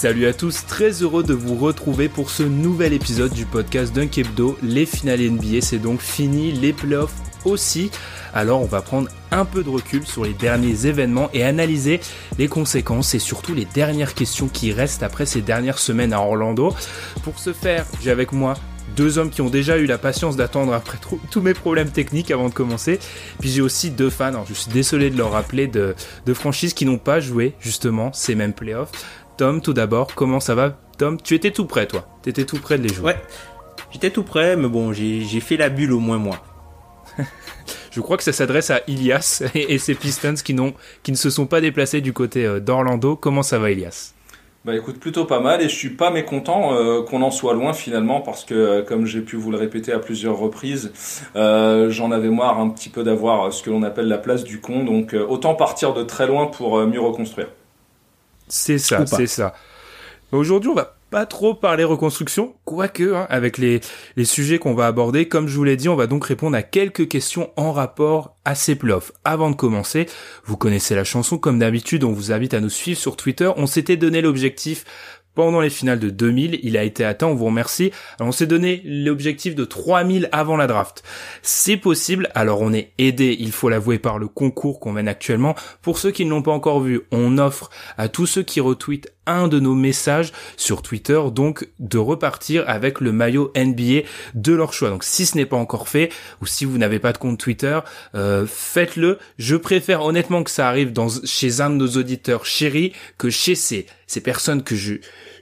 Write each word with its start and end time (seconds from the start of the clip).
Salut 0.00 0.24
à 0.24 0.32
tous, 0.32 0.64
très 0.64 1.02
heureux 1.02 1.22
de 1.22 1.34
vous 1.34 1.56
retrouver 1.56 2.08
pour 2.08 2.30
ce 2.30 2.42
nouvel 2.42 2.94
épisode 2.94 3.34
du 3.34 3.44
podcast 3.44 3.94
Dunk 3.94 4.16
Hebdo. 4.16 4.56
Les 4.62 4.86
finales 4.86 5.20
NBA, 5.20 5.60
c'est 5.60 5.76
donc 5.76 6.00
fini, 6.00 6.52
les 6.52 6.72
playoffs 6.72 7.12
aussi. 7.44 7.90
Alors 8.32 8.62
on 8.62 8.66
va 8.66 8.80
prendre 8.80 9.10
un 9.30 9.44
peu 9.44 9.62
de 9.62 9.68
recul 9.68 10.06
sur 10.06 10.24
les 10.24 10.32
derniers 10.32 10.86
événements 10.86 11.28
et 11.34 11.44
analyser 11.44 12.00
les 12.38 12.48
conséquences 12.48 13.14
et 13.14 13.18
surtout 13.18 13.52
les 13.52 13.66
dernières 13.66 14.14
questions 14.14 14.48
qui 14.48 14.72
restent 14.72 15.02
après 15.02 15.26
ces 15.26 15.42
dernières 15.42 15.78
semaines 15.78 16.14
à 16.14 16.20
Orlando. 16.20 16.74
Pour 17.22 17.38
ce 17.38 17.52
faire, 17.52 17.84
j'ai 18.00 18.10
avec 18.10 18.32
moi 18.32 18.54
deux 18.96 19.18
hommes 19.18 19.30
qui 19.30 19.40
ont 19.40 19.50
déjà 19.50 19.78
eu 19.78 19.86
la 19.86 19.98
patience 19.98 20.36
d'attendre 20.36 20.72
après 20.72 20.98
tous 21.30 21.40
mes 21.40 21.54
problèmes 21.54 21.90
techniques 21.90 22.30
avant 22.30 22.48
de 22.48 22.54
commencer. 22.54 22.98
Puis 23.38 23.48
j'ai 23.48 23.60
aussi 23.60 23.90
deux 23.90 24.10
fans, 24.10 24.26
alors 24.26 24.46
je 24.48 24.54
suis 24.54 24.70
désolé 24.72 25.10
de 25.10 25.16
leur 25.16 25.30
rappeler, 25.30 25.68
de 25.68 25.94
franchises 26.34 26.74
qui 26.74 26.86
n'ont 26.86 26.98
pas 26.98 27.20
joué 27.20 27.54
justement 27.60 28.12
ces 28.12 28.34
mêmes 28.34 28.52
playoffs. 28.52 28.90
Tom, 29.40 29.62
tout 29.62 29.72
d'abord, 29.72 30.14
comment 30.14 30.38
ça 30.38 30.54
va 30.54 30.76
Tom, 30.98 31.18
tu 31.18 31.34
étais 31.34 31.50
tout 31.50 31.64
prêt, 31.64 31.86
toi. 31.86 32.06
Tu 32.22 32.28
étais 32.28 32.44
tout 32.44 32.58
prêt 32.58 32.76
de 32.76 32.82
les 32.82 32.92
jouer. 32.92 33.12
Ouais, 33.12 33.16
j'étais 33.90 34.10
tout 34.10 34.22
prêt, 34.22 34.54
mais 34.54 34.68
bon, 34.68 34.92
j'ai 34.92 35.40
fait 35.40 35.56
la 35.56 35.70
bulle 35.70 35.94
au 35.94 35.98
moins 35.98 36.18
moi. 36.18 36.42
Je 37.90 38.02
crois 38.02 38.18
que 38.18 38.22
ça 38.22 38.34
s'adresse 38.34 38.68
à 38.68 38.82
Ilias 38.86 39.42
et, 39.54 39.78
ses 39.78 39.94
Pistons 39.94 40.34
qui, 40.44 40.54
qui 41.02 41.10
ne 41.10 41.16
se 41.16 41.30
sont 41.30 41.46
pas 41.46 41.62
déplacés 41.62 42.02
du 42.02 42.12
côté 42.12 42.44
euh, 42.44 42.60
d'Orlando. 42.60 43.16
Comment 43.16 43.42
ça 43.42 43.58
va, 43.58 43.70
Ilias? 43.70 44.12
Bah 44.66 44.76
écoute, 44.76 45.00
plutôt 45.00 45.24
pas 45.24 45.40
mal 45.40 45.62
et 45.62 45.70
je 45.70 45.74
suis 45.74 45.88
pas 45.88 46.10
mécontent 46.10 46.74
euh, 46.74 47.00
qu'on 47.02 47.22
en 47.22 47.30
soit 47.30 47.54
loin 47.54 47.72
finalement 47.72 48.20
parce 48.20 48.44
que 48.44 48.54
euh, 48.54 48.82
comme 48.82 49.06
j'ai 49.06 49.22
pu 49.22 49.36
vous 49.36 49.50
le 49.50 49.56
répéter 49.56 49.90
à 49.90 50.00
plusieurs 50.00 50.36
reprises, 50.36 50.92
j'en 51.34 52.10
avais 52.10 52.28
marre 52.28 52.60
un 52.60 52.68
petit 52.68 52.90
peu 52.90 53.04
d'avoir 53.04 53.54
ce 53.54 53.62
que 53.62 53.70
l'on 53.70 53.84
appelle 53.84 54.08
la 54.08 54.18
place 54.18 54.44
du 54.44 54.60
con, 54.60 54.84
donc 54.84 55.16
autant 55.30 55.54
partir 55.54 55.94
de 55.94 56.02
très 56.02 56.26
loin 56.26 56.44
pour 56.44 56.78
mieux 56.86 57.00
reconstruire. 57.00 57.46
C'est 58.50 58.78
ça, 58.78 59.06
c'est 59.06 59.26
ça. 59.26 59.54
Aujourd'hui, 60.32 60.70
on 60.70 60.74
va 60.74 60.96
pas 61.10 61.26
trop 61.26 61.54
parler 61.54 61.82
reconstruction, 61.82 62.54
quoique, 62.64 63.14
hein, 63.14 63.26
avec 63.30 63.58
les, 63.58 63.80
les 64.16 64.24
sujets 64.24 64.60
qu'on 64.60 64.74
va 64.74 64.86
aborder, 64.86 65.26
comme 65.26 65.48
je 65.48 65.56
vous 65.56 65.64
l'ai 65.64 65.76
dit, 65.76 65.88
on 65.88 65.96
va 65.96 66.06
donc 66.06 66.24
répondre 66.24 66.56
à 66.56 66.62
quelques 66.62 67.08
questions 67.08 67.50
en 67.56 67.72
rapport 67.72 68.36
à 68.44 68.54
ces 68.54 68.76
playoffs. 68.76 69.10
Avant 69.24 69.50
de 69.50 69.56
commencer, 69.56 70.06
vous 70.44 70.56
connaissez 70.56 70.94
la 70.94 71.02
chanson, 71.02 71.36
comme 71.36 71.58
d'habitude, 71.58 72.04
on 72.04 72.12
vous 72.12 72.30
invite 72.30 72.54
à 72.54 72.60
nous 72.60 72.70
suivre 72.70 73.00
sur 73.00 73.16
Twitter. 73.16 73.50
On 73.56 73.66
s'était 73.66 73.96
donné 73.96 74.20
l'objectif 74.20 74.84
pendant 75.34 75.60
les 75.60 75.70
finales 75.70 75.98
de 75.98 76.10
2000. 76.10 76.60
Il 76.62 76.76
a 76.76 76.84
été 76.84 77.04
atteint, 77.04 77.26
on 77.26 77.34
vous 77.34 77.46
remercie. 77.46 77.92
Alors, 78.18 78.28
on 78.28 78.32
s'est 78.32 78.46
donné 78.46 78.82
l'objectif 78.84 79.54
de 79.54 79.64
3000 79.64 80.28
avant 80.32 80.56
la 80.56 80.66
draft. 80.66 81.02
C'est 81.42 81.76
possible, 81.76 82.28
alors 82.34 82.60
on 82.60 82.72
est 82.72 82.92
aidé, 82.98 83.36
il 83.38 83.52
faut 83.52 83.68
l'avouer, 83.68 83.98
par 83.98 84.18
le 84.18 84.28
concours 84.28 84.80
qu'on 84.80 84.92
mène 84.92 85.08
actuellement. 85.08 85.54
Pour 85.82 85.98
ceux 85.98 86.10
qui 86.10 86.24
ne 86.24 86.30
l'ont 86.30 86.42
pas 86.42 86.52
encore 86.52 86.80
vu, 86.80 87.02
on 87.10 87.38
offre 87.38 87.70
à 87.96 88.08
tous 88.08 88.26
ceux 88.26 88.42
qui 88.42 88.60
retweetent 88.60 89.12
un 89.26 89.48
de 89.48 89.60
nos 89.60 89.74
messages 89.74 90.32
sur 90.56 90.82
Twitter, 90.82 91.20
donc 91.32 91.68
de 91.78 91.98
repartir 91.98 92.64
avec 92.66 93.00
le 93.00 93.12
maillot 93.12 93.52
NBA 93.56 94.06
de 94.34 94.52
leur 94.52 94.72
choix. 94.72 94.90
Donc 94.90 95.04
si 95.04 95.26
ce 95.26 95.36
n'est 95.36 95.46
pas 95.46 95.56
encore 95.56 95.88
fait, 95.88 96.10
ou 96.40 96.46
si 96.46 96.64
vous 96.64 96.78
n'avez 96.78 96.98
pas 96.98 97.12
de 97.12 97.18
compte 97.18 97.38
Twitter, 97.38 97.78
euh, 98.14 98.46
faites-le. 98.46 99.18
Je 99.38 99.56
préfère 99.56 100.04
honnêtement 100.04 100.42
que 100.42 100.50
ça 100.50 100.68
arrive 100.68 100.92
chez 101.24 101.60
un 101.60 101.70
de 101.70 101.76
nos 101.76 101.88
auditeurs 101.96 102.46
chéris 102.46 102.92
que 103.18 103.30
chez 103.30 103.54
ces, 103.54 103.86
ces 104.06 104.20
personnes 104.20 104.62
que 104.62 104.74
je, 104.74 104.94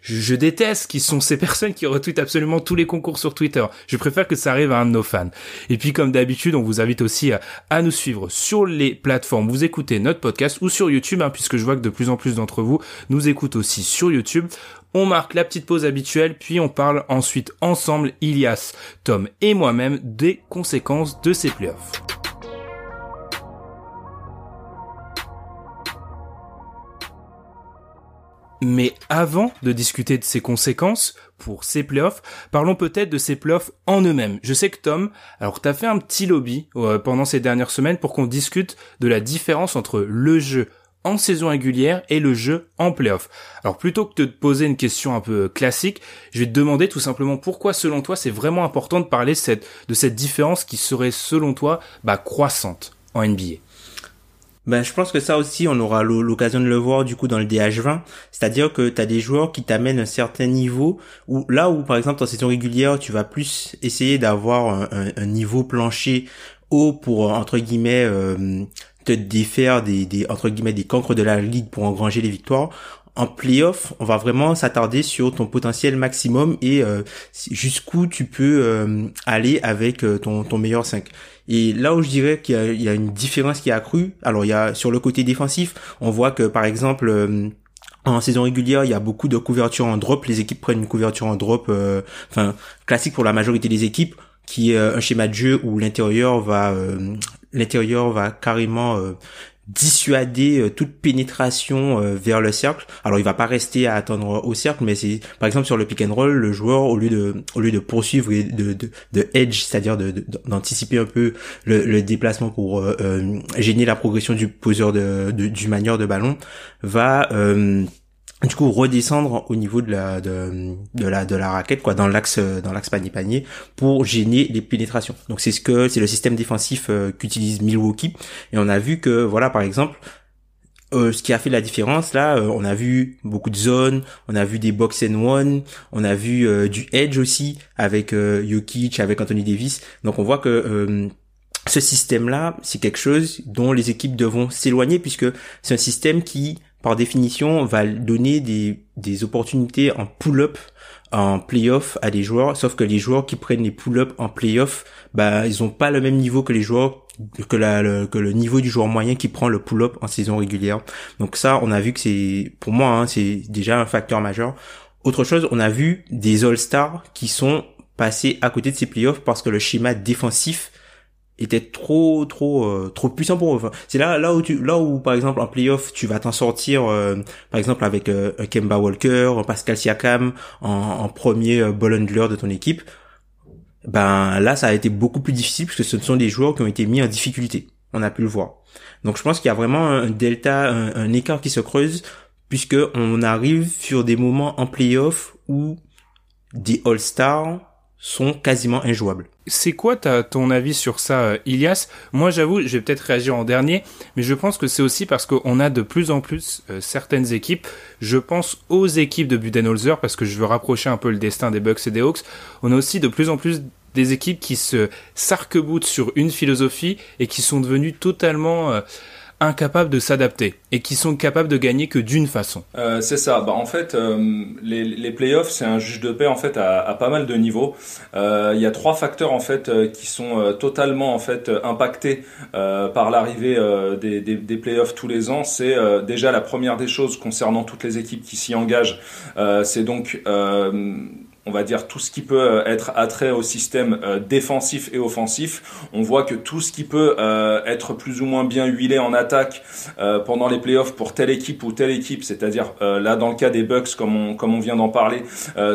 je, 0.08 0.34
déteste, 0.34 0.90
qui 0.90 1.00
sont 1.00 1.20
ces 1.20 1.36
personnes 1.38 1.74
qui 1.74 1.86
retweetent 1.86 2.18
absolument 2.18 2.60
tous 2.60 2.74
les 2.74 2.86
concours 2.86 3.18
sur 3.18 3.34
Twitter. 3.34 3.64
Je 3.86 3.96
préfère 3.96 4.26
que 4.26 4.36
ça 4.36 4.52
arrive 4.52 4.72
à 4.72 4.80
un 4.80 4.86
de 4.86 4.90
nos 4.90 5.02
fans. 5.02 5.30
Et 5.68 5.78
puis 5.78 5.92
comme 5.92 6.12
d'habitude, 6.12 6.54
on 6.54 6.62
vous 6.62 6.80
invite 6.80 7.02
aussi 7.02 7.32
à, 7.32 7.82
nous 7.82 7.90
suivre 7.90 8.28
sur 8.28 8.66
les 8.66 8.94
plateformes. 8.94 9.48
Vous 9.48 9.64
écoutez 9.64 9.98
notre 9.98 10.20
podcast 10.20 10.58
ou 10.60 10.68
sur 10.68 10.90
YouTube, 10.90 11.22
hein, 11.22 11.30
puisque 11.30 11.56
je 11.56 11.64
vois 11.64 11.76
que 11.76 11.80
de 11.80 11.90
plus 11.90 12.08
en 12.08 12.16
plus 12.16 12.36
d'entre 12.36 12.62
vous 12.62 12.80
nous 13.10 13.28
écoutent 13.28 13.56
aussi 13.56 13.82
sur 13.82 14.10
YouTube. 14.10 14.46
On 14.94 15.04
marque 15.04 15.34
la 15.34 15.44
petite 15.44 15.66
pause 15.66 15.84
habituelle, 15.84 16.36
puis 16.38 16.60
on 16.60 16.68
parle 16.68 17.04
ensuite 17.08 17.52
ensemble, 17.60 18.12
Ilias, 18.22 18.72
Tom 19.04 19.28
et 19.42 19.52
moi-même, 19.52 20.00
des 20.02 20.40
conséquences 20.48 21.20
de 21.20 21.34
ces 21.34 21.50
playoffs. 21.50 21.92
Mais 28.60 28.94
avant 29.08 29.52
de 29.62 29.72
discuter 29.72 30.18
de 30.18 30.24
ses 30.24 30.40
conséquences 30.40 31.14
pour 31.36 31.64
ces 31.64 31.84
playoffs, 31.84 32.22
parlons 32.50 32.74
peut-être 32.74 33.10
de 33.10 33.18
ces 33.18 33.36
playoffs 33.36 33.70
en 33.86 34.02
eux-mêmes. 34.02 34.40
Je 34.42 34.54
sais 34.54 34.70
que 34.70 34.78
Tom, 34.78 35.10
alors 35.38 35.60
t'as 35.60 35.74
fait 35.74 35.86
un 35.86 35.98
petit 35.98 36.26
lobby 36.26 36.68
euh, 36.76 36.98
pendant 36.98 37.24
ces 37.24 37.40
dernières 37.40 37.70
semaines 37.70 37.98
pour 37.98 38.12
qu'on 38.12 38.26
discute 38.26 38.76
de 39.00 39.08
la 39.08 39.20
différence 39.20 39.76
entre 39.76 40.00
le 40.00 40.38
jeu 40.40 40.68
en 41.04 41.16
saison 41.16 41.48
régulière 41.48 42.02
et 42.08 42.18
le 42.18 42.34
jeu 42.34 42.68
en 42.76 42.90
playoff. 42.90 43.28
Alors 43.62 43.78
plutôt 43.78 44.04
que 44.04 44.22
de 44.22 44.26
te 44.26 44.36
poser 44.36 44.66
une 44.66 44.76
question 44.76 45.14
un 45.14 45.20
peu 45.20 45.48
classique, 45.48 46.02
je 46.32 46.40
vais 46.40 46.46
te 46.46 46.52
demander 46.52 46.88
tout 46.88 47.00
simplement 47.00 47.36
pourquoi 47.36 47.72
selon 47.72 48.02
toi 48.02 48.16
c'est 48.16 48.30
vraiment 48.30 48.64
important 48.64 48.98
de 48.98 49.06
parler 49.06 49.34
de 49.34 49.94
cette 49.94 50.14
différence 50.14 50.64
qui 50.64 50.76
serait 50.76 51.12
selon 51.12 51.54
toi 51.54 51.78
bah, 52.02 52.16
croissante 52.16 52.96
en 53.14 53.26
NBA. 53.26 53.58
Ben, 54.68 54.82
je 54.82 54.92
pense 54.92 55.12
que 55.12 55.18
ça 55.18 55.38
aussi, 55.38 55.66
on 55.66 55.80
aura 55.80 56.02
l'occasion 56.02 56.60
de 56.60 56.66
le 56.66 56.76
voir 56.76 57.02
du 57.02 57.16
coup 57.16 57.26
dans 57.26 57.38
le 57.38 57.46
DH20. 57.46 58.00
C'est-à-dire 58.30 58.70
que 58.70 58.90
tu 58.90 59.00
as 59.00 59.06
des 59.06 59.18
joueurs 59.18 59.50
qui 59.50 59.62
t'amènent 59.62 59.98
un 59.98 60.04
certain 60.04 60.46
niveau, 60.46 60.98
où 61.26 61.46
là 61.48 61.70
où 61.70 61.82
par 61.84 61.96
exemple 61.96 62.22
en 62.22 62.26
saison 62.26 62.48
régulière, 62.48 62.98
tu 62.98 63.10
vas 63.10 63.24
plus 63.24 63.76
essayer 63.80 64.18
d'avoir 64.18 64.90
un, 64.92 65.24
niveau 65.24 65.64
plancher 65.64 66.26
haut 66.70 66.92
pour 66.92 67.32
entre 67.32 67.56
guillemets 67.56 68.04
euh, 68.04 68.64
te 69.06 69.12
défaire 69.12 69.82
des, 69.82 70.04
des 70.04 70.26
entre 70.28 70.50
guillemets 70.50 70.74
des 70.74 70.84
cancres 70.84 71.14
de 71.14 71.22
la 71.22 71.40
ligue 71.40 71.70
pour 71.70 71.84
engranger 71.84 72.20
les 72.20 72.28
victoires 72.28 72.68
en 73.16 73.26
playoff, 73.26 73.94
on 73.98 74.04
va 74.04 74.16
vraiment 74.16 74.54
s'attarder 74.54 75.02
sur 75.02 75.34
ton 75.34 75.46
potentiel 75.46 75.96
maximum 75.96 76.56
et 76.62 76.84
euh, 76.84 77.02
jusqu'où 77.50 78.06
tu 78.06 78.26
peux 78.26 78.60
euh, 78.62 79.08
aller 79.26 79.58
avec 79.64 80.04
ton, 80.22 80.44
ton 80.44 80.58
meilleur 80.58 80.86
5. 80.86 81.08
Et 81.48 81.72
là 81.72 81.94
où 81.94 82.02
je 82.02 82.08
dirais 82.08 82.40
qu'il 82.42 82.80
y, 82.80 82.88
a 82.88 82.94
une 82.94 83.10
différence 83.10 83.60
qui 83.60 83.70
a 83.70 83.76
accrue, 83.76 84.12
alors 84.22 84.44
il 84.44 84.48
y 84.48 84.52
a 84.52 84.74
sur 84.74 84.90
le 84.90 85.00
côté 85.00 85.24
défensif, 85.24 85.74
on 86.00 86.10
voit 86.10 86.30
que 86.30 86.42
par 86.42 86.64
exemple 86.64 87.08
euh, 87.08 87.48
en 88.04 88.20
saison 88.20 88.42
régulière, 88.42 88.84
il 88.84 88.90
y 88.90 88.94
a 88.94 89.00
beaucoup 89.00 89.28
de 89.28 89.38
couverture 89.38 89.86
en 89.86 89.96
drop. 89.96 90.26
Les 90.26 90.40
équipes 90.40 90.60
prennent 90.60 90.80
une 90.80 90.86
couverture 90.86 91.26
en 91.26 91.36
drop, 91.36 91.66
euh, 91.70 92.02
enfin 92.30 92.54
classique 92.86 93.14
pour 93.14 93.24
la 93.24 93.32
majorité 93.32 93.68
des 93.68 93.84
équipes, 93.84 94.14
qui 94.46 94.72
est 94.72 94.78
un 94.78 95.00
schéma 95.00 95.26
de 95.26 95.34
jeu 95.34 95.60
où 95.64 95.78
l'intérieur 95.78 96.40
va, 96.40 96.70
euh, 96.70 97.16
l'intérieur 97.52 98.10
va 98.10 98.30
carrément 98.30 98.98
dissuader 99.68 100.60
euh, 100.60 100.70
toute 100.70 100.92
pénétration 101.00 102.00
euh, 102.00 102.14
vers 102.14 102.40
le 102.40 102.52
cercle. 102.52 102.86
Alors 103.04 103.18
il 103.18 103.24
va 103.24 103.34
pas 103.34 103.46
rester 103.46 103.86
à 103.86 103.94
attendre 103.94 104.44
au 104.44 104.54
cercle, 104.54 104.84
mais 104.84 104.94
c'est 104.94 105.20
par 105.38 105.46
exemple 105.46 105.66
sur 105.66 105.76
le 105.76 105.84
pick 105.84 106.00
and 106.00 106.12
roll, 106.12 106.32
le 106.32 106.52
joueur 106.52 106.82
au 106.82 106.96
lieu 106.96 107.10
de 107.10 107.44
au 107.54 107.60
lieu 107.60 107.70
de 107.70 107.78
poursuivre 107.78 108.32
et 108.32 108.44
de 108.44 108.72
de, 108.72 108.90
de 109.12 109.28
edge, 109.34 109.60
c'est-à-dire 109.62 109.96
d'anticiper 110.46 110.98
un 110.98 111.04
peu 111.04 111.34
le, 111.64 111.84
le 111.84 112.02
déplacement 112.02 112.50
pour 112.50 112.80
euh, 112.80 113.38
gêner 113.58 113.84
la 113.84 113.96
progression 113.96 114.34
du 114.34 114.48
poseur 114.48 114.92
de, 114.92 115.30
du 115.30 115.68
manieur 115.68 115.98
de 115.98 116.06
ballon, 116.06 116.38
va 116.82 117.28
du 118.46 118.54
coup 118.54 118.70
redescendre 118.70 119.44
au 119.48 119.56
niveau 119.56 119.82
de 119.82 119.90
la 119.90 120.20
de, 120.20 120.76
la 120.96 121.24
de 121.24 121.34
la 121.34 121.50
raquette 121.50 121.82
quoi 121.82 121.94
dans 121.94 122.06
l'axe 122.06 122.38
dans 122.38 122.72
l'axe 122.72 122.88
panier 122.88 123.10
panier 123.10 123.44
pour 123.74 124.04
gêner 124.04 124.46
les 124.48 124.62
pénétrations. 124.62 125.16
Donc 125.28 125.40
c'est 125.40 125.50
ce 125.50 125.60
que 125.60 125.88
c'est 125.88 126.00
le 126.00 126.06
système 126.06 126.36
défensif 126.36 126.86
euh, 126.88 127.10
qu'utilise 127.10 127.60
Milwaukee 127.62 128.14
et 128.52 128.58
on 128.58 128.68
a 128.68 128.78
vu 128.78 129.00
que 129.00 129.24
voilà 129.24 129.50
par 129.50 129.62
exemple 129.62 129.98
euh, 130.94 131.12
ce 131.12 131.22
qui 131.22 131.32
a 131.32 131.38
fait 131.38 131.50
la 131.50 131.60
différence 131.60 132.14
là, 132.14 132.36
euh, 132.36 132.46
on 132.46 132.64
a 132.64 132.74
vu 132.74 133.18
beaucoup 133.24 133.50
de 133.50 133.56
zones, 133.56 134.02
on 134.28 134.36
a 134.36 134.44
vu 134.44 134.58
des 134.58 134.72
box 134.72 135.02
and 135.02 135.22
one, 135.22 135.62
on 135.92 136.04
a 136.04 136.14
vu 136.14 136.68
du 136.70 136.86
edge 136.92 137.18
aussi 137.18 137.58
avec 137.76 138.14
Jokic, 138.14 139.00
avec 139.00 139.20
Anthony 139.20 139.42
Davis. 139.42 139.82
Donc 140.04 140.18
on 140.18 140.22
voit 140.22 140.38
que 140.38 141.10
ce 141.68 141.80
système-là, 141.80 142.56
c'est 142.62 142.80
quelque 142.80 142.98
chose 142.98 143.42
dont 143.46 143.72
les 143.72 143.90
équipes 143.90 144.16
devront 144.16 144.50
s'éloigner 144.50 144.98
puisque 144.98 145.26
c'est 145.62 145.74
un 145.74 145.78
système 145.78 146.22
qui, 146.22 146.58
par 146.88 146.96
définition, 146.96 147.66
va 147.66 147.84
donner 147.84 148.40
des, 148.40 148.80
des 148.96 149.22
opportunités 149.22 149.92
en 149.92 150.06
pull-up 150.06 150.56
en 151.12 151.38
playoff 151.38 151.98
à 152.00 152.10
des 152.10 152.22
joueurs, 152.22 152.56
sauf 152.56 152.76
que 152.76 152.84
les 152.84 152.98
joueurs 152.98 153.26
qui 153.26 153.36
prennent 153.36 153.62
les 153.62 153.70
pull-up 153.70 154.14
en 154.16 154.30
playoff, 154.30 154.86
bah 155.12 155.46
ils 155.46 155.62
ont 155.62 155.68
pas 155.68 155.90
le 155.90 156.00
même 156.00 156.16
niveau 156.16 156.42
que 156.42 156.54
les 156.54 156.62
joueurs 156.62 157.06
que, 157.46 157.56
la, 157.56 157.82
le, 157.82 158.06
que 158.06 158.16
le 158.16 158.32
niveau 158.32 158.62
du 158.62 158.70
joueur 158.70 158.86
moyen 158.86 159.16
qui 159.16 159.28
prend 159.28 159.50
le 159.50 159.58
pull-up 159.58 159.98
en 160.00 160.06
saison 160.06 160.38
régulière. 160.38 160.80
Donc 161.20 161.36
ça, 161.36 161.60
on 161.62 161.70
a 161.72 161.78
vu 161.78 161.92
que 161.92 162.00
c'est, 162.00 162.54
pour 162.58 162.72
moi, 162.72 162.88
hein, 162.88 163.06
c'est 163.06 163.42
déjà 163.50 163.78
un 163.78 163.84
facteur 163.84 164.22
majeur. 164.22 164.54
Autre 165.04 165.24
chose, 165.24 165.46
on 165.50 165.60
a 165.60 165.68
vu 165.68 166.06
des 166.10 166.46
All-Stars 166.46 167.04
qui 167.12 167.28
sont 167.28 167.66
passés 167.98 168.38
à 168.40 168.48
côté 168.48 168.70
de 168.70 168.76
ces 168.76 168.86
playoffs 168.86 169.20
parce 169.20 169.42
que 169.42 169.50
le 169.50 169.58
schéma 169.58 169.92
défensif 169.92 170.72
était 171.38 171.60
trop 171.60 172.24
trop 172.24 172.64
euh, 172.64 172.92
trop 172.94 173.08
puissant 173.08 173.36
pour 173.36 173.56
eux. 173.56 173.70
c'est 173.86 173.98
là 173.98 174.18
là 174.18 174.34
où 174.34 174.42
tu 174.42 174.62
là 174.62 174.78
où 174.78 174.98
par 174.98 175.14
exemple 175.14 175.40
en 175.40 175.46
playoff 175.46 175.92
tu 175.92 176.06
vas 176.06 176.18
t'en 176.18 176.32
sortir 176.32 176.84
euh, 176.84 177.16
par 177.50 177.58
exemple 177.58 177.84
avec 177.84 178.08
euh, 178.08 178.32
Kemba 178.50 178.78
Walker, 178.78 179.32
Pascal 179.46 179.76
Siakam 179.76 180.32
en, 180.60 180.70
en 180.70 181.08
premier 181.08 181.60
euh, 181.60 181.72
ball 181.72 181.94
handler 181.94 182.28
de 182.28 182.36
ton 182.36 182.50
équipe. 182.50 182.82
Ben 183.86 184.40
là 184.40 184.56
ça 184.56 184.68
a 184.68 184.72
été 184.72 184.88
beaucoup 184.88 185.20
plus 185.20 185.32
difficile 185.32 185.66
parce 185.66 185.76
que 185.76 185.84
ce 185.84 185.98
sont 185.98 186.16
des 186.16 186.28
joueurs 186.28 186.54
qui 186.54 186.62
ont 186.62 186.66
été 186.66 186.86
mis 186.86 187.02
en 187.02 187.06
difficulté. 187.06 187.68
On 187.92 188.02
a 188.02 188.10
pu 188.10 188.22
le 188.22 188.28
voir. 188.28 188.54
Donc 189.04 189.16
je 189.16 189.22
pense 189.22 189.40
qu'il 189.40 189.48
y 189.48 189.52
a 189.52 189.54
vraiment 189.54 189.86
un 189.86 190.10
delta, 190.10 190.68
un, 190.68 190.94
un 190.94 191.12
écart 191.12 191.40
qui 191.40 191.50
se 191.50 191.60
creuse 191.60 192.02
puisque 192.48 192.76
on 192.94 193.22
arrive 193.22 193.68
sur 193.68 194.04
des 194.04 194.16
moments 194.16 194.60
en 194.60 194.66
playoff 194.66 195.36
où 195.48 195.76
des 196.54 196.82
All-Stars 196.84 197.60
sont 197.98 198.32
quasiment 198.32 198.84
injouables. 198.84 199.26
C'est 199.46 199.72
quoi 199.72 199.96
ton 199.96 200.50
avis 200.50 200.74
sur 200.74 201.00
ça, 201.00 201.20
euh, 201.20 201.38
Ilias? 201.46 201.88
Moi, 202.12 202.30
j'avoue, 202.30 202.60
je 202.60 202.68
vais 202.68 202.80
peut-être 202.80 203.00
réagir 203.00 203.34
en 203.34 203.44
dernier, 203.44 203.82
mais 204.16 204.22
je 204.22 204.34
pense 204.34 204.56
que 204.56 204.68
c'est 204.68 204.82
aussi 204.82 205.04
parce 205.04 205.26
qu'on 205.26 205.58
a 205.58 205.68
de 205.68 205.82
plus 205.82 206.10
en 206.10 206.20
plus 206.20 206.62
euh, 206.70 206.80
certaines 206.80 207.32
équipes. 207.32 207.66
Je 208.00 208.18
pense 208.18 208.58
aux 208.68 208.86
équipes 208.86 209.28
de 209.28 209.36
Budenholzer, 209.36 209.98
parce 209.98 210.16
que 210.16 210.24
je 210.24 210.38
veux 210.38 210.44
rapprocher 210.44 210.90
un 210.90 210.96
peu 210.96 211.10
le 211.10 211.18
destin 211.18 211.50
des 211.50 211.60
Bucks 211.60 211.86
et 211.86 211.90
des 211.90 212.00
Hawks. 212.00 212.20
On 212.62 212.70
a 212.70 212.76
aussi 212.76 213.00
de 213.00 213.08
plus 213.08 213.30
en 213.30 213.36
plus 213.36 213.62
des 213.94 214.12
équipes 214.12 214.38
qui 214.38 214.54
se 214.54 214.88
s'arc-boutent 215.14 215.84
sur 215.84 216.12
une 216.14 216.30
philosophie 216.30 216.98
et 217.18 217.26
qui 217.26 217.42
sont 217.42 217.60
devenues 217.60 217.94
totalement... 217.94 218.72
Euh, 218.72 218.80
incapables 219.40 219.90
de 219.90 219.98
s'adapter 220.00 220.54
et 220.72 220.80
qui 220.80 220.94
sont 220.94 221.16
capables 221.16 221.48
de 221.48 221.56
gagner 221.56 221.86
que 221.86 221.98
d'une 221.98 222.26
façon. 222.26 222.64
Euh, 222.76 223.00
c'est 223.00 223.16
ça. 223.16 223.40
Bah, 223.40 223.52
en 223.52 223.66
fait, 223.66 223.94
euh, 223.94 224.44
les, 224.62 224.84
les 224.84 225.10
playoffs, 225.12 225.50
c'est 225.50 225.64
un 225.64 225.78
juge 225.78 226.00
de 226.00 226.12
paix 226.12 226.26
en 226.26 226.36
fait 226.36 226.56
à, 226.56 226.80
à 226.80 226.94
pas 226.94 227.08
mal 227.08 227.26
de 227.26 227.34
niveaux. 227.34 227.76
Euh, 228.14 228.52
il 228.54 228.60
y 228.60 228.66
a 228.66 228.70
trois 228.70 228.94
facteurs 228.94 229.32
en 229.32 229.40
fait 229.40 229.68
euh, 229.68 229.88
qui 229.88 230.06
sont 230.06 230.38
euh, 230.38 230.52
totalement 230.52 231.14
en 231.14 231.18
fait 231.18 231.50
impactés 231.62 232.24
par 232.52 233.10
l'arrivée 233.10 233.56
des, 234.00 234.20
des, 234.20 234.34
des, 234.36 234.56
playoffs 234.56 234.94
tous 234.94 235.08
les 235.08 235.30
ans. 235.30 235.44
C'est 235.44 235.76
déjà 236.04 236.32
la 236.32 236.40
première 236.40 236.76
des 236.76 236.88
choses 236.88 237.18
concernant 237.18 237.64
toutes 237.64 237.84
les 237.84 237.98
équipes 237.98 238.22
qui 238.22 238.36
s'y 238.36 238.54
engagent. 238.54 239.00
c'est 239.64 239.84
donc 239.84 240.20
on 241.48 241.50
va 241.50 241.62
dire 241.62 241.88
tout 241.88 241.98
ce 241.98 242.10
qui 242.10 242.20
peut 242.20 242.40
euh, 242.40 242.64
être 242.66 242.92
attrait 242.94 243.30
au 243.30 243.42
système 243.42 243.98
euh, 244.02 244.20
défensif 244.20 244.90
et 244.92 244.98
offensif. 244.98 245.88
On 245.94 246.02
voit 246.02 246.24
que 246.24 246.34
tout 246.34 246.60
ce 246.60 246.72
qui 246.72 246.84
peut 246.84 247.16
euh, 247.18 247.64
être 247.64 247.94
plus 247.94 248.20
ou 248.20 248.26
moins 248.26 248.44
bien 248.44 248.66
huilé 248.66 248.98
en 248.98 249.14
attaque 249.14 249.62
pendant 250.26 250.48
les 250.48 250.58
playoffs 250.60 250.94
pour 250.94 251.14
telle 251.14 251.30
équipe 251.30 251.62
ou 251.62 251.72
telle 251.72 251.90
équipe, 251.90 252.22
c'est-à-dire 252.24 252.74
là 252.80 253.16
dans 253.16 253.30
le 253.30 253.34
cas 253.34 253.50
des 253.50 253.62
Bucks 253.62 253.94
comme 253.96 254.14
on, 254.16 254.34
comme 254.34 254.54
on 254.54 254.60
vient 254.60 254.76
d'en 254.76 254.88
parler, 254.88 255.22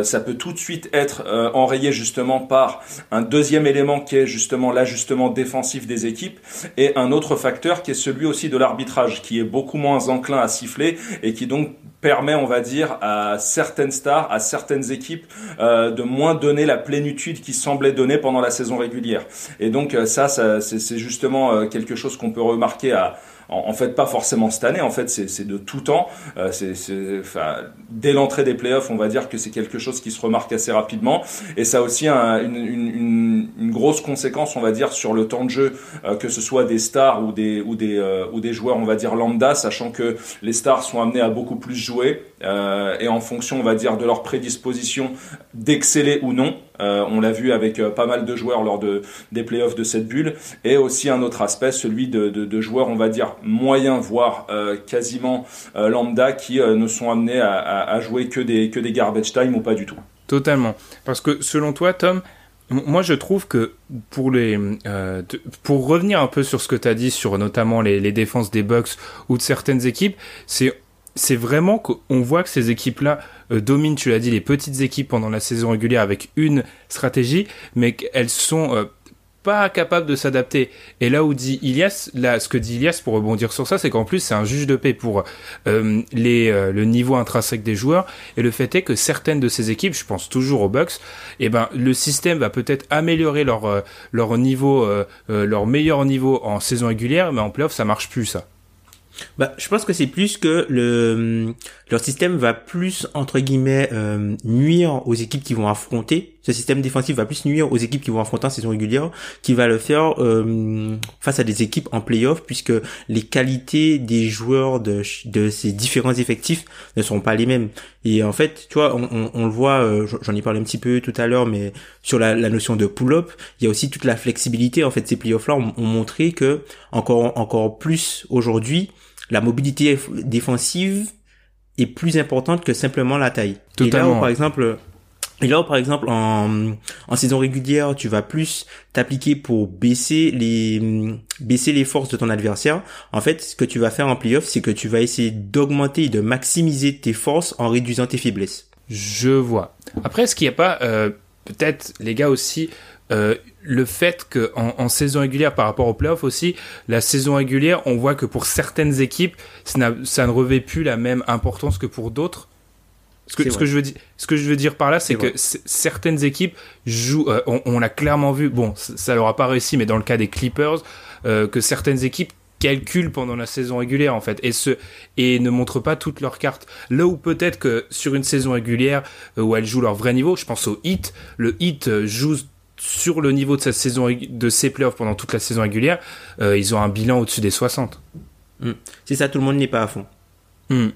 ça 0.03 0.19
peut 0.19 0.35
tout 0.35 0.53
de 0.53 0.57
suite 0.57 0.89
être 0.93 1.23
enrayé 1.53 1.91
justement 1.91 2.39
par 2.39 2.81
un 3.11 3.21
deuxième 3.21 3.65
élément 3.65 4.01
qui 4.01 4.17
est 4.17 4.27
justement 4.27 4.71
l'ajustement 4.71 5.29
défensif 5.29 5.87
des 5.87 6.05
équipes 6.05 6.39
et 6.77 6.95
un 6.95 7.11
autre 7.11 7.35
facteur 7.35 7.81
qui 7.81 7.91
est 7.91 7.95
celui 7.95 8.25
aussi 8.25 8.49
de 8.49 8.57
l'arbitrage 8.57 9.21
qui 9.21 9.39
est 9.39 9.43
beaucoup 9.43 9.77
moins 9.77 10.09
enclin 10.09 10.39
à 10.39 10.47
siffler 10.47 10.97
et 11.23 11.33
qui 11.33 11.47
donc 11.47 11.71
permet, 12.03 12.35
on 12.35 12.45
va 12.45 12.59
dire, 12.59 12.97
à 13.01 13.39
certaines 13.39 13.91
stars, 13.91 14.29
à 14.29 14.39
certaines 14.39 14.91
équipes, 14.91 15.25
euh, 15.63 15.91
de 15.91 16.03
moins 16.03 16.35
donner 16.35 16.65
la 16.65 16.77
plénitude 16.77 17.39
qui 17.39 17.53
semblait 17.53 17.93
donner 17.93 18.17
pendant 18.17 18.41
la 18.41 18.51
saison 18.51 18.77
régulière. 18.77 19.25
Et 19.61 19.69
donc 19.69 19.93
euh, 19.93 20.05
ça, 20.05 20.27
ça 20.27 20.59
c'est 20.59 20.97
justement 20.97 21.53
euh, 21.53 21.67
quelque 21.67 21.95
chose 21.95 22.17
qu'on 22.17 22.31
peut 22.31 22.41
remarquer 22.41 22.91
à, 22.91 23.17
en, 23.49 23.73
fait 23.73 23.95
pas 23.95 24.05
forcément 24.05 24.49
cette 24.49 24.63
année, 24.63 24.81
en 24.81 24.89
fait 24.89 25.09
c'est 25.09 25.47
de 25.47 25.57
tout 25.57 25.81
temps. 25.81 26.07
Euh, 26.37 26.51
c'est 26.51 26.73
enfin, 27.19 27.55
dès 27.89 28.13
l'entrée 28.13 28.43
des 28.43 28.53
playoffs, 28.53 28.89
on 28.89 28.95
va 28.95 29.07
dire 29.07 29.29
que 29.29 29.37
c'est 29.37 29.49
quelque 29.49 29.79
chose 29.79 30.01
qui 30.01 30.11
se 30.11 30.21
remarque 30.21 30.51
assez 30.51 30.71
rapidement, 30.71 31.23
et 31.57 31.63
ça 31.63 31.79
a 31.79 31.81
aussi 31.81 32.07
un, 32.07 32.43
une, 32.43 32.55
une, 32.55 33.49
une, 33.59 33.71
grosse 33.71 34.01
conséquence, 34.01 34.55
on 34.55 34.61
va 34.61 34.71
dire, 34.71 34.91
sur 34.91 35.13
le 35.13 35.27
temps 35.27 35.45
de 35.45 35.49
jeu, 35.49 35.73
euh, 36.05 36.15
que 36.15 36.29
ce 36.29 36.41
soit 36.41 36.63
des 36.63 36.79
stars 36.79 37.23
ou 37.23 37.31
des 37.31 37.61
ou 37.61 37.75
des 37.75 37.97
euh, 37.97 38.25
ou 38.31 38.39
des 38.39 38.53
joueurs, 38.53 38.77
on 38.77 38.85
va 38.85 38.95
dire 38.95 39.15
lambda, 39.15 39.55
sachant 39.55 39.91
que 39.91 40.17
les 40.41 40.53
stars 40.53 40.83
sont 40.83 41.01
amenés 41.01 41.21
à 41.21 41.29
beaucoup 41.29 41.55
plus 41.55 41.75
jouer 41.75 42.23
et 42.99 43.07
en 43.07 43.21
fonction, 43.21 43.61
on 43.61 43.63
va 43.63 43.73
dire, 43.73 43.95
de 43.95 44.05
leur 44.05 44.21
prédisposition 44.21 45.11
d'exceller 45.53 46.19
ou 46.23 46.33
non. 46.33 46.57
Euh, 46.79 47.05
on 47.07 47.21
l'a 47.21 47.31
vu 47.31 47.51
avec 47.51 47.79
euh, 47.79 47.89
pas 47.89 48.05
mal 48.05 48.25
de 48.25 48.35
joueurs 48.35 48.63
lors 48.63 48.79
de, 48.79 49.01
des 49.31 49.43
playoffs 49.43 49.75
de 49.75 49.83
cette 49.83 50.07
bulle. 50.07 50.35
Et 50.63 50.77
aussi 50.77 51.09
un 51.09 51.21
autre 51.21 51.41
aspect, 51.41 51.71
celui 51.71 52.07
de, 52.07 52.29
de, 52.29 52.61
joueurs, 52.61 52.89
on 52.89 52.95
va 52.95 53.09
dire, 53.09 53.35
moyens, 53.43 54.03
voire 54.03 54.47
euh, 54.49 54.77
quasiment 54.77 55.45
lambda, 55.75 56.31
qui 56.31 56.59
ne 56.59 56.87
sont 56.87 57.11
amenés 57.11 57.41
à, 57.41 57.99
jouer 57.99 58.29
que 58.29 58.39
des, 58.39 58.69
que 58.69 58.79
des 58.79 58.91
garbage 58.91 59.33
time 59.33 59.55
ou 59.55 59.61
pas 59.61 59.75
du 59.75 59.85
tout. 59.85 59.97
Totalement. 60.27 60.75
Parce 61.05 61.21
que 61.21 61.41
selon 61.41 61.73
toi, 61.73 61.93
Tom, 61.93 62.21
moi, 62.69 63.01
je 63.01 63.13
trouve 63.13 63.47
que 63.47 63.73
pour 64.09 64.31
les, 64.31 64.57
pour 65.63 65.87
revenir 65.87 66.21
un 66.21 66.27
peu 66.27 66.43
sur 66.43 66.61
ce 66.61 66.67
que 66.67 66.75
tu 66.75 66.87
as 66.87 66.93
dit 66.93 67.11
sur 67.11 67.37
notamment 67.37 67.81
les, 67.81 67.99
les, 67.99 68.11
défenses 68.11 68.49
des 68.51 68.63
Bucks 68.63 68.97
ou 69.29 69.37
de 69.37 69.41
certaines 69.41 69.85
équipes, 69.85 70.17
c'est 70.47 70.73
c'est 71.15 71.35
vraiment 71.35 71.77
qu'on 71.77 72.21
voit 72.21 72.43
que 72.43 72.49
ces 72.49 72.71
équipes-là 72.71 73.19
euh, 73.51 73.61
dominent, 73.61 73.95
tu 73.95 74.09
l'as 74.09 74.19
dit, 74.19 74.31
les 74.31 74.41
petites 74.41 74.81
équipes 74.81 75.09
pendant 75.09 75.29
la 75.29 75.39
saison 75.39 75.71
régulière 75.71 76.01
avec 76.01 76.29
une 76.35 76.63
stratégie, 76.89 77.47
mais 77.75 77.93
qu'elles 77.93 78.29
sont 78.29 78.75
euh, 78.75 78.85
pas 79.43 79.69
capables 79.69 80.05
de 80.05 80.15
s'adapter. 80.15 80.71
Et 81.01 81.09
là 81.09 81.23
où 81.23 81.33
dit 81.33 81.59
Ilias, 81.61 82.09
là, 82.13 82.39
ce 82.39 82.47
que 82.47 82.57
dit 82.57 82.77
Ilias 82.77 83.01
pour 83.03 83.13
rebondir 83.13 83.51
sur 83.51 83.67
ça, 83.67 83.77
c'est 83.77 83.89
qu'en 83.89 84.05
plus 84.05 84.19
c'est 84.21 84.33
un 84.33 84.45
juge 84.45 84.65
de 84.65 84.77
paix 84.77 84.93
pour 84.93 85.23
euh, 85.67 86.01
les, 86.13 86.49
le 86.71 86.85
niveau 86.85 87.15
intrinsèque 87.15 87.61
des 87.61 87.75
joueurs. 87.75 88.07
Et 88.37 88.41
le 88.41 88.51
fait 88.51 88.73
est 88.73 88.83
que 88.83 88.95
certaines 88.95 89.41
de 89.41 89.49
ces 89.49 89.69
équipes, 89.69 89.93
je 89.93 90.05
pense 90.05 90.29
toujours 90.29 90.61
aux 90.61 90.69
Bucks, 90.69 90.93
eh 91.39 91.49
ben 91.49 91.67
le 91.75 91.93
système 91.93 92.37
va 92.37 92.49
peut-être 92.49 92.85
améliorer 92.89 93.43
leur 93.43 93.83
leur 94.13 94.37
niveau, 94.37 94.87
leur 95.27 95.67
meilleur 95.67 96.05
niveau 96.05 96.39
en 96.43 96.61
saison 96.61 96.87
régulière, 96.87 97.33
mais 97.33 97.41
en 97.41 97.49
playoff 97.49 97.73
ça 97.73 97.83
marche 97.83 98.09
plus 98.09 98.25
ça. 98.25 98.47
Bah, 99.37 99.53
je 99.57 99.67
pense 99.67 99.85
que 99.85 99.93
c'est 99.93 100.07
plus 100.07 100.37
que 100.37 100.65
le 100.69 101.53
leur 101.89 101.99
système 101.99 102.37
va 102.37 102.53
plus 102.53 103.07
entre 103.13 103.39
guillemets 103.39 103.89
euh, 103.91 104.35
nuire 104.43 105.07
aux 105.07 105.13
équipes 105.13 105.43
qui 105.43 105.53
vont 105.53 105.67
affronter. 105.67 106.32
Ce 106.43 106.51
système 106.53 106.81
défensif 106.81 107.15
va 107.15 107.25
plus 107.25 107.45
nuire 107.45 107.71
aux 107.71 107.77
équipes 107.77 108.01
qui 108.01 108.11
vont 108.11 108.19
affronter 108.19 108.47
en 108.47 108.49
saison 108.49 108.69
régulière, 108.69 109.09
qui 109.41 109.53
va 109.53 109.67
le 109.67 109.77
faire 109.77 110.21
euh, 110.21 110.95
face 111.19 111.39
à 111.39 111.43
des 111.43 111.63
équipes 111.63 111.89
en 111.91 112.01
playoff, 112.01 112.43
puisque 112.43 112.73
les 113.09 113.21
qualités 113.21 113.97
des 113.97 114.29
joueurs 114.29 114.79
de 114.79 115.01
de 115.25 115.49
ces 115.49 115.71
différents 115.71 116.13
effectifs 116.13 116.65
ne 116.95 117.01
sont 117.01 117.19
pas 117.19 117.35
les 117.35 117.45
mêmes. 117.45 117.69
Et 118.05 118.21
en 118.23 118.33
fait, 118.33 118.67
tu 118.69 118.75
vois, 118.75 118.95
on, 118.95 119.31
on, 119.33 119.45
le 119.45 119.51
voit, 119.51 119.81
euh, 119.81 120.07
j'en 120.21 120.35
ai 120.35 120.41
parlé 120.41 120.59
un 120.59 120.63
petit 120.63 120.77
peu 120.77 120.99
tout 121.01 121.13
à 121.15 121.25
l'heure, 121.25 121.45
mais 121.45 121.71
sur 122.01 122.19
la, 122.19 122.35
la 122.35 122.49
notion 122.49 122.75
de 122.75 122.85
pull-up, 122.85 123.31
il 123.59 123.63
y 123.63 123.67
a 123.67 123.69
aussi 123.69 123.89
toute 123.89 124.03
la 124.03 124.17
flexibilité. 124.17 124.83
En 124.83 124.91
fait, 124.91 125.07
ces 125.07 125.15
playoffs-là 125.15 125.55
ont, 125.55 125.73
ont 125.77 125.85
montré 125.85 126.33
que 126.33 126.61
encore 126.91 127.37
encore 127.37 127.79
plus 127.79 128.27
aujourd'hui 128.29 128.91
la 129.29 129.41
mobilité 129.41 129.97
défensive 130.23 131.09
est 131.77 131.87
plus 131.87 132.17
importante 132.17 132.63
que 132.63 132.73
simplement 132.73 133.17
la 133.17 133.31
taille. 133.31 133.57
Totalement. 133.75 134.11
Et 134.11 134.13
là, 134.13 134.19
par 134.19 134.29
exemple, 134.29 134.77
et 135.41 135.47
là, 135.47 135.63
par 135.63 135.75
exemple, 135.75 136.07
en, 136.09 136.75
en 137.07 137.15
saison 137.15 137.39
régulière, 137.39 137.95
tu 137.95 138.07
vas 138.07 138.21
plus 138.21 138.65
t'appliquer 138.93 139.35
pour 139.35 139.67
baisser 139.67 140.31
les 140.31 141.19
baisser 141.39 141.73
les 141.73 141.85
forces 141.85 142.09
de 142.09 142.17
ton 142.17 142.29
adversaire. 142.29 142.81
En 143.11 143.19
fait, 143.19 143.41
ce 143.41 143.55
que 143.55 143.65
tu 143.65 143.79
vas 143.79 143.89
faire 143.89 144.07
en 144.07 144.15
playoff, 144.15 144.45
c'est 144.45 144.61
que 144.61 144.71
tu 144.71 144.87
vas 144.87 145.01
essayer 145.01 145.31
d'augmenter 145.31 146.03
et 146.05 146.09
de 146.09 146.21
maximiser 146.21 146.97
tes 146.97 147.13
forces 147.13 147.55
en 147.57 147.69
réduisant 147.69 148.07
tes 148.07 148.17
faiblesses. 148.17 148.69
Je 148.89 149.31
vois. 149.31 149.75
Après, 150.03 150.23
est-ce 150.23 150.35
qu'il 150.35 150.45
n'y 150.45 150.53
a 150.53 150.57
pas 150.57 150.79
euh, 150.81 151.09
peut-être 151.45 151.93
les 151.99 152.15
gars 152.15 152.29
aussi 152.29 152.69
euh, 153.11 153.35
le 153.61 153.85
fait 153.85 154.25
que 154.29 154.51
en, 154.55 154.89
saison 154.89 155.21
régulière 155.21 155.53
par 155.55 155.65
rapport 155.65 155.87
aux 155.87 155.93
playoffs 155.93 156.23
aussi, 156.23 156.55
la 156.87 156.99
saison 156.99 157.35
régulière, 157.35 157.81
on 157.85 157.95
voit 157.95 158.15
que 158.15 158.25
pour 158.25 158.45
certaines 158.45 159.01
équipes, 159.01 159.35
ça, 159.65 159.77
ne 159.77 160.31
revêt 160.31 160.59
plus 160.59 160.83
la 160.83 160.97
même 160.97 161.23
importance 161.27 161.77
que 161.77 161.85
pour 161.85 162.11
d'autres. 162.11 162.49
Ce 163.27 163.35
que, 163.37 163.49
ce 163.49 163.57
que, 163.57 163.65
je 163.65 163.75
veux 163.75 163.81
dire, 163.81 163.93
ce 164.17 164.27
que 164.27 164.35
je 164.35 164.49
veux 164.49 164.57
dire 164.57 164.75
par 164.75 164.91
là, 164.91 164.99
c'est 164.99 165.15
que 165.15 165.31
certaines 165.35 166.23
équipes 166.23 166.57
jouent, 166.85 167.29
euh, 167.29 167.41
on, 167.45 167.79
l'a 167.79 167.89
clairement 167.89 168.33
vu, 168.33 168.49
bon, 168.49 168.73
ça 168.75 169.15
leur 169.15 169.27
a 169.27 169.35
pas 169.35 169.47
réussi, 169.47 169.77
mais 169.77 169.85
dans 169.85 169.95
le 169.95 170.03
cas 170.03 170.17
des 170.17 170.27
Clippers, 170.27 170.83
euh, 171.25 171.47
que 171.47 171.61
certaines 171.61 172.03
équipes 172.03 172.33
calculent 172.59 173.11
pendant 173.11 173.35
la 173.35 173.45
saison 173.45 173.77
régulière 173.77 174.15
en 174.15 174.21
fait 174.21 174.41
et 175.17 175.39
ne 175.39 175.49
montrent 175.49 175.81
pas 175.81 175.97
toutes 175.97 176.21
leurs 176.21 176.37
cartes 176.37 176.65
là 176.89 177.05
où 177.05 177.17
peut-être 177.17 177.59
que 177.59 177.85
sur 177.89 178.15
une 178.15 178.23
saison 178.23 178.53
régulière 178.53 179.03
où 179.35 179.57
elles 179.57 179.65
jouent 179.65 179.81
leur 179.81 179.95
vrai 179.95 180.13
niveau 180.13 180.37
je 180.37 180.45
pense 180.45 180.65
au 180.69 180.79
hit 180.85 181.13
le 181.35 181.57
hit 181.59 182.05
joue 182.05 182.37
sur 182.77 183.21
le 183.21 183.31
niveau 183.31 183.55
de 183.55 183.61
cette 183.61 183.75
saison 183.75 184.09
de 184.09 184.49
ces 184.49 184.69
playoffs 184.69 184.95
pendant 184.95 185.15
toute 185.15 185.33
la 185.33 185.39
saison 185.39 185.61
régulière, 185.61 185.99
euh, 186.41 186.57
ils 186.57 186.75
ont 186.75 186.81
un 186.81 186.89
bilan 186.89 187.19
au-dessus 187.19 187.41
des 187.41 187.51
60. 187.51 188.01
Mm. 188.59 188.71
C'est 189.05 189.15
ça, 189.15 189.29
tout 189.29 189.39
le 189.39 189.45
monde 189.45 189.57
n'est 189.57 189.67
pas 189.67 189.83
à 189.83 189.87
fond. 189.87 190.05
Mm. 190.69 190.89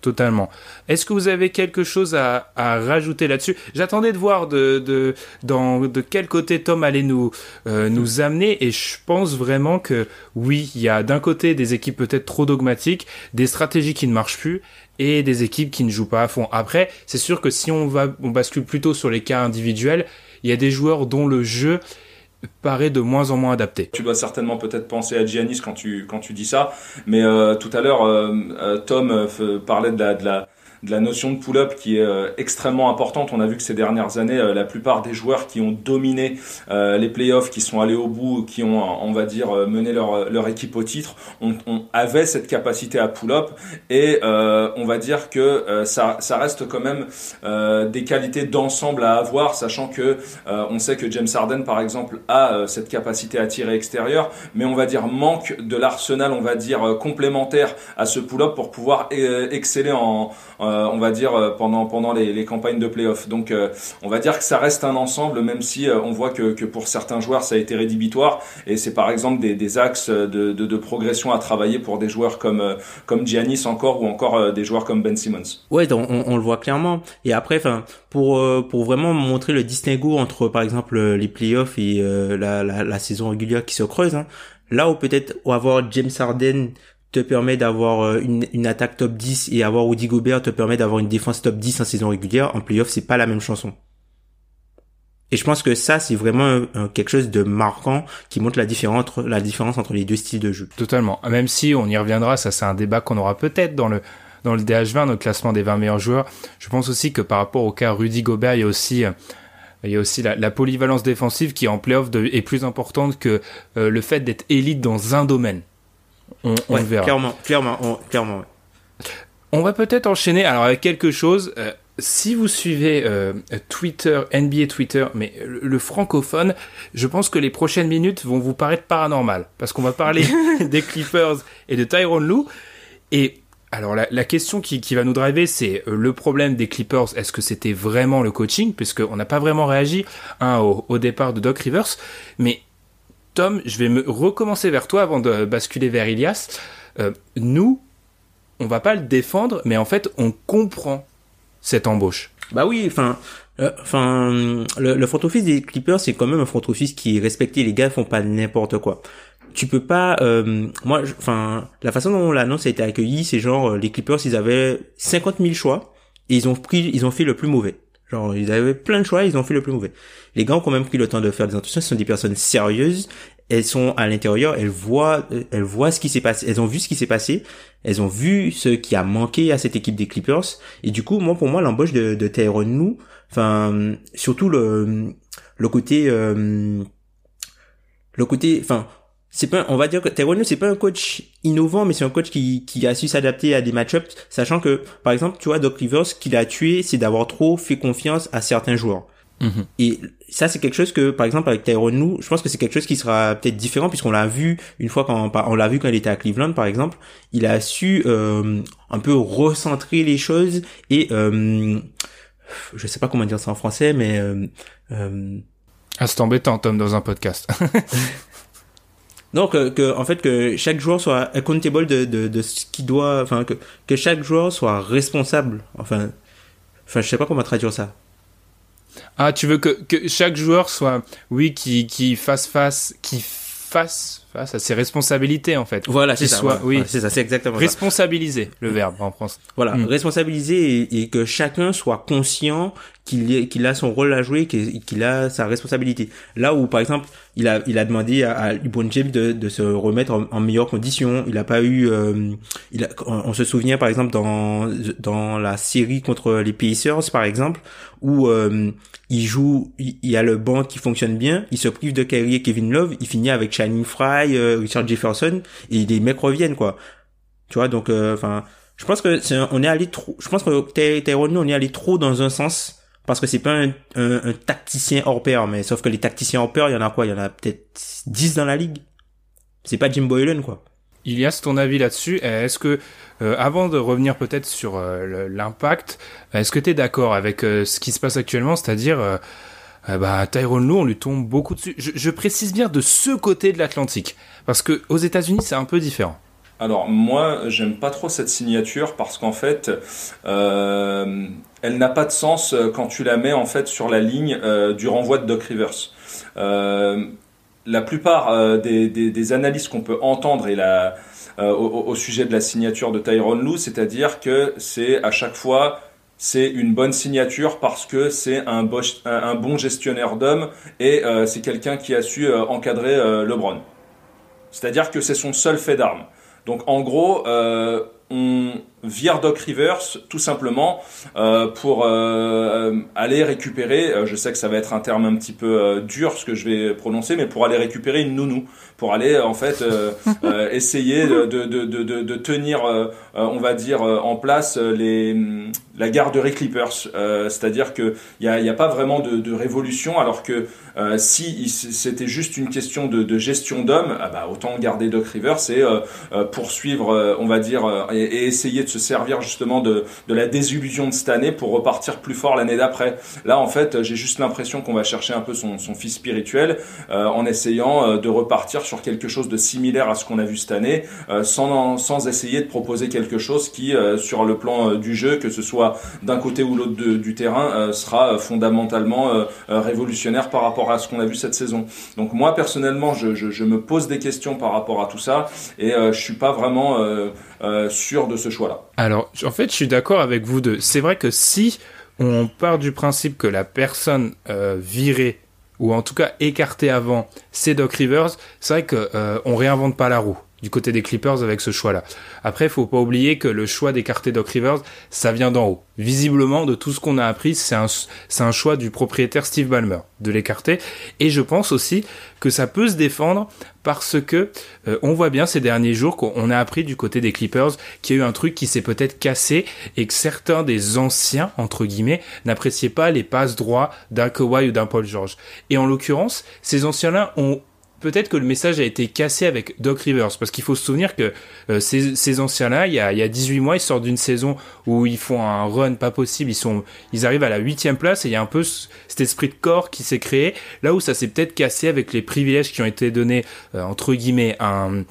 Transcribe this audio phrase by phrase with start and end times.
[0.00, 0.48] Totalement.
[0.86, 3.56] Est-ce que vous avez quelque chose à, rajouter là-dessus?
[3.74, 7.32] J'attendais de voir de, de, dans, de quel côté Tom allait nous,
[7.66, 11.74] euh, nous amener et je pense vraiment que oui, il y a d'un côté des
[11.74, 14.62] équipes peut-être trop dogmatiques, des stratégies qui ne marchent plus
[15.00, 16.48] et des équipes qui ne jouent pas à fond.
[16.52, 20.06] Après, c'est sûr que si on va on bascule plutôt sur les cas individuels,
[20.44, 21.80] il y a des joueurs dont le jeu
[22.62, 23.90] paraît de moins en moins adapté.
[23.92, 26.72] Tu dois certainement peut-être penser à Giannis quand tu quand tu dis ça,
[27.06, 29.26] mais euh, tout à l'heure euh, euh, Tom
[29.66, 30.48] parlait de la, de la
[30.82, 33.30] de la notion de pull-up qui est euh, extrêmement importante.
[33.32, 36.38] On a vu que ces dernières années, euh, la plupart des joueurs qui ont dominé
[36.70, 40.30] euh, les playoffs, qui sont allés au bout, qui ont, on va dire, mené leur,
[40.30, 43.50] leur équipe au titre, on, on avait cette capacité à pull-up
[43.90, 47.06] et on va dire que ça, ça reste quand même
[47.90, 52.66] des qualités d'ensemble à avoir, sachant que on sait que James Harden, par exemple, a
[52.66, 56.98] cette capacité à tirer extérieur, mais on va dire manque de l'arsenal, on va dire,
[57.00, 60.30] complémentaire à ce pull-up pour pouvoir exceller en
[60.67, 63.28] euh, on va dire euh, pendant pendant les, campagnes de playoffs.
[63.28, 63.68] Donc euh,
[64.02, 66.88] on va dire que ça reste un ensemble, même si on voit que, que pour
[66.88, 70.52] certains joueurs ça a été rédhibitoire et c'est par exemple des, des axes de, de,
[70.52, 74.84] de, progression à travailler pour des joueurs comme comme Giannis encore ou encore des joueurs
[74.84, 75.42] comme Ben Simmons.
[75.70, 77.02] Ouais, on, on le voit clairement.
[77.24, 82.02] Et après, enfin pour pour vraiment montrer le distinguo entre par exemple les playoffs et
[82.02, 84.14] la, la, la, saison régulière qui se creuse.
[84.14, 84.26] Hein,
[84.70, 86.70] là où peut-être avoir James Harden
[87.12, 90.76] te permet d'avoir euh, une, une, attaque top 10 et avoir Woody Gobert te permet
[90.76, 93.72] d'avoir une défense top 10 en saison régulière, en playoff, c'est pas la même chanson.
[95.30, 96.62] Et je pense que ça, c'est vraiment
[96.94, 100.40] quelque chose de marquant qui montre la différence, entre, la différence entre les deux styles
[100.40, 100.70] de jeu.
[100.76, 101.20] Totalement.
[101.28, 104.00] Même si on y reviendra, ça c'est un débat qu'on aura peut-être dans le
[104.44, 106.24] dans le DH20, notre classement des 20 meilleurs joueurs.
[106.58, 109.04] Je pense aussi que par rapport au cas Rudy Gobert, il y a aussi
[109.84, 113.40] il y a aussi la, la polyvalence défensive qui en playoff est plus importante que
[113.76, 115.62] euh, le fait d'être élite dans un domaine.
[116.44, 117.04] On, verra.
[117.04, 118.42] Clairement, clairement, on, clairement.
[119.52, 121.52] On va peut-être enchaîner alors avec quelque chose.
[121.58, 123.32] Euh, si vous suivez euh,
[123.68, 126.54] Twitter, NBA Twitter, mais le, francophone,
[126.94, 130.24] je pense que les prochaines minutes vont vous paraître paranormales parce qu'on va parler
[130.60, 132.44] des Clippers et de Tyron Lue.
[133.10, 133.40] Et
[133.72, 137.16] alors la, la question qui, qui, va nous driver, c'est euh, le problème des Clippers.
[137.16, 140.04] Est-ce que c'était vraiment le coaching, puisqu'on n'a pas vraiment réagi
[140.40, 141.96] hein, au, au, départ de Doc Rivers,
[142.38, 142.62] mais
[143.38, 146.58] Tom, je vais me recommencer vers toi avant de basculer vers Ilias.
[146.98, 147.80] Euh, nous,
[148.58, 151.06] on va pas le défendre, mais en fait, on comprend
[151.60, 152.32] cette embauche.
[152.50, 153.16] Bah oui, enfin,
[153.60, 157.20] euh, enfin, le, front office des Clippers, c'est quand même un front office qui est
[157.20, 157.62] respecté.
[157.62, 159.02] Les gars font pas n'importe quoi.
[159.54, 163.76] Tu peux pas, euh, moi, enfin, la façon dont l'annonce a été accueillie, c'est genre
[163.76, 165.94] les Clippers, ils avaient 50 000 choix
[166.28, 167.76] et ils ont pris, ils ont fait le plus mauvais.
[168.10, 169.92] Genre, ils avaient plein de choix, ils ont fait le plus mauvais.
[170.34, 172.04] Les gars ont quand même pris le temps de faire des entretiens, ce sont des
[172.04, 173.08] personnes sérieuses,
[173.50, 176.78] elles sont à l'intérieur, elles voient, elles voient ce qui s'est passé, elles ont vu
[176.78, 177.42] ce qui s'est passé,
[177.84, 180.44] elles ont vu ce qui a manqué à cette équipe des Clippers,
[180.82, 182.96] et du coup, moi, pour moi, l'embauche de, de Tyrone
[183.30, 185.14] enfin, surtout le,
[185.56, 186.82] le côté, euh,
[188.14, 188.86] le côté, enfin,
[189.30, 192.10] c'est pas, on va dire que Tyrone c'est pas un coach innovant, mais c'est un
[192.10, 195.58] coach qui, qui a su s'adapter à des match-ups, sachant que, par exemple, tu vois,
[195.58, 199.06] Doc Rivers, ce qu'il a tué, c'est d'avoir trop fait confiance à certains joueurs.
[199.40, 199.66] Mhm.
[199.78, 202.58] Et ça, c'est quelque chose que, par exemple, avec Tyrone Lue, je pense que c'est
[202.58, 205.78] quelque chose qui sera peut-être différent puisqu'on l'a vu une fois quand on l'a vu
[205.78, 206.98] quand il était à Cleveland, par exemple,
[207.32, 211.80] il a su euh, un peu recentrer les choses et euh,
[212.74, 214.46] je sais pas comment dire ça en français, mais euh,
[214.90, 215.38] euh
[216.00, 217.48] ah, c'est embêtant, Tom, dans un podcast.
[219.34, 223.22] Donc que, en fait que chaque joueur soit accountable de, de, de ce qu'il doit,
[223.22, 223.54] enfin que,
[223.86, 225.62] que chaque joueur soit responsable.
[225.76, 226.10] Enfin,
[226.86, 227.94] enfin je sais pas comment traduire ça.
[229.18, 234.26] Ah, tu veux que, que chaque joueur soit, oui, qui, qui fasse face, qui fasse
[234.38, 235.84] face à ses responsabilités en fait.
[235.88, 236.60] Voilà, c'est ça.
[236.62, 239.40] oui, c'est ça, c'est exactement Responsabiliser, le verbe en France.
[239.56, 239.86] Voilà, hmm.
[239.86, 245.30] responsabiliser et, que chacun soit conscient qu'il qu'il a son rôle à jouer, qu'il a
[245.30, 246.10] sa responsabilité.
[246.36, 248.52] Là où par exemple, il a il a demandé à, à
[248.90, 251.24] James de, de se remettre en, en meilleures conditions.
[251.26, 252.32] Il a pas eu, euh,
[252.72, 254.68] il a, on, se souvient par exemple dans
[254.98, 257.60] dans la série contre les Pacers par exemple
[258.00, 258.70] où euh,
[259.10, 262.34] il joue, il, y a le banc qui fonctionne bien, il se prive de Kyrie
[262.34, 266.56] et Kevin Love, il finit avec Shining Fry, euh, Richard Jefferson, et les mecs reviennent,
[266.56, 266.76] quoi.
[267.48, 268.44] Tu vois, donc, euh, enfin,
[268.76, 271.70] je pense que c'est on est allé trop, je pense que Tyrone, on est allé
[271.70, 273.62] trop dans un sens, parce que c'est pas
[273.94, 276.90] un, tacticien hors pair, mais sauf que les tacticiens hors pair, il y en a
[276.90, 277.06] quoi?
[277.06, 278.78] Il y en a peut-être 10 dans la ligue.
[279.64, 280.64] C'est pas Jim Boylan, quoi.
[281.04, 282.80] Ilias, ton avis là-dessus Est-ce que,
[283.22, 285.98] euh, avant de revenir peut-être sur l'impact,
[286.34, 289.18] est-ce que tu es d'accord avec ce qui se passe actuellement, c'est-à-dire
[289.96, 291.74] bah Tyrone Lou, on lui tombe beaucoup dessus.
[291.78, 295.80] Je, précise bien de ce côté de l'Atlantique, parce que aux États-Unis, c'est un peu
[295.80, 296.18] différent.
[296.60, 299.70] Alors moi, j'aime pas trop cette signature parce qu'en fait,
[300.26, 301.26] euh,
[301.62, 304.38] elle n'a pas de sens euh, quand tu la mets en fait sur la ligne
[304.42, 305.92] euh, du renvoi de Doc Rivers.
[307.66, 310.94] La plupart des, analyses qu'on peut entendre et la,
[311.38, 315.80] au, au, sujet de la signature de Tyrone Lou, c'est-à-dire que c'est à chaque fois
[316.18, 321.94] c'est une bonne signature parce que c'est un, bon gestionnaire d'hommes et c'est quelqu'un qui
[321.94, 323.60] a su encadrer LeBron.
[324.50, 326.04] C'est-à-dire que c'est son seul fait d'arme.
[326.48, 328.52] Donc en gros, euh, on
[328.84, 330.80] vire Doc Rivers tout simplement
[331.16, 335.16] euh, pour euh, aller récupérer, euh, je sais que ça va être un terme un
[335.16, 338.44] petit peu dur ce que je vais prononcer, mais pour aller récupérer une nounou,
[338.76, 339.64] pour aller en fait
[340.52, 342.62] essayer de, de, de, tenir,
[343.14, 345.16] on va dire, en place les,
[345.76, 346.72] la garderie Clippers.
[346.72, 350.46] C'est-à-dire qu'il n'y a, y a pas vraiment de, révolution, alors que
[350.96, 355.38] si c'était juste une question de, de gestion d'hommes, ah bah, autant garder Doc Rivers
[355.50, 355.62] et
[356.32, 360.86] poursuivre, on va dire, et, et essayer de se servir justement de, de la désillusion
[360.88, 362.98] de cette année pour repartir plus fort l'année d'après.
[363.24, 366.58] Là, en fait, j'ai juste l'impression qu'on va chercher un peu son, son fils spirituel
[366.90, 370.24] euh, en essayant euh, de repartir sur quelque chose de similaire à ce qu'on a
[370.24, 374.74] vu cette année, euh, sans, sans essayer de proposer quelque chose qui, sur le plan
[374.74, 379.10] du jeu, que ce soit d'un côté ou l'autre du terrain, sera fondamentalement
[379.48, 381.66] révolutionnaire par rapport à ce qu'on a vu cette saison.
[381.96, 385.26] Donc moi, personnellement, je, je, je, me pose des questions par rapport à tout ça
[385.58, 386.78] et je suis pas vraiment
[387.68, 388.57] sûr de ce choix-là.
[388.76, 390.60] Alors, en fait, je suis d'accord avec vous deux.
[390.60, 391.58] C'est vrai que si
[391.98, 395.20] on part du principe que la personne euh, virée
[395.58, 398.10] ou en tout cas écartée avant, c'est Doc Rivers,
[398.40, 401.50] c'est vrai que euh, on réinvente pas la roue du côté des Clippers avec ce
[401.50, 401.84] choix-là.
[402.22, 405.64] Après, faut pas oublier que le choix d'écarter Doc Rivers, ça vient d'en haut.
[405.78, 407.66] Visiblement, de tout ce qu'on a appris, c'est un,
[408.20, 410.58] un choix du propriétaire Steve Ballmer de l'écarter.
[411.00, 411.84] Et je pense aussi
[412.20, 413.28] que ça peut se défendre
[413.62, 414.30] parce que
[414.66, 417.52] euh, on voit bien ces derniers jours qu'on a appris du côté des Clippers
[417.82, 419.44] qu'il y a eu un truc qui s'est peut-être cassé
[419.76, 424.52] et que certains des anciens entre guillemets n'appréciaient pas les passes droits d'un Kawhi ou
[424.52, 425.16] d'un Paul George.
[425.50, 427.40] Et en l'occurrence, ces anciens-là ont
[427.80, 430.96] peut-être que le message a été cassé avec Doc Rivers parce qu'il faut se souvenir
[430.96, 431.12] que
[431.50, 433.96] euh, ces, ces anciens-là, il y a, il y a 18 mois, ils sortent d'une
[433.96, 434.36] saison
[434.66, 438.04] où ils font un run pas possible, ils sont, ils arrivent à la huitième place
[438.04, 440.80] et il y a un peu cet esprit de corps qui s'est créé là où
[440.80, 444.64] ça s'est peut-être cassé avec les privilèges qui ont été donnés euh, entre guillemets à
[444.64, 444.84] un,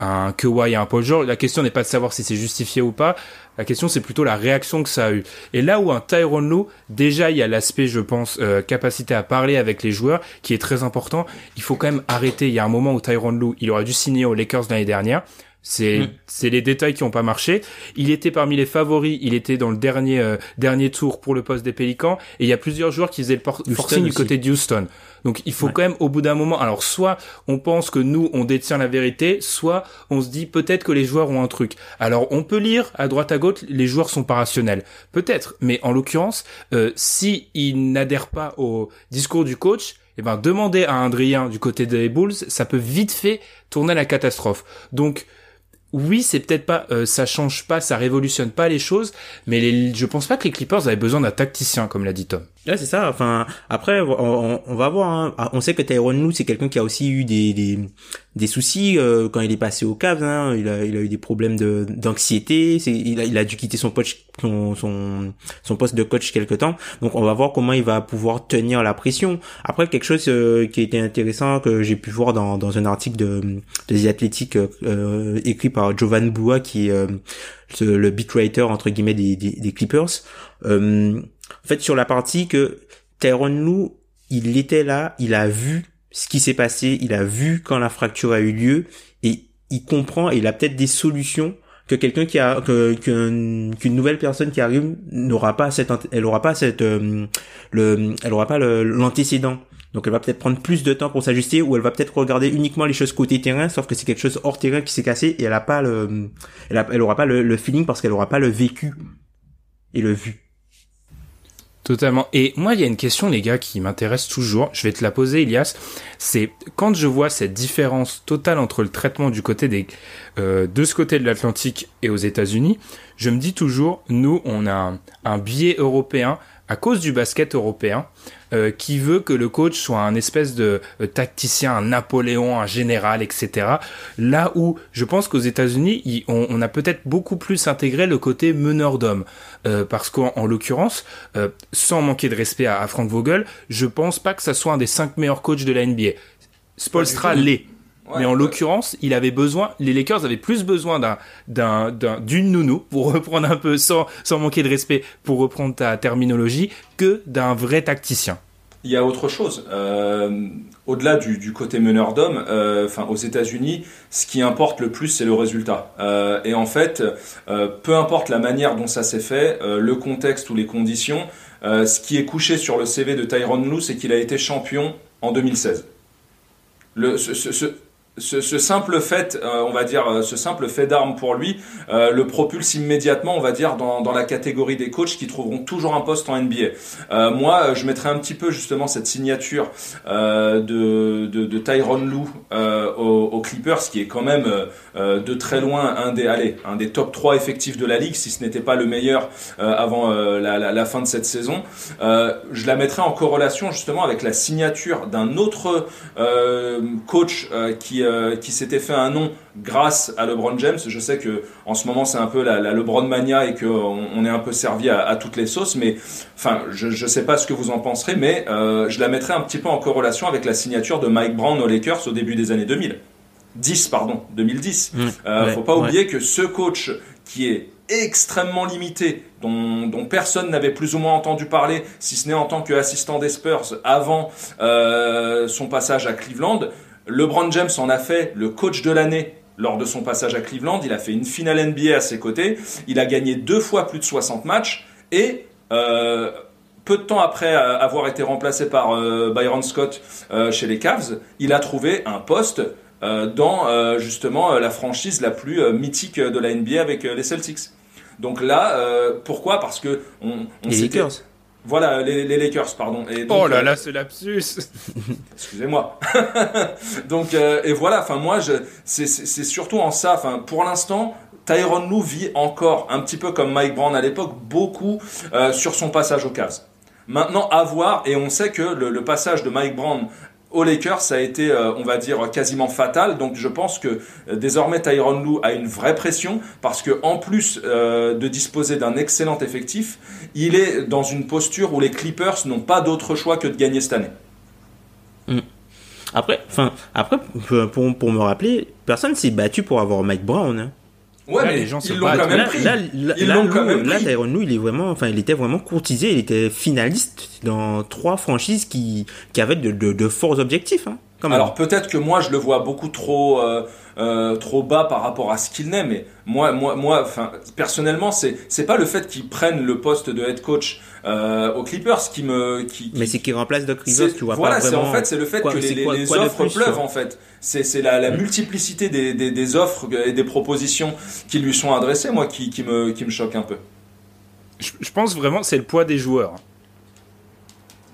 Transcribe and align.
un 0.00 0.32
Kawhi 0.32 0.72
et 0.72 0.76
un 0.76 0.86
Paul 0.86 1.04
George. 1.04 1.26
La 1.26 1.36
question 1.36 1.62
n'est 1.62 1.70
pas 1.70 1.82
de 1.82 1.88
savoir 1.88 2.12
si 2.12 2.24
c'est 2.24 2.36
justifié 2.36 2.82
ou 2.82 2.92
pas. 2.92 3.16
La 3.58 3.64
question, 3.64 3.88
c'est 3.88 4.00
plutôt 4.00 4.24
la 4.24 4.36
réaction 4.36 4.82
que 4.82 4.88
ça 4.88 5.06
a 5.06 5.12
eu. 5.12 5.22
Et 5.52 5.62
là 5.62 5.80
où 5.80 5.92
un 5.92 6.00
Tyrone 6.00 6.48
Lou, 6.48 6.68
déjà, 6.88 7.30
il 7.30 7.36
y 7.36 7.42
a 7.42 7.48
l'aspect, 7.48 7.86
je 7.86 8.00
pense, 8.00 8.38
euh, 8.40 8.62
capacité 8.62 9.14
à 9.14 9.22
parler 9.22 9.56
avec 9.56 9.82
les 9.82 9.92
joueurs, 9.92 10.20
qui 10.42 10.54
est 10.54 10.58
très 10.58 10.82
important. 10.82 11.26
Il 11.56 11.62
faut 11.62 11.76
quand 11.76 11.88
même 11.88 12.02
arrêter. 12.08 12.48
Il 12.48 12.54
y 12.54 12.58
a 12.58 12.64
un 12.64 12.68
moment 12.68 12.94
où 12.94 13.00
Tyrone 13.00 13.38
Lou, 13.38 13.54
il 13.60 13.70
aurait 13.70 13.84
dû 13.84 13.92
signer 13.92 14.24
aux 14.24 14.34
Lakers 14.34 14.64
l'année 14.70 14.84
dernière. 14.84 15.22
C'est 15.62 15.98
mmh. 15.98 16.08
c'est 16.26 16.48
les 16.48 16.62
détails 16.62 16.94
qui 16.94 17.02
ont 17.02 17.10
pas 17.10 17.22
marché. 17.22 17.60
Il 17.96 18.10
était 18.10 18.30
parmi 18.30 18.56
les 18.56 18.64
favoris. 18.64 19.18
Il 19.20 19.34
était 19.34 19.58
dans 19.58 19.70
le 19.70 19.76
dernier 19.76 20.18
euh, 20.18 20.38
dernier 20.56 20.90
tour 20.90 21.20
pour 21.20 21.34
le 21.34 21.42
poste 21.42 21.64
des 21.64 21.74
Pélicans. 21.74 22.16
Et 22.38 22.44
il 22.44 22.48
y 22.48 22.52
a 22.52 22.56
plusieurs 22.56 22.90
joueurs 22.90 23.10
qui 23.10 23.22
faisaient 23.22 23.40
le 23.66 23.74
forcing 23.74 24.04
du 24.04 24.12
côté 24.12 24.38
de 24.38 24.50
Houston. 24.50 24.86
Donc 25.24 25.42
il 25.46 25.52
faut 25.52 25.66
ouais. 25.66 25.72
quand 25.72 25.82
même 25.82 25.96
au 26.00 26.08
bout 26.08 26.22
d'un 26.22 26.34
moment. 26.34 26.60
Alors 26.60 26.82
soit 26.82 27.18
on 27.48 27.58
pense 27.58 27.90
que 27.90 27.98
nous 27.98 28.30
on 28.32 28.44
détient 28.44 28.78
la 28.78 28.86
vérité, 28.86 29.40
soit 29.40 29.84
on 30.10 30.20
se 30.20 30.28
dit 30.28 30.46
peut-être 30.46 30.84
que 30.84 30.92
les 30.92 31.04
joueurs 31.04 31.30
ont 31.30 31.42
un 31.42 31.48
truc. 31.48 31.74
Alors 31.98 32.28
on 32.30 32.42
peut 32.42 32.58
lire 32.58 32.90
à 32.94 33.08
droite 33.08 33.32
à 33.32 33.38
gauche 33.38 33.50
les 33.68 33.86
joueurs 33.86 34.10
sont 34.10 34.24
pas 34.24 34.34
rationnels, 34.34 34.84
peut-être. 35.12 35.54
Mais 35.60 35.80
en 35.82 35.92
l'occurrence, 35.92 36.44
euh, 36.72 36.92
si 36.96 37.48
ils 37.54 37.92
n'adhèrent 37.92 38.28
pas 38.28 38.54
au 38.56 38.90
discours 39.10 39.44
du 39.44 39.56
coach, 39.56 39.94
eh 40.18 40.22
ben 40.22 40.36
demander 40.36 40.84
à 40.84 41.02
Adrien 41.02 41.48
du 41.48 41.58
côté 41.58 41.86
des 41.86 42.08
Bulls, 42.08 42.34
ça 42.34 42.64
peut 42.64 42.76
vite 42.76 43.12
fait 43.12 43.40
tourner 43.70 43.92
à 43.92 43.94
la 43.94 44.04
catastrophe. 44.04 44.64
Donc 44.92 45.26
oui, 45.92 46.22
c'est 46.22 46.40
peut-être 46.40 46.66
pas, 46.66 46.86
euh, 46.90 47.04
ça 47.04 47.26
change 47.26 47.66
pas, 47.66 47.80
ça 47.80 47.96
révolutionne 47.96 48.50
pas 48.50 48.68
les 48.68 48.78
choses, 48.78 49.12
mais 49.46 49.60
les, 49.60 49.92
je 49.94 50.06
pense 50.06 50.26
pas 50.26 50.36
que 50.36 50.44
les 50.44 50.52
Clippers 50.52 50.86
avaient 50.86 50.96
besoin 50.96 51.20
d'un 51.20 51.32
tacticien, 51.32 51.88
comme 51.88 52.04
l'a 52.04 52.12
dit 52.12 52.26
Tom. 52.26 52.44
Ouais, 52.66 52.76
c'est 52.76 52.84
ça. 52.84 53.08
Enfin, 53.08 53.46
après, 53.70 54.00
on, 54.02 54.60
on 54.66 54.74
va 54.74 54.90
voir. 54.90 55.08
Hein. 55.08 55.34
Ah, 55.38 55.48
on 55.54 55.62
sait 55.62 55.72
que 55.72 55.80
Tyrone 55.80 56.22
Lou, 56.22 56.30
c'est 56.30 56.44
quelqu'un 56.44 56.68
qui 56.68 56.78
a 56.78 56.82
aussi 56.84 57.10
eu 57.10 57.24
des 57.24 57.54
des, 57.54 57.78
des 58.36 58.46
soucis 58.46 58.98
euh, 58.98 59.30
quand 59.30 59.40
il 59.40 59.50
est 59.50 59.56
passé 59.56 59.86
au 59.86 59.94
Cavs. 59.94 60.22
Hein. 60.22 60.54
Il 60.54 60.68
a 60.68 60.84
il 60.84 60.94
a 60.94 61.00
eu 61.00 61.08
des 61.08 61.16
problèmes 61.16 61.56
de 61.56 61.86
d'anxiété. 61.88 62.76
Il 62.76 63.18
a 63.18 63.24
il 63.24 63.38
a 63.38 63.44
dû 63.46 63.56
quitter 63.56 63.78
son 63.78 63.90
poste 63.90 64.18
son, 64.42 64.74
son 64.74 65.32
son 65.62 65.76
poste 65.76 65.94
de 65.94 66.02
coach 66.02 66.32
quelque 66.32 66.54
temps. 66.54 66.76
Donc, 67.00 67.14
on 67.14 67.22
va 67.22 67.32
voir 67.32 67.54
comment 67.54 67.72
il 67.72 67.82
va 67.82 68.02
pouvoir 68.02 68.46
tenir 68.46 68.82
la 68.82 68.92
pression. 68.92 69.40
Après, 69.64 69.88
quelque 69.88 70.04
chose 70.04 70.26
euh, 70.28 70.66
qui 70.66 70.82
était 70.82 70.98
intéressant 70.98 71.60
que 71.60 71.82
j'ai 71.82 71.96
pu 71.96 72.10
voir 72.10 72.34
dans 72.34 72.58
dans 72.58 72.76
un 72.76 72.84
article 72.84 73.16
de 73.16 73.62
des 73.88 74.06
athlétiques 74.06 74.58
euh, 74.82 75.40
écrit 75.46 75.70
par 75.70 75.96
Jovan 75.96 76.28
Boua, 76.30 76.60
qui 76.60 76.88
est 76.88 76.90
euh, 76.90 77.06
le 77.80 78.10
beat 78.10 78.30
writer 78.34 78.62
entre 78.62 78.90
guillemets 78.90 79.14
des 79.14 79.34
des, 79.36 79.52
des 79.52 79.72
Clippers. 79.72 80.10
Euh, 80.66 81.22
en 81.64 81.68
fait, 81.68 81.80
sur 81.80 81.94
la 81.94 82.04
partie 82.04 82.46
que 82.46 82.80
Tyrone 83.18 83.60
Lou, 83.60 83.96
il 84.30 84.56
était 84.56 84.84
là, 84.84 85.14
il 85.18 85.34
a 85.34 85.48
vu 85.48 85.84
ce 86.10 86.28
qui 86.28 86.40
s'est 86.40 86.54
passé, 86.54 86.98
il 87.00 87.12
a 87.12 87.24
vu 87.24 87.62
quand 87.62 87.78
la 87.78 87.88
fracture 87.88 88.32
a 88.32 88.40
eu 88.40 88.52
lieu, 88.52 88.86
et 89.22 89.44
il 89.70 89.84
comprend, 89.84 90.30
et 90.30 90.36
il 90.36 90.46
a 90.46 90.52
peut-être 90.52 90.76
des 90.76 90.86
solutions 90.86 91.54
que 91.90 91.96
quelqu'un 91.96 92.24
qui 92.24 92.38
a 92.38 92.60
que 92.60 92.94
qu'une 92.94 93.94
nouvelle 93.96 94.18
personne 94.18 94.52
qui 94.52 94.60
arrive 94.60 94.96
n'aura 95.10 95.56
pas 95.56 95.72
cette 95.72 95.92
elle 96.12 96.24
aura 96.24 96.40
pas 96.40 96.54
cette 96.54 96.82
euh, 96.82 97.26
le 97.72 98.14
elle 98.22 98.32
aura 98.32 98.46
pas 98.46 98.58
l'antécédent. 98.58 99.58
Donc 99.92 100.06
elle 100.06 100.12
va 100.12 100.20
peut-être 100.20 100.38
prendre 100.38 100.60
plus 100.60 100.84
de 100.84 100.92
temps 100.92 101.10
pour 101.10 101.24
s'ajuster 101.24 101.62
ou 101.62 101.74
elle 101.74 101.82
va 101.82 101.90
peut-être 101.90 102.16
regarder 102.16 102.48
uniquement 102.48 102.84
les 102.84 102.92
choses 102.92 103.12
côté 103.12 103.40
terrain 103.40 103.68
sauf 103.68 103.88
que 103.88 103.96
c'est 103.96 104.06
quelque 104.06 104.20
chose 104.20 104.40
hors 104.44 104.60
terrain 104.60 104.82
qui 104.82 104.92
s'est 104.92 105.02
cassé 105.02 105.34
et 105.36 105.42
elle 105.42 105.52
a 105.52 105.60
pas 105.60 105.82
le 105.82 106.30
elle, 106.68 107.02
aura 107.02 107.16
pas 107.16 107.26
le, 107.26 107.42
le 107.42 107.56
feeling 107.56 107.86
parce 107.86 108.00
qu'elle 108.00 108.12
aura 108.12 108.28
pas 108.28 108.38
le 108.38 108.46
vécu 108.46 108.94
et 109.92 110.00
le 110.00 110.12
vu 110.12 110.49
Totalement. 111.90 112.28
Et 112.32 112.52
moi, 112.54 112.74
il 112.74 112.80
y 112.80 112.84
a 112.84 112.86
une 112.86 112.96
question, 112.96 113.28
les 113.28 113.42
gars, 113.42 113.58
qui 113.58 113.80
m'intéresse 113.80 114.28
toujours. 114.28 114.70
Je 114.72 114.86
vais 114.86 114.92
te 114.92 115.02
la 115.02 115.10
poser, 115.10 115.42
Elias. 115.42 115.74
C'est 116.18 116.52
quand 116.76 116.94
je 116.94 117.08
vois 117.08 117.30
cette 117.30 117.52
différence 117.52 118.22
totale 118.26 118.60
entre 118.60 118.84
le 118.84 118.90
traitement 118.90 119.28
du 119.28 119.42
côté 119.42 119.88
euh, 120.38 120.68
de 120.68 120.84
ce 120.84 120.94
côté 120.94 121.18
de 121.18 121.24
l'Atlantique 121.24 121.88
et 122.02 122.08
aux 122.08 122.16
États-Unis, 122.16 122.78
je 123.16 123.30
me 123.30 123.38
dis 123.38 123.54
toujours, 123.54 124.04
nous, 124.08 124.40
on 124.44 124.68
a 124.68 124.96
un 125.24 125.38
biais 125.38 125.74
européen 125.78 126.38
à 126.68 126.76
cause 126.76 127.00
du 127.00 127.10
basket 127.10 127.56
européen, 127.56 128.06
euh, 128.52 128.70
qui 128.70 128.98
veut 128.98 129.20
que 129.20 129.32
le 129.32 129.48
coach 129.48 129.78
soit 129.78 130.00
un 130.00 130.14
espèce 130.14 130.54
de 130.54 130.80
euh, 131.00 131.06
tacticien, 131.06 131.76
un 131.76 131.82
Napoléon, 131.82 132.58
un 132.60 132.66
général, 132.66 133.22
etc. 133.22 133.66
Là 134.18 134.52
où 134.54 134.78
je 134.92 135.04
pense 135.04 135.28
qu'aux 135.28 135.38
États-Unis, 135.38 136.24
on, 136.28 136.60
a 136.60 136.68
peut-être 136.68 137.00
beaucoup 137.04 137.36
plus 137.36 137.68
intégré 137.68 138.06
le 138.06 138.18
côté 138.18 138.52
meneur 138.52 138.98
d'hommes, 138.98 139.24
euh, 139.66 139.84
parce 139.84 140.10
qu'en 140.10 140.46
l'occurrence, 140.46 141.04
sans 141.72 142.02
manquer 142.02 142.28
de 142.28 142.34
respect 142.34 142.66
à, 142.66 142.86
Frank 142.86 143.08
Vogel, 143.08 143.46
je 143.68 143.86
pense 143.86 144.18
pas 144.18 144.34
que 144.34 144.42
ça 144.42 144.54
soit 144.54 144.72
un 144.72 144.78
des 144.78 144.86
cinq 144.86 145.16
meilleurs 145.16 145.42
coachs 145.42 145.64
de 145.64 145.72
la 145.72 145.86
NBA. 145.86 146.10
Spolstra 146.76 147.34
l'est 147.34 147.66
mais 148.18 148.24
en 148.24 148.34
l'occurrence, 148.34 148.96
il 149.02 149.14
avait 149.14 149.30
besoin, 149.30 149.70
les 149.78 149.92
Lakers 149.92 150.24
avaient 150.24 150.36
plus 150.36 150.64
besoin 150.64 150.98
d'un, 150.98 151.18
d'un, 151.48 151.90
d'une 152.20 152.50
nounou, 152.50 152.78
pour 152.78 153.12
reprendre 153.12 153.50
un 153.50 153.56
peu, 153.56 153.76
sans, 153.78 154.06
sans 154.24 154.38
manquer 154.38 154.62
de 154.62 154.68
respect, 154.68 155.02
pour 155.22 155.38
reprendre 155.38 155.74
ta 155.74 155.96
terminologie, 155.96 156.70
que 156.96 157.22
d'un 157.26 157.54
vrai 157.54 157.82
tacticien. 157.82 158.38
Il 158.82 158.90
y 158.90 158.96
a 158.96 159.04
autre 159.04 159.28
chose. 159.28 159.66
Euh, 159.70 160.48
au-delà 160.86 161.16
du, 161.16 161.36
du, 161.36 161.52
côté 161.52 161.80
meneur 161.80 162.14
d'homme, 162.14 162.42
euh, 162.48 162.86
enfin 162.86 163.04
aux 163.04 163.16
États-Unis, 163.16 163.84
ce 164.08 164.26
qui 164.26 164.40
importe 164.40 164.80
le 164.80 164.90
plus, 164.90 165.08
c'est 165.08 165.26
le 165.26 165.34
résultat. 165.34 165.92
Euh, 166.00 166.40
et 166.44 166.54
en 166.54 166.64
fait, 166.64 167.02
peu 167.46 167.94
importe 167.94 168.30
la 168.30 168.38
manière 168.38 168.76
dont 168.76 168.86
ça 168.86 169.02
s'est 169.02 169.20
fait, 169.20 169.58
le 169.62 169.94
contexte 169.96 170.48
ou 170.48 170.54
les 170.54 170.64
conditions, 170.64 171.26
ce 171.62 172.00
qui 172.00 172.16
est 172.16 172.24
couché 172.24 172.56
sur 172.56 172.78
le 172.78 172.86
CV 172.86 173.16
de 173.16 173.24
Tyron 173.24 173.62
Lue, 173.62 173.82
c'est 173.82 173.96
qu'il 173.96 174.12
a 174.12 174.16
été 174.16 174.38
champion 174.38 174.94
en 175.20 175.32
2016. 175.32 175.84
Le, 176.94 177.18
ce, 177.18 177.34
ce, 177.34 177.52
ce, 177.52 177.66
ce, 178.18 178.58
simple 178.58 179.00
fait, 179.00 179.38
euh, 179.42 179.64
on 179.66 179.72
va 179.72 179.84
dire, 179.84 180.06
euh, 180.06 180.22
ce 180.22 180.36
simple 180.36 180.68
fait 180.68 180.86
d'arme 180.86 181.16
pour 181.16 181.34
lui, 181.34 181.60
euh, 181.88 182.10
le 182.10 182.26
propulse 182.26 182.74
immédiatement, 182.74 183.36
on 183.36 183.40
va 183.40 183.52
dire, 183.52 183.76
dans, 183.76 184.10
la 184.12 184.24
catégorie 184.24 184.76
des 184.76 184.90
coachs 184.90 185.10
qui 185.10 185.28
trouveront 185.28 185.58
toujours 185.58 185.94
un 185.94 186.00
poste 186.00 186.28
en 186.28 186.36
NBA. 186.36 187.30
Moi, 187.30 187.74
je 187.74 187.86
mettrais 187.86 188.08
un 188.08 188.18
petit 188.18 188.34
peu 188.34 188.50
justement 188.50 188.88
cette 188.88 189.06
signature 189.06 189.70
de, 190.06 190.60
de, 191.26 191.58
Tyron 191.58 191.98
Lue 192.04 192.28
aux, 192.96 193.40
Clippers, 193.40 193.78
qui 193.78 194.00
est 194.00 194.06
quand 194.06 194.22
même 194.22 194.44
de 194.96 195.34
très 195.34 195.60
loin 195.60 195.94
un 195.96 196.12
des, 196.12 196.26
allez, 196.26 196.56
un 196.64 196.74
des 196.74 196.90
top 196.90 197.12
3 197.12 197.36
effectifs 197.36 197.76
de 197.76 197.86
la 197.86 197.98
ligue, 197.98 198.16
si 198.16 198.30
ce 198.30 198.42
n'était 198.42 198.60
pas 198.60 198.74
le 198.74 198.86
meilleur 198.86 199.28
avant 199.58 200.10
la, 200.10 200.58
la, 200.58 200.84
fin 200.84 201.00
de 201.00 201.06
cette 201.06 201.26
saison. 201.26 201.62
je 202.00 202.66
la 202.66 202.74
mettrais 202.74 203.02
en 203.02 203.12
corrélation 203.12 203.70
justement 203.70 204.02
avec 204.02 204.22
la 204.22 204.32
signature 204.32 205.06
d'un 205.06 205.36
autre 205.36 205.86
coach 207.06 207.48
qui 207.78 207.99
euh, 208.02 208.36
qui 208.36 208.52
s'était 208.52 208.78
fait 208.78 208.94
un 208.94 209.10
nom 209.10 209.32
grâce 209.56 210.12
à 210.16 210.26
LeBron 210.26 210.58
James. 210.58 210.78
Je 210.84 210.98
sais 210.98 211.18
que 211.18 211.42
en 211.66 211.74
ce 211.74 211.86
moment 211.86 212.04
c'est 212.04 212.18
un 212.18 212.26
peu 212.26 212.42
la, 212.42 212.60
LeBron 212.60 213.02
mania 213.02 213.46
et 213.46 213.54
qu'on 213.54 213.66
on 214.14 214.24
est 214.24 214.28
un 214.28 214.38
peu 214.38 214.52
servi 214.52 214.90
à, 214.90 215.16
toutes 215.16 215.36
les 215.36 215.46
sauces, 215.46 215.76
mais 215.76 215.96
enfin 216.36 216.62
je 216.70 216.88
ne 216.88 217.08
sais 217.08 217.24
pas 217.24 217.36
ce 217.36 217.46
que 217.46 217.52
vous 217.52 217.70
en 217.70 217.78
penserez, 217.78 218.16
mais 218.16 218.44
euh, 218.48 218.88
je 218.88 219.00
la 219.00 219.08
mettrai 219.08 219.32
un 219.32 219.40
petit 219.40 219.58
peu 219.58 219.68
en 219.68 219.78
corrélation 219.78 220.26
avec 220.28 220.44
la 220.44 220.54
signature 220.54 221.00
de 221.00 221.08
Mike 221.08 221.36
Brown 221.36 221.60
aux 221.60 221.66
Lakers 221.66 222.06
au 222.06 222.12
début 222.12 222.34
des 222.34 222.52
années 222.52 222.66
2000. 222.66 222.98
10 223.56 223.88
pardon, 223.88 224.22
2010. 224.36 224.92
Mmh, 224.94 225.08
euh, 225.26 225.52
faut 225.52 225.62
pas 225.62 225.76
oublier 225.76 226.06
que 226.06 226.20
ce 226.20 226.42
coach 226.42 226.92
qui 227.24 227.48
est 227.48 227.70
extrêmement 227.90 228.64
limité, 228.64 229.24
dont, 229.42 229.86
dont 229.86 230.06
personne 230.06 230.50
n'avait 230.50 230.70
plus 230.70 230.94
ou 230.94 230.98
moins 230.98 231.12
entendu 231.12 231.46
parler, 231.46 231.82
si 231.98 232.16
ce 232.16 232.28
n'est 232.28 232.34
en 232.34 232.46
tant 232.46 232.62
qu'assistant 232.62 233.18
des 233.18 233.28
Spurs 233.28 233.80
avant 233.84 234.30
euh, 234.60 235.48
son 235.48 235.66
passage 235.66 236.06
à 236.06 236.12
Cleveland, 236.12 236.60
LeBron 237.06 237.50
James 237.50 237.70
en 237.78 237.88
a 237.88 237.98
fait 237.98 238.32
le 238.34 238.50
coach 238.50 238.82
de 238.82 238.90
l'année 238.90 239.34
lors 239.60 239.76
de 239.76 239.84
son 239.84 240.02
passage 240.02 240.34
à 240.34 240.40
Cleveland. 240.40 240.80
Il 240.84 240.92
a 240.92 240.98
fait 240.98 241.12
une 241.12 241.24
finale 241.24 241.64
NBA 241.70 241.96
à 241.96 242.00
ses 242.00 242.18
côtés. 242.18 242.58
Il 242.88 242.98
a 242.98 243.06
gagné 243.06 243.34
deux 243.36 243.60
fois 243.60 243.86
plus 243.86 243.98
de 243.98 244.04
60 244.04 244.44
matchs. 244.44 244.86
Et 245.12 245.46
euh, 245.72 246.30
peu 246.84 246.98
de 246.98 247.02
temps 247.02 247.20
après 247.20 247.54
avoir 247.54 248.08
été 248.08 248.22
remplacé 248.22 248.68
par 248.68 248.92
euh, 248.92 249.32
Byron 249.32 249.62
Scott 249.62 250.00
euh, 250.30 250.50
chez 250.50 250.66
les 250.66 250.78
Cavs, 250.78 251.20
il 251.38 251.52
a 251.52 251.58
trouvé 251.58 252.02
un 252.06 252.18
poste 252.18 252.62
dans 253.02 253.98
justement 253.98 254.58
la 254.58 254.68
franchise 254.68 255.22
la 255.22 255.30
plus 255.30 255.72
mythique 255.72 256.20
de 256.20 256.38
la 256.38 256.54
NBA 256.54 256.82
avec 256.82 257.04
les 257.04 257.22
Celtics. 257.22 257.70
Donc 258.18 258.42
là, 258.42 258.78
pourquoi? 259.24 259.58
Parce 259.58 259.80
que 259.80 260.02
on, 260.20 260.40
on 260.66 260.68
les 260.68 260.82
Lakers. 260.82 261.22
Voilà, 261.64 262.02
les, 262.02 262.24
les, 262.24 262.38
Lakers, 262.38 262.74
pardon. 262.76 263.04
Et 263.10 263.24
donc, 263.24 263.38
oh 263.42 263.46
là 263.46 263.56
euh, 263.56 263.62
là, 263.62 263.76
ce 263.76 263.90
lapsus 263.90 264.60
Excusez-moi. 265.34 265.98
donc, 267.08 267.34
euh, 267.34 267.60
et 267.64 267.72
voilà, 267.72 268.00
enfin, 268.00 268.16
moi, 268.16 268.38
c'est, 268.84 269.06
c'est 269.06 269.44
surtout 269.44 269.78
en 269.78 269.90
ça, 269.90 270.14
enfin, 270.14 270.38
pour 270.38 270.64
l'instant, 270.64 271.14
Tyron 271.44 271.88
Lue 271.88 272.02
vit 272.02 272.30
encore, 272.34 272.86
un 272.90 273.00
petit 273.00 273.16
peu 273.18 273.32
comme 273.32 273.52
Mike 273.52 273.74
Brown 273.74 273.94
à 273.94 274.00
l'époque, 274.00 274.34
beaucoup 274.42 275.00
euh, 275.32 275.52
sur 275.52 275.74
son 275.74 275.90
passage 275.90 276.24
au 276.24 276.30
Cavs. 276.30 276.60
Maintenant, 277.06 277.48
à 277.48 277.64
voir, 277.64 278.04
et 278.06 278.16
on 278.16 278.30
sait 278.30 278.52
que 278.52 278.62
le, 278.62 278.88
le 278.88 279.04
passage 279.04 279.42
de 279.42 279.50
Mike 279.50 279.76
Brown 279.76 280.06
aux 280.50 280.64
Lakers, 280.64 281.00
ça 281.00 281.16
a 281.16 281.20
été, 281.20 281.50
euh, 281.50 281.72
on 281.74 281.84
va 281.84 281.96
dire, 281.96 282.30
quasiment 282.30 282.68
fatal. 282.68 283.18
Donc 283.18 283.36
je 283.36 283.48
pense 283.48 283.78
que 283.78 284.00
euh, 284.28 284.36
désormais 284.36 284.80
Tyron 284.82 285.22
Lue 285.22 285.38
a 285.42 285.52
une 285.52 285.66
vraie 285.66 285.94
pression 285.94 286.40
parce 286.60 286.82
que 286.82 286.98
en 287.02 287.18
plus 287.18 287.60
euh, 287.64 288.14
de 288.14 288.28
disposer 288.28 288.76
d'un 288.76 288.96
excellent 288.96 289.38
effectif, 289.38 289.98
il 290.34 290.54
est 290.54 290.82
dans 290.82 291.02
une 291.02 291.26
posture 291.26 291.72
où 291.74 291.80
les 291.80 291.90
Clippers 291.90 292.46
n'ont 292.46 292.60
pas 292.60 292.80
d'autre 292.80 293.14
choix 293.14 293.36
que 293.36 293.48
de 293.48 293.56
gagner 293.56 293.80
cette 293.80 293.92
année. 293.92 294.10
Hmm. 295.28 295.40
Après, 296.12 296.40
enfin, 296.48 296.72
après, 296.94 297.18
pour, 297.68 297.96
pour, 297.96 298.12
me 298.12 298.18
rappeler, 298.18 298.66
personne 298.84 299.14
s'est 299.14 299.30
battu 299.30 299.62
pour 299.62 299.80
avoir 299.80 300.02
Mike 300.02 300.24
Brown. 300.24 300.58
Hein. 300.58 300.72
Ouais, 301.30 301.44
mais 301.46 301.56
les 301.56 301.66
gens 301.66 301.78
ils 301.80 301.96
l'ont 301.96 302.06
quand 302.06 302.28
même 302.28 302.46
pris. 302.46 302.62
Là, 302.62 302.76
là, 302.76 303.14
ils 303.18 303.28
l'ont 303.28 303.48
quand 303.48 303.64
même 303.64 303.86
pris. 303.86 304.04
Tyron 304.04 304.24
Lue, 304.24 304.42
il 304.42 304.52
est 304.54 304.58
vraiment, 304.58 304.90
enfin, 304.90 305.08
il 305.08 305.18
était 305.18 305.34
vraiment 305.34 305.58
courtisé. 305.58 306.12
Il 306.12 306.18
était 306.18 306.50
finaliste 306.50 307.28
dans 307.44 307.82
trois 307.84 308.16
franchises 308.16 308.64
qui, 308.64 309.06
qui 309.32 309.40
avaient 309.40 309.56
de, 309.56 309.70
de, 309.70 309.92
de 309.92 310.08
forts 310.08 310.38
objectifs. 310.38 310.86
Hein, 310.86 310.98
Alors 311.22 311.54
peut-être 311.54 311.88
que 311.88 311.98
moi, 311.98 312.20
je 312.20 312.30
le 312.30 312.38
vois 312.38 312.60
beaucoup 312.60 312.88
trop. 312.88 313.40
Euh, 313.40 313.66
euh, 313.98 314.36
trop 314.36 314.62
bas 314.62 314.84
par 314.84 315.02
rapport 315.02 315.30
à 315.30 315.36
ce 315.36 315.50
qu'il 315.50 315.68
n'est. 315.68 315.84
Mais 315.84 316.06
moi, 316.24 316.52
moi, 316.52 316.74
moi, 316.74 317.02
enfin, 317.02 317.32
personnellement, 317.54 318.12
c'est 318.12 318.38
c'est 318.48 318.64
pas 318.64 318.76
le 318.76 318.86
fait 318.86 319.06
qu'il 319.08 319.28
prenne 319.28 319.66
le 319.66 319.80
poste 319.80 320.08
de 320.08 320.22
head 320.22 320.40
coach 320.40 320.80
euh, 321.04 321.52
aux 321.54 321.64
Clippers 321.64 322.10
qui 322.10 322.22
me 322.22 322.62
qui, 322.62 322.92
mais 322.94 323.06
c'est 323.06 323.18
qu'il 323.18 323.34
remplace 323.34 323.66
Doc 323.66 323.80
Rivers 323.82 324.14
tu 324.14 324.24
vois 324.24 324.36
voilà 324.36 324.60
c'est 324.60 324.74
en 324.74 324.92
fait 324.92 325.06
c'est 325.06 325.16
le 325.16 325.24
fait 325.24 325.42
que 325.42 325.56
les, 325.56 325.74
les, 325.74 326.12
offres 326.12 326.46
pleuvent 326.46 326.78
en 326.78 326.88
fait 326.88 327.18
c'est 327.40 327.62
c'est 327.62 327.80
la, 327.82 328.00
la 328.00 328.10
mm. 328.10 328.18
multiplicité 328.18 328.90
des, 328.90 329.14
des, 329.14 329.30
des, 329.30 329.56
offres 329.56 329.86
et 330.04 330.12
des 330.12 330.24
propositions 330.24 330.94
qui 331.28 331.38
lui 331.38 331.54
sont 331.54 331.74
adressées 331.74 332.10
moi 332.10 332.26
qui, 332.26 332.50
qui 332.50 332.62
me 332.62 332.92
qui 332.92 333.06
me 333.06 333.10
choque 333.10 333.34
un 333.34 333.42
peu 333.42 333.56
je, 334.58 334.72
je 334.78 334.90
pense 334.92 335.16
vraiment 335.16 335.42
c'est 335.42 335.56
le 335.56 335.62
poids 335.62 335.86
des 335.86 335.96
joueurs 335.96 336.34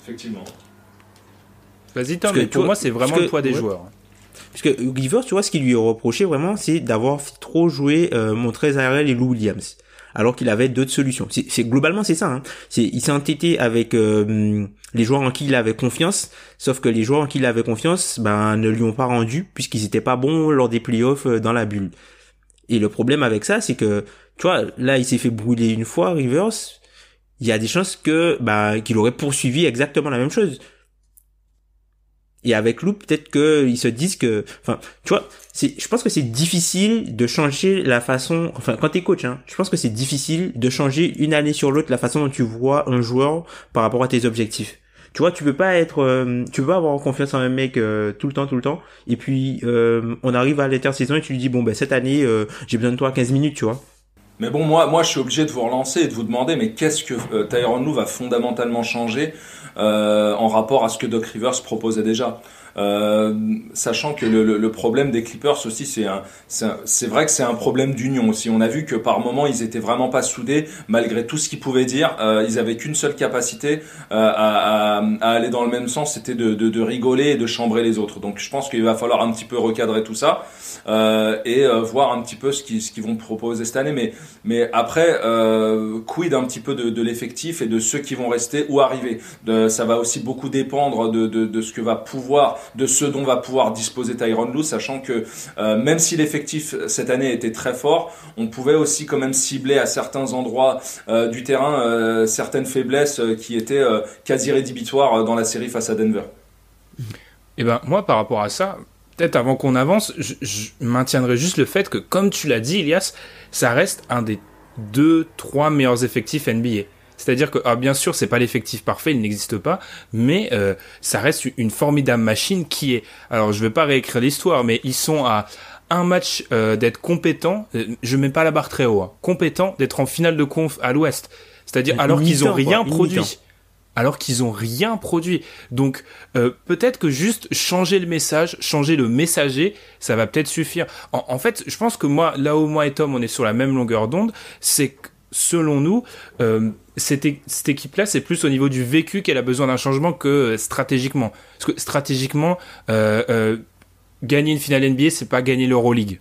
effectivement 0.03 0.45
vas-y 1.97 2.19
Tom 2.19 2.37
mais 2.37 2.47
pour 2.47 2.65
moi 2.65 2.77
c'est 2.77 2.91
vraiment 2.91 3.17
le 3.17 3.27
poids 3.27 3.43
des 3.43 3.53
joueurs 3.53 3.91
parce 4.57 4.75
que 4.75 4.99
Rivers, 4.99 5.25
tu 5.25 5.35
vois, 5.35 5.43
ce 5.43 5.51
qu'il 5.51 5.63
lui 5.63 5.73
est 5.73 5.75
reproché 5.75 6.25
vraiment, 6.25 6.57
c'est 6.57 6.81
d'avoir 6.81 7.21
trop 7.41 7.69
joué 7.69 8.09
euh, 8.15 8.35
Montrezl 8.35 9.07
et 9.07 9.13
Lou 9.13 9.33
Williams, 9.33 9.77
alors 10.15 10.35
qu'il 10.35 10.49
avait 10.49 10.71
d'autres 10.71 10.91
solutions. 10.91 11.29
C'est 11.31 11.65
globalement 11.65 12.03
c'est 12.03 12.15
ça. 12.15 12.29
Hein. 12.29 12.43
il 12.79 13.01
s'est 13.03 13.13
entêté 13.13 13.59
avec 13.59 13.93
euh, 13.93 14.67
les 14.95 15.05
joueurs 15.05 15.21
en 15.21 15.31
qui 15.31 15.45
il 15.45 15.55
avait 15.55 15.75
confiance, 15.75 16.31
sauf 16.57 16.81
que 16.81 16.89
les 16.89 17.03
joueurs 17.03 17.21
en 17.21 17.27
qui 17.27 17.37
il 17.37 17.45
avait 17.45 17.65
confiance, 17.65 18.19
ben 18.19 18.57
ne 18.57 18.71
lui 18.71 18.83
ont 18.83 18.95
pas 18.95 19.05
rendu 19.05 19.45
puisqu'ils 19.45 19.85
étaient 19.85 20.01
pas 20.01 20.17
bons 20.17 20.49
lors 20.51 20.71
des 20.71 20.81
playoffs 20.81 21.27
euh, 21.27 21.39
dans 21.39 21.53
la 21.53 21.67
bulle. 21.67 21.91
Et 22.71 22.79
le 22.79 22.89
problème 22.89 23.23
avec 23.23 23.45
ça, 23.45 23.61
c'est 23.61 23.75
que 23.75 24.07
tu 24.39 24.47
vois, 24.47 24.63
là, 24.79 24.97
il 24.97 25.05
s'est 25.05 25.19
fait 25.19 25.29
brûler 25.29 25.69
une 25.69 25.85
fois, 25.85 26.13
Rivers. 26.13 26.49
Il 27.41 27.47
y 27.47 27.53
a 27.53 27.59
des 27.59 27.69
chances 27.69 27.97
que 27.97 28.39
bah 28.41 28.81
qu'il 28.81 28.97
aurait 28.97 29.13
poursuivi 29.13 29.67
exactement 29.67 30.09
la 30.09 30.17
même 30.17 30.31
chose. 30.31 30.59
Et 32.47 32.55
avec 32.55 32.83
Lou, 32.83 32.93
peut-être 32.93 33.29
qu'ils 33.31 33.77
se 33.77 33.89
disent 33.89 34.17
que, 34.17 34.45
enfin, 34.63 34.79
tu 35.05 35.09
vois, 35.11 35.29
c'est, 35.53 35.75
je 35.79 35.89
pense 35.89 36.05
que 36.05 36.09
c'est 36.09 36.23
difficile 36.23 37.17
de 37.17 37.27
changer 37.27 37.83
la 37.83 38.01
façon, 38.01 38.53
enfin, 38.57 38.77
quand 38.81 38.91
t'es 38.91 39.03
coach, 39.03 39.25
hein, 39.25 39.41
je 39.47 39.57
pense 39.57 39.69
que 39.69 39.77
c'est 39.77 39.91
difficile 39.91 40.53
de 40.55 40.71
changer 40.71 41.13
une 41.19 41.35
année 41.35 41.53
sur 41.53 41.73
l'autre 41.73 41.91
la 41.91 41.99
façon 41.99 42.21
dont 42.21 42.29
tu 42.29 42.43
vois 42.43 42.89
un 42.89 43.01
joueur 43.01 43.45
par 43.73 43.83
rapport 43.83 44.05
à 44.05 44.09
tes 44.09 44.25
objectifs. 44.25 44.79
Tu 45.13 45.23
vois, 45.23 45.33
tu 45.33 45.43
peux 45.43 45.55
pas 45.55 45.75
être, 45.75 46.03
euh, 46.03 46.45
tu 46.53 46.61
peux 46.61 46.69
pas 46.69 46.77
avoir 46.77 47.01
confiance 47.01 47.35
en 47.35 47.39
un 47.39 47.49
mec 47.49 47.79
euh, 47.79 48.13
tout 48.13 48.29
le 48.29 48.33
temps, 48.33 48.47
tout 48.47 48.55
le 48.55 48.63
temps. 48.63 48.81
Et 49.09 49.17
puis, 49.17 49.61
euh, 49.65 50.15
on 50.23 50.35
arrive 50.35 50.61
à 50.61 50.69
l'intersaison 50.69 51.17
et 51.17 51.21
tu 51.21 51.33
lui 51.33 51.41
dis, 51.41 51.49
bon, 51.49 51.65
ben, 51.65 51.75
cette 51.75 51.91
année, 51.93 52.25
j'ai 52.69 52.77
besoin 52.77 52.93
de 52.93 52.97
toi 52.97 53.09
à 53.09 53.13
15 53.13 53.33
minutes, 53.33 53.57
tu 53.57 53.65
vois. 53.65 53.83
Mais 54.39 54.51
bon, 54.51 54.65
moi, 54.65 54.87
moi, 54.87 55.03
je 55.03 55.09
suis 55.09 55.21
obligé 55.21 55.45
de 55.45 55.51
vous 55.51 55.63
relancer 55.63 56.01
et 56.01 56.09
de 56.09 56.15
vous 56.15 56.23
demander, 56.23 56.57
mais 56.57 56.73
qu'est-ce 56.73 57.05
que 57.05 57.43
Tyron 57.45 57.79
Lue 57.79 57.95
va 57.95 58.07
fondamentalement 58.07 58.83
changer 58.83 59.35
en 59.77 60.49
rapport 60.49 60.85
à 60.85 60.89
ce 60.89 60.99
que 60.99 61.07
Doc 61.07 61.27
Rivers 61.27 61.63
proposait 61.63 62.03
déjà? 62.03 62.41
Euh, 62.77 63.35
sachant 63.73 64.13
que 64.13 64.27
le, 64.27 64.45
le, 64.45 64.59
le, 64.59 64.71
problème 64.71 65.11
des 65.11 65.23
Clippers 65.23 65.65
aussi, 65.65 65.87
c'est 65.87 66.05
un, 66.05 66.23
c'est 66.49 67.07
vrai 67.07 67.25
que 67.25 67.31
c'est 67.31 67.43
un 67.43 67.55
problème 67.55 67.95
d'union 67.95 68.29
aussi. 68.29 68.51
On 68.51 68.61
a 68.61 68.69
vu 68.69 68.85
que 68.85 68.97
par 68.97 69.21
moment 69.21 69.47
ils 69.47 69.63
étaient 69.63 69.79
vraiment 69.79 70.11
pas 70.11 70.23
soudés, 70.23 70.69
malgré 70.89 71.27
tout 71.27 71.39
ce 71.39 71.49
qu'ils 71.49 71.61
pouvaient 71.61 71.87
dire. 71.87 72.17
Euh, 72.21 72.45
ils 72.47 72.59
avaient 72.59 72.77
qu'une 72.77 72.95
seule 72.95 73.15
capacité 73.15 73.81
euh, 74.13 74.33
à, 74.35 74.99
à, 74.99 75.31
aller 75.31 75.49
dans 75.49 75.65
le 75.65 75.71
même 75.71 75.89
sens, 75.89 76.15
c'était 76.15 76.35
de, 76.35 76.55
de, 76.55 76.69
de, 76.69 76.81
rigoler 76.83 77.31
et 77.31 77.37
de 77.37 77.47
chambrer 77.47 77.83
les 77.83 77.99
autres. 77.99 78.21
Donc 78.21 78.39
je 78.39 78.51
pense 78.51 78.69
qu'il 78.69 78.83
va 78.83 78.95
falloir 78.95 79.23
un 79.23 79.33
petit 79.33 79.47
peu 79.47 79.57
recadrer 79.59 80.03
tout 80.05 80.15
ça 80.15 80.45
euh, 80.87 81.39
et 81.45 81.65
euh, 81.65 81.81
voir 81.81 82.13
un 82.13 82.21
petit 82.23 82.37
peu 82.37 82.53
ce 82.53 82.63
qu'ils 82.63 82.83
ce 82.83 83.01
vont 83.01 83.17
proposer 83.17 83.65
cette 83.65 83.77
année. 83.77 83.93
Mais 83.93 84.13
mais 84.45 84.71
après, 84.73 85.19
quid 86.07 86.35
un 86.35 86.45
petit 86.45 86.61
peu 86.61 86.75
de, 86.75 86.91
de 86.91 87.03
l'effectif 87.03 87.63
et 87.63 87.67
de 87.67 87.79
ceux 87.79 87.99
qui 88.01 88.15
vont 88.15 88.29
rester 88.29 88.67
ou 88.69 88.81
arriver? 88.81 89.21
Ça 89.69 89.85
va 89.85 89.99
aussi 89.99 90.21
beaucoup 90.21 90.49
dépendre 90.49 91.11
de, 91.11 91.27
de, 91.27 91.47
de 91.47 91.61
ce 91.63 91.73
que 91.73 91.81
va 91.81 91.97
pouvoir 91.97 92.59
de 92.75 92.87
ce 92.87 93.05
dont 93.05 93.25
va 93.25 93.37
pouvoir 93.37 93.73
disposer 93.73 94.17
Tyron 94.17 94.51
Lue, 94.51 94.63
sachant 94.63 95.01
que 95.01 95.25
euh, 95.59 95.77
même 95.77 95.99
si 95.99 96.17
l'effectif 96.17 96.75
cette 96.89 97.11
année 97.11 97.33
était 97.33 97.53
très 97.53 97.75
fort, 97.75 98.15
on 98.37 98.49
pouvait 98.49 98.75
aussi 98.75 99.07
quand 99.07 99.19
même 99.19 99.33
cibler 99.33 99.79
à 99.79 99.87
certains 99.87 100.33
endroits 100.33 100.81
euh, 101.09 101.29
du 101.29 101.43
terrain 101.43 101.81
euh, 101.81 102.27
certaines 102.27 102.67
faiblesses 102.67 103.21
euh, 103.21 103.35
qui 103.35 103.57
étaient 103.57 103.79
euh, 103.79 104.01
quasi 104.25 104.53
rédhibitoires 104.53 105.25
dans 105.25 105.35
la 105.35 105.45
série 105.45 105.69
face 105.69 105.91
à 105.91 105.95
Denver. 105.95 106.23
Et 106.99 107.03
eh 107.59 107.65
ben 107.65 107.81
moi 107.85 108.05
par 108.05 108.17
rapport 108.17 108.43
à 108.43 108.49
ça, 108.49 108.79
peut-être 109.17 109.37
avant 109.37 109.57
qu'on 109.57 109.77
avance, 109.77 110.13
je, 110.19 110.35
je, 110.41 110.71
maintiendrai 110.81 111.37
juste 111.37 111.57
le 111.57 111.65
fait 111.65 111.89
que 111.89 111.99
comme 111.99 112.31
tu 112.31 112.49
l'as 112.49 112.61
dit, 112.61 112.81
Elias, 112.81 113.15
ça 113.51 113.73
reste 113.73 114.05
un 114.11 114.23
des 114.23 114.39
deux, 114.79 115.27
trois 115.37 115.71
meilleurs 115.71 116.05
effectifs 116.05 116.49
NBA. 116.49 116.83
C'est-à-dire 117.17 117.51
que, 117.51 117.59
ah, 117.65 117.77
bien 117.77 117.95
sûr, 117.95 118.15
c'est 118.15 118.27
pas 118.27 118.39
l'effectif 118.39 118.85
parfait, 118.85 119.13
il 119.13 119.21
n'existe 119.21 119.59
pas, 119.59 119.81
mais 120.13 120.51
euh, 120.53 120.75
ça 121.01 121.21
reste 121.21 121.47
une 121.57 121.71
formidable 121.71 122.23
machine 122.23 122.67
qui 122.67 122.95
est. 122.95 123.03
Alors, 123.31 123.53
je 123.53 123.61
vais 123.61 123.71
pas 123.71 123.85
réécrire 123.85 124.21
l'histoire, 124.21 124.65
mais 124.65 124.81
ils 124.85 124.95
sont 124.95 125.25
à 125.25 125.47
un 125.91 126.05
match 126.05 126.45
euh, 126.53 126.77
d'être 126.77 127.01
compétent. 127.01 127.69
Euh, 127.75 127.87
je 128.03 128.17
mets 128.17 128.31
pas 128.31 128.45
la 128.45 128.51
barre 128.51 128.69
très 128.69 128.85
haut. 128.85 129.03
Hein, 129.03 129.13
compétent 129.23 129.75
d'être 129.79 130.01
en 130.01 130.07
finale 130.07 130.37
de 130.37 130.45
conf 130.45 130.79
à 130.83 130.93
l'Ouest. 130.93 131.31
C'est-à-dire 131.65 132.01
alors 132.01 132.21
qu'ils 132.21 132.47
ont 132.47 132.53
rien 132.53 132.83
quoi, 132.85 132.93
produit. 132.93 133.39
Alors 133.95 134.19
qu'ils 134.19 134.45
ont 134.45 134.51
rien 134.51 134.97
produit. 134.97 135.43
Donc 135.71 136.05
euh, 136.37 136.51
peut-être 136.67 136.99
que 136.99 137.09
juste 137.09 137.53
changer 137.53 137.99
le 137.99 138.07
message, 138.07 138.57
changer 138.61 138.97
le 138.97 139.09
messager, 139.09 139.75
ça 140.01 140.17
va 140.17 140.27
peut-être 140.27 140.49
suffire. 140.49 140.87
En, 141.13 141.25
en, 141.29 141.39
fait, 141.39 141.65
je 141.67 141.77
pense 141.77 141.97
que 141.97 142.07
moi, 142.07 142.35
là 142.37 142.57
où 142.57 142.67
moi 142.67 142.87
et 142.87 142.93
Tom, 142.93 143.15
on 143.15 143.23
est 143.23 143.29
sur 143.29 143.45
la 143.45 143.53
même 143.53 143.75
longueur 143.75 144.09
d'onde, 144.09 144.33
c'est 144.61 144.91
que 144.91 145.09
selon 145.37 145.81
nous, 145.81 146.03
euh, 146.41 146.71
cette, 146.97 147.27
cette 147.47 147.69
équipe-là, 147.69 148.07
c'est 148.07 148.21
plus 148.21 148.45
au 148.45 148.49
niveau 148.49 148.69
du 148.69 148.85
vécu 148.85 149.23
qu'elle 149.23 149.39
a 149.39 149.43
besoin 149.43 149.67
d'un 149.67 149.77
changement 149.77 150.13
que 150.13 150.29
euh, 150.29 150.57
stratégiquement. 150.57 151.33
Parce 151.59 151.73
que 151.73 151.81
stratégiquement, 151.81 152.59
euh, 152.91 153.23
euh, 153.29 153.57
gagner 154.23 154.53
une 154.53 154.59
finale 154.59 154.89
NBA, 154.89 155.11
c'est 155.11 155.29
pas 155.29 155.43
gagner 155.43 155.67
l'Euroleague. 155.67 156.21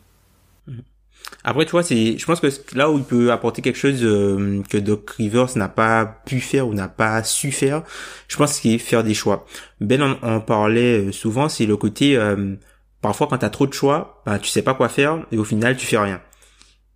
Après, 1.43 1.65
tu 1.65 1.71
vois, 1.71 1.83
c'est, 1.83 2.17
je 2.17 2.25
pense 2.25 2.39
que 2.39 2.47
là 2.75 2.89
où 2.91 2.97
il 2.97 3.03
peut 3.03 3.31
apporter 3.31 3.61
quelque 3.61 3.77
chose 3.77 3.99
euh, 4.03 4.61
que 4.69 4.77
Doc 4.77 5.11
Rivers 5.11 5.55
n'a 5.55 5.69
pas 5.69 6.05
pu 6.25 6.39
faire 6.39 6.67
ou 6.67 6.73
n'a 6.73 6.87
pas 6.87 7.23
su 7.23 7.51
faire, 7.51 7.83
je 8.27 8.35
pense 8.35 8.59
qu'il 8.59 8.79
faire 8.79 9.03
des 9.03 9.13
choix. 9.13 9.45
Ben 9.79 10.01
en, 10.01 10.39
parlait 10.41 11.07
euh, 11.07 11.11
souvent, 11.11 11.47
c'est 11.47 11.65
le 11.67 11.77
côté, 11.77 12.17
euh, 12.17 12.55
parfois 13.01 13.27
quand 13.27 13.37
t'as 13.37 13.51
trop 13.51 13.67
de 13.67 13.73
choix, 13.73 14.23
bah, 14.25 14.39
tu 14.39 14.49
sais 14.49 14.63
pas 14.63 14.73
quoi 14.73 14.89
faire 14.89 15.19
et 15.31 15.37
au 15.37 15.43
final 15.43 15.77
tu 15.77 15.85
fais 15.85 15.97
rien. 15.97 16.19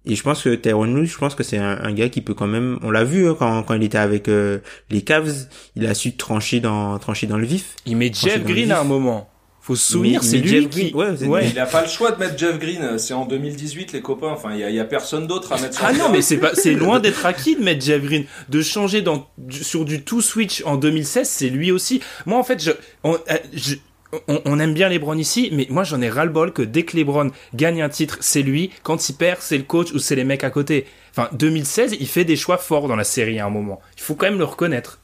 Et 0.10 0.16
je 0.16 0.24
pense 0.24 0.42
que 0.42 0.56
Tyrone 0.56 1.00
Lue, 1.00 1.08
je 1.08 1.18
pense 1.18 1.36
que 1.36 1.44
c'est 1.44 1.60
un, 1.60 1.80
un, 1.84 1.94
gars 1.94 2.10
qui 2.10 2.22
peut 2.22 2.34
quand 2.34 2.48
même, 2.48 2.80
on 2.82 2.90
l'a 2.90 3.04
vu 3.04 3.30
hein, 3.30 3.36
quand, 3.38 3.62
quand 3.62 3.76
il 3.76 3.84
était 3.84 4.00
avec 4.00 4.28
euh, 4.28 4.58
les 4.90 5.04
Cavs, 5.04 5.48
il 5.76 5.86
a 5.86 5.94
su 5.94 6.16
trancher 6.16 6.60
dans 6.60 6.98
trancher 6.98 7.28
dans 7.28 7.38
le 7.38 7.46
vif. 7.46 7.76
Il 7.86 7.96
met 7.98 8.12
Jeff 8.12 8.44
Green 8.44 8.72
à 8.72 8.82
un 8.82 8.86
moment. 8.86 9.30
Faut 9.62 9.76
se 9.76 9.92
souvenir, 9.92 10.24
c'est 10.24 10.38
lui 10.38 10.50
Jeff 10.50 10.70
qui. 10.70 10.92
Ouais, 10.96 11.12
ouais. 11.26 11.50
Il 11.50 11.60
a 11.60 11.68
pas 11.68 11.84
le 11.84 11.88
choix 11.88 12.12
de 12.12 12.18
mettre 12.18 12.36
Jeff 12.40 12.58
Green. 12.58 12.98
C'est 12.98 13.14
en 13.14 13.26
2018, 13.26 13.92
les 13.92 14.02
copains. 14.02 14.30
Enfin, 14.30 14.54
il 14.54 14.62
y 14.62 14.64
a, 14.64 14.72
y 14.72 14.80
a, 14.80 14.86
personne 14.86 15.28
d'autre 15.28 15.52
à 15.52 15.62
mettre. 15.62 15.80
ah 15.84 15.94
non, 15.94 16.10
mais 16.12 16.24
c'est 16.24 16.38
pas, 16.38 16.56
c'est 16.56 16.74
loin 16.74 17.00
d'être 17.02 17.24
acquis 17.28 17.56
de 17.56 17.62
mettre 17.62 17.86
Jeff 17.86 18.02
Green. 18.02 18.26
De 18.48 18.64
changer 18.64 19.04
dans 19.04 19.28
sur 19.52 19.86
du 19.86 20.02
two 20.02 20.22
switch 20.22 20.64
en 20.66 20.78
2016, 20.78 21.30
c'est 21.30 21.50
lui 21.50 21.72
aussi. 21.72 22.02
Moi, 22.26 22.40
en 22.40 22.44
fait, 22.44 22.64
je, 22.64 22.72
on, 23.04 23.14
euh, 23.14 23.38
je 23.54 23.76
on, 24.28 24.42
on, 24.46 24.60
aime 24.60 24.74
bien 24.74 24.90
LeBron 24.90 25.16
ici, 25.16 25.50
mais 25.52 25.68
moi 25.70 25.84
j'en 25.84 26.02
ai 26.02 26.10
ras-le-bol 26.10 26.52
que 26.52 26.62
dès 26.62 26.84
que 26.84 26.98
LeBron 26.98 27.32
gagne 27.54 27.82
un 27.82 27.90
titre, 27.90 28.18
c'est 28.22 28.42
lui. 28.42 28.72
Quand 28.84 29.10
il 29.10 29.14
perd, 29.14 29.40
c'est 29.42 29.58
le 29.58 29.64
coach 29.64 29.92
ou 29.92 30.00
c'est 30.00 30.16
les 30.16 30.24
mecs 30.24 30.44
à 30.44 30.50
côté. 30.50 30.88
Enfin, 31.12 31.30
2016, 31.34 31.98
il 32.00 32.08
fait 32.08 32.26
des 32.26 32.36
choix 32.36 32.58
forts 32.58 32.88
dans 32.88 32.96
la 32.96 33.04
série 33.04 33.40
à 33.40 33.46
un 33.46 33.50
moment. 33.50 33.82
Il 33.98 34.02
faut 34.02 34.16
quand 34.16 34.28
même 34.28 34.40
le 34.40 34.46
reconnaître. 34.46 35.00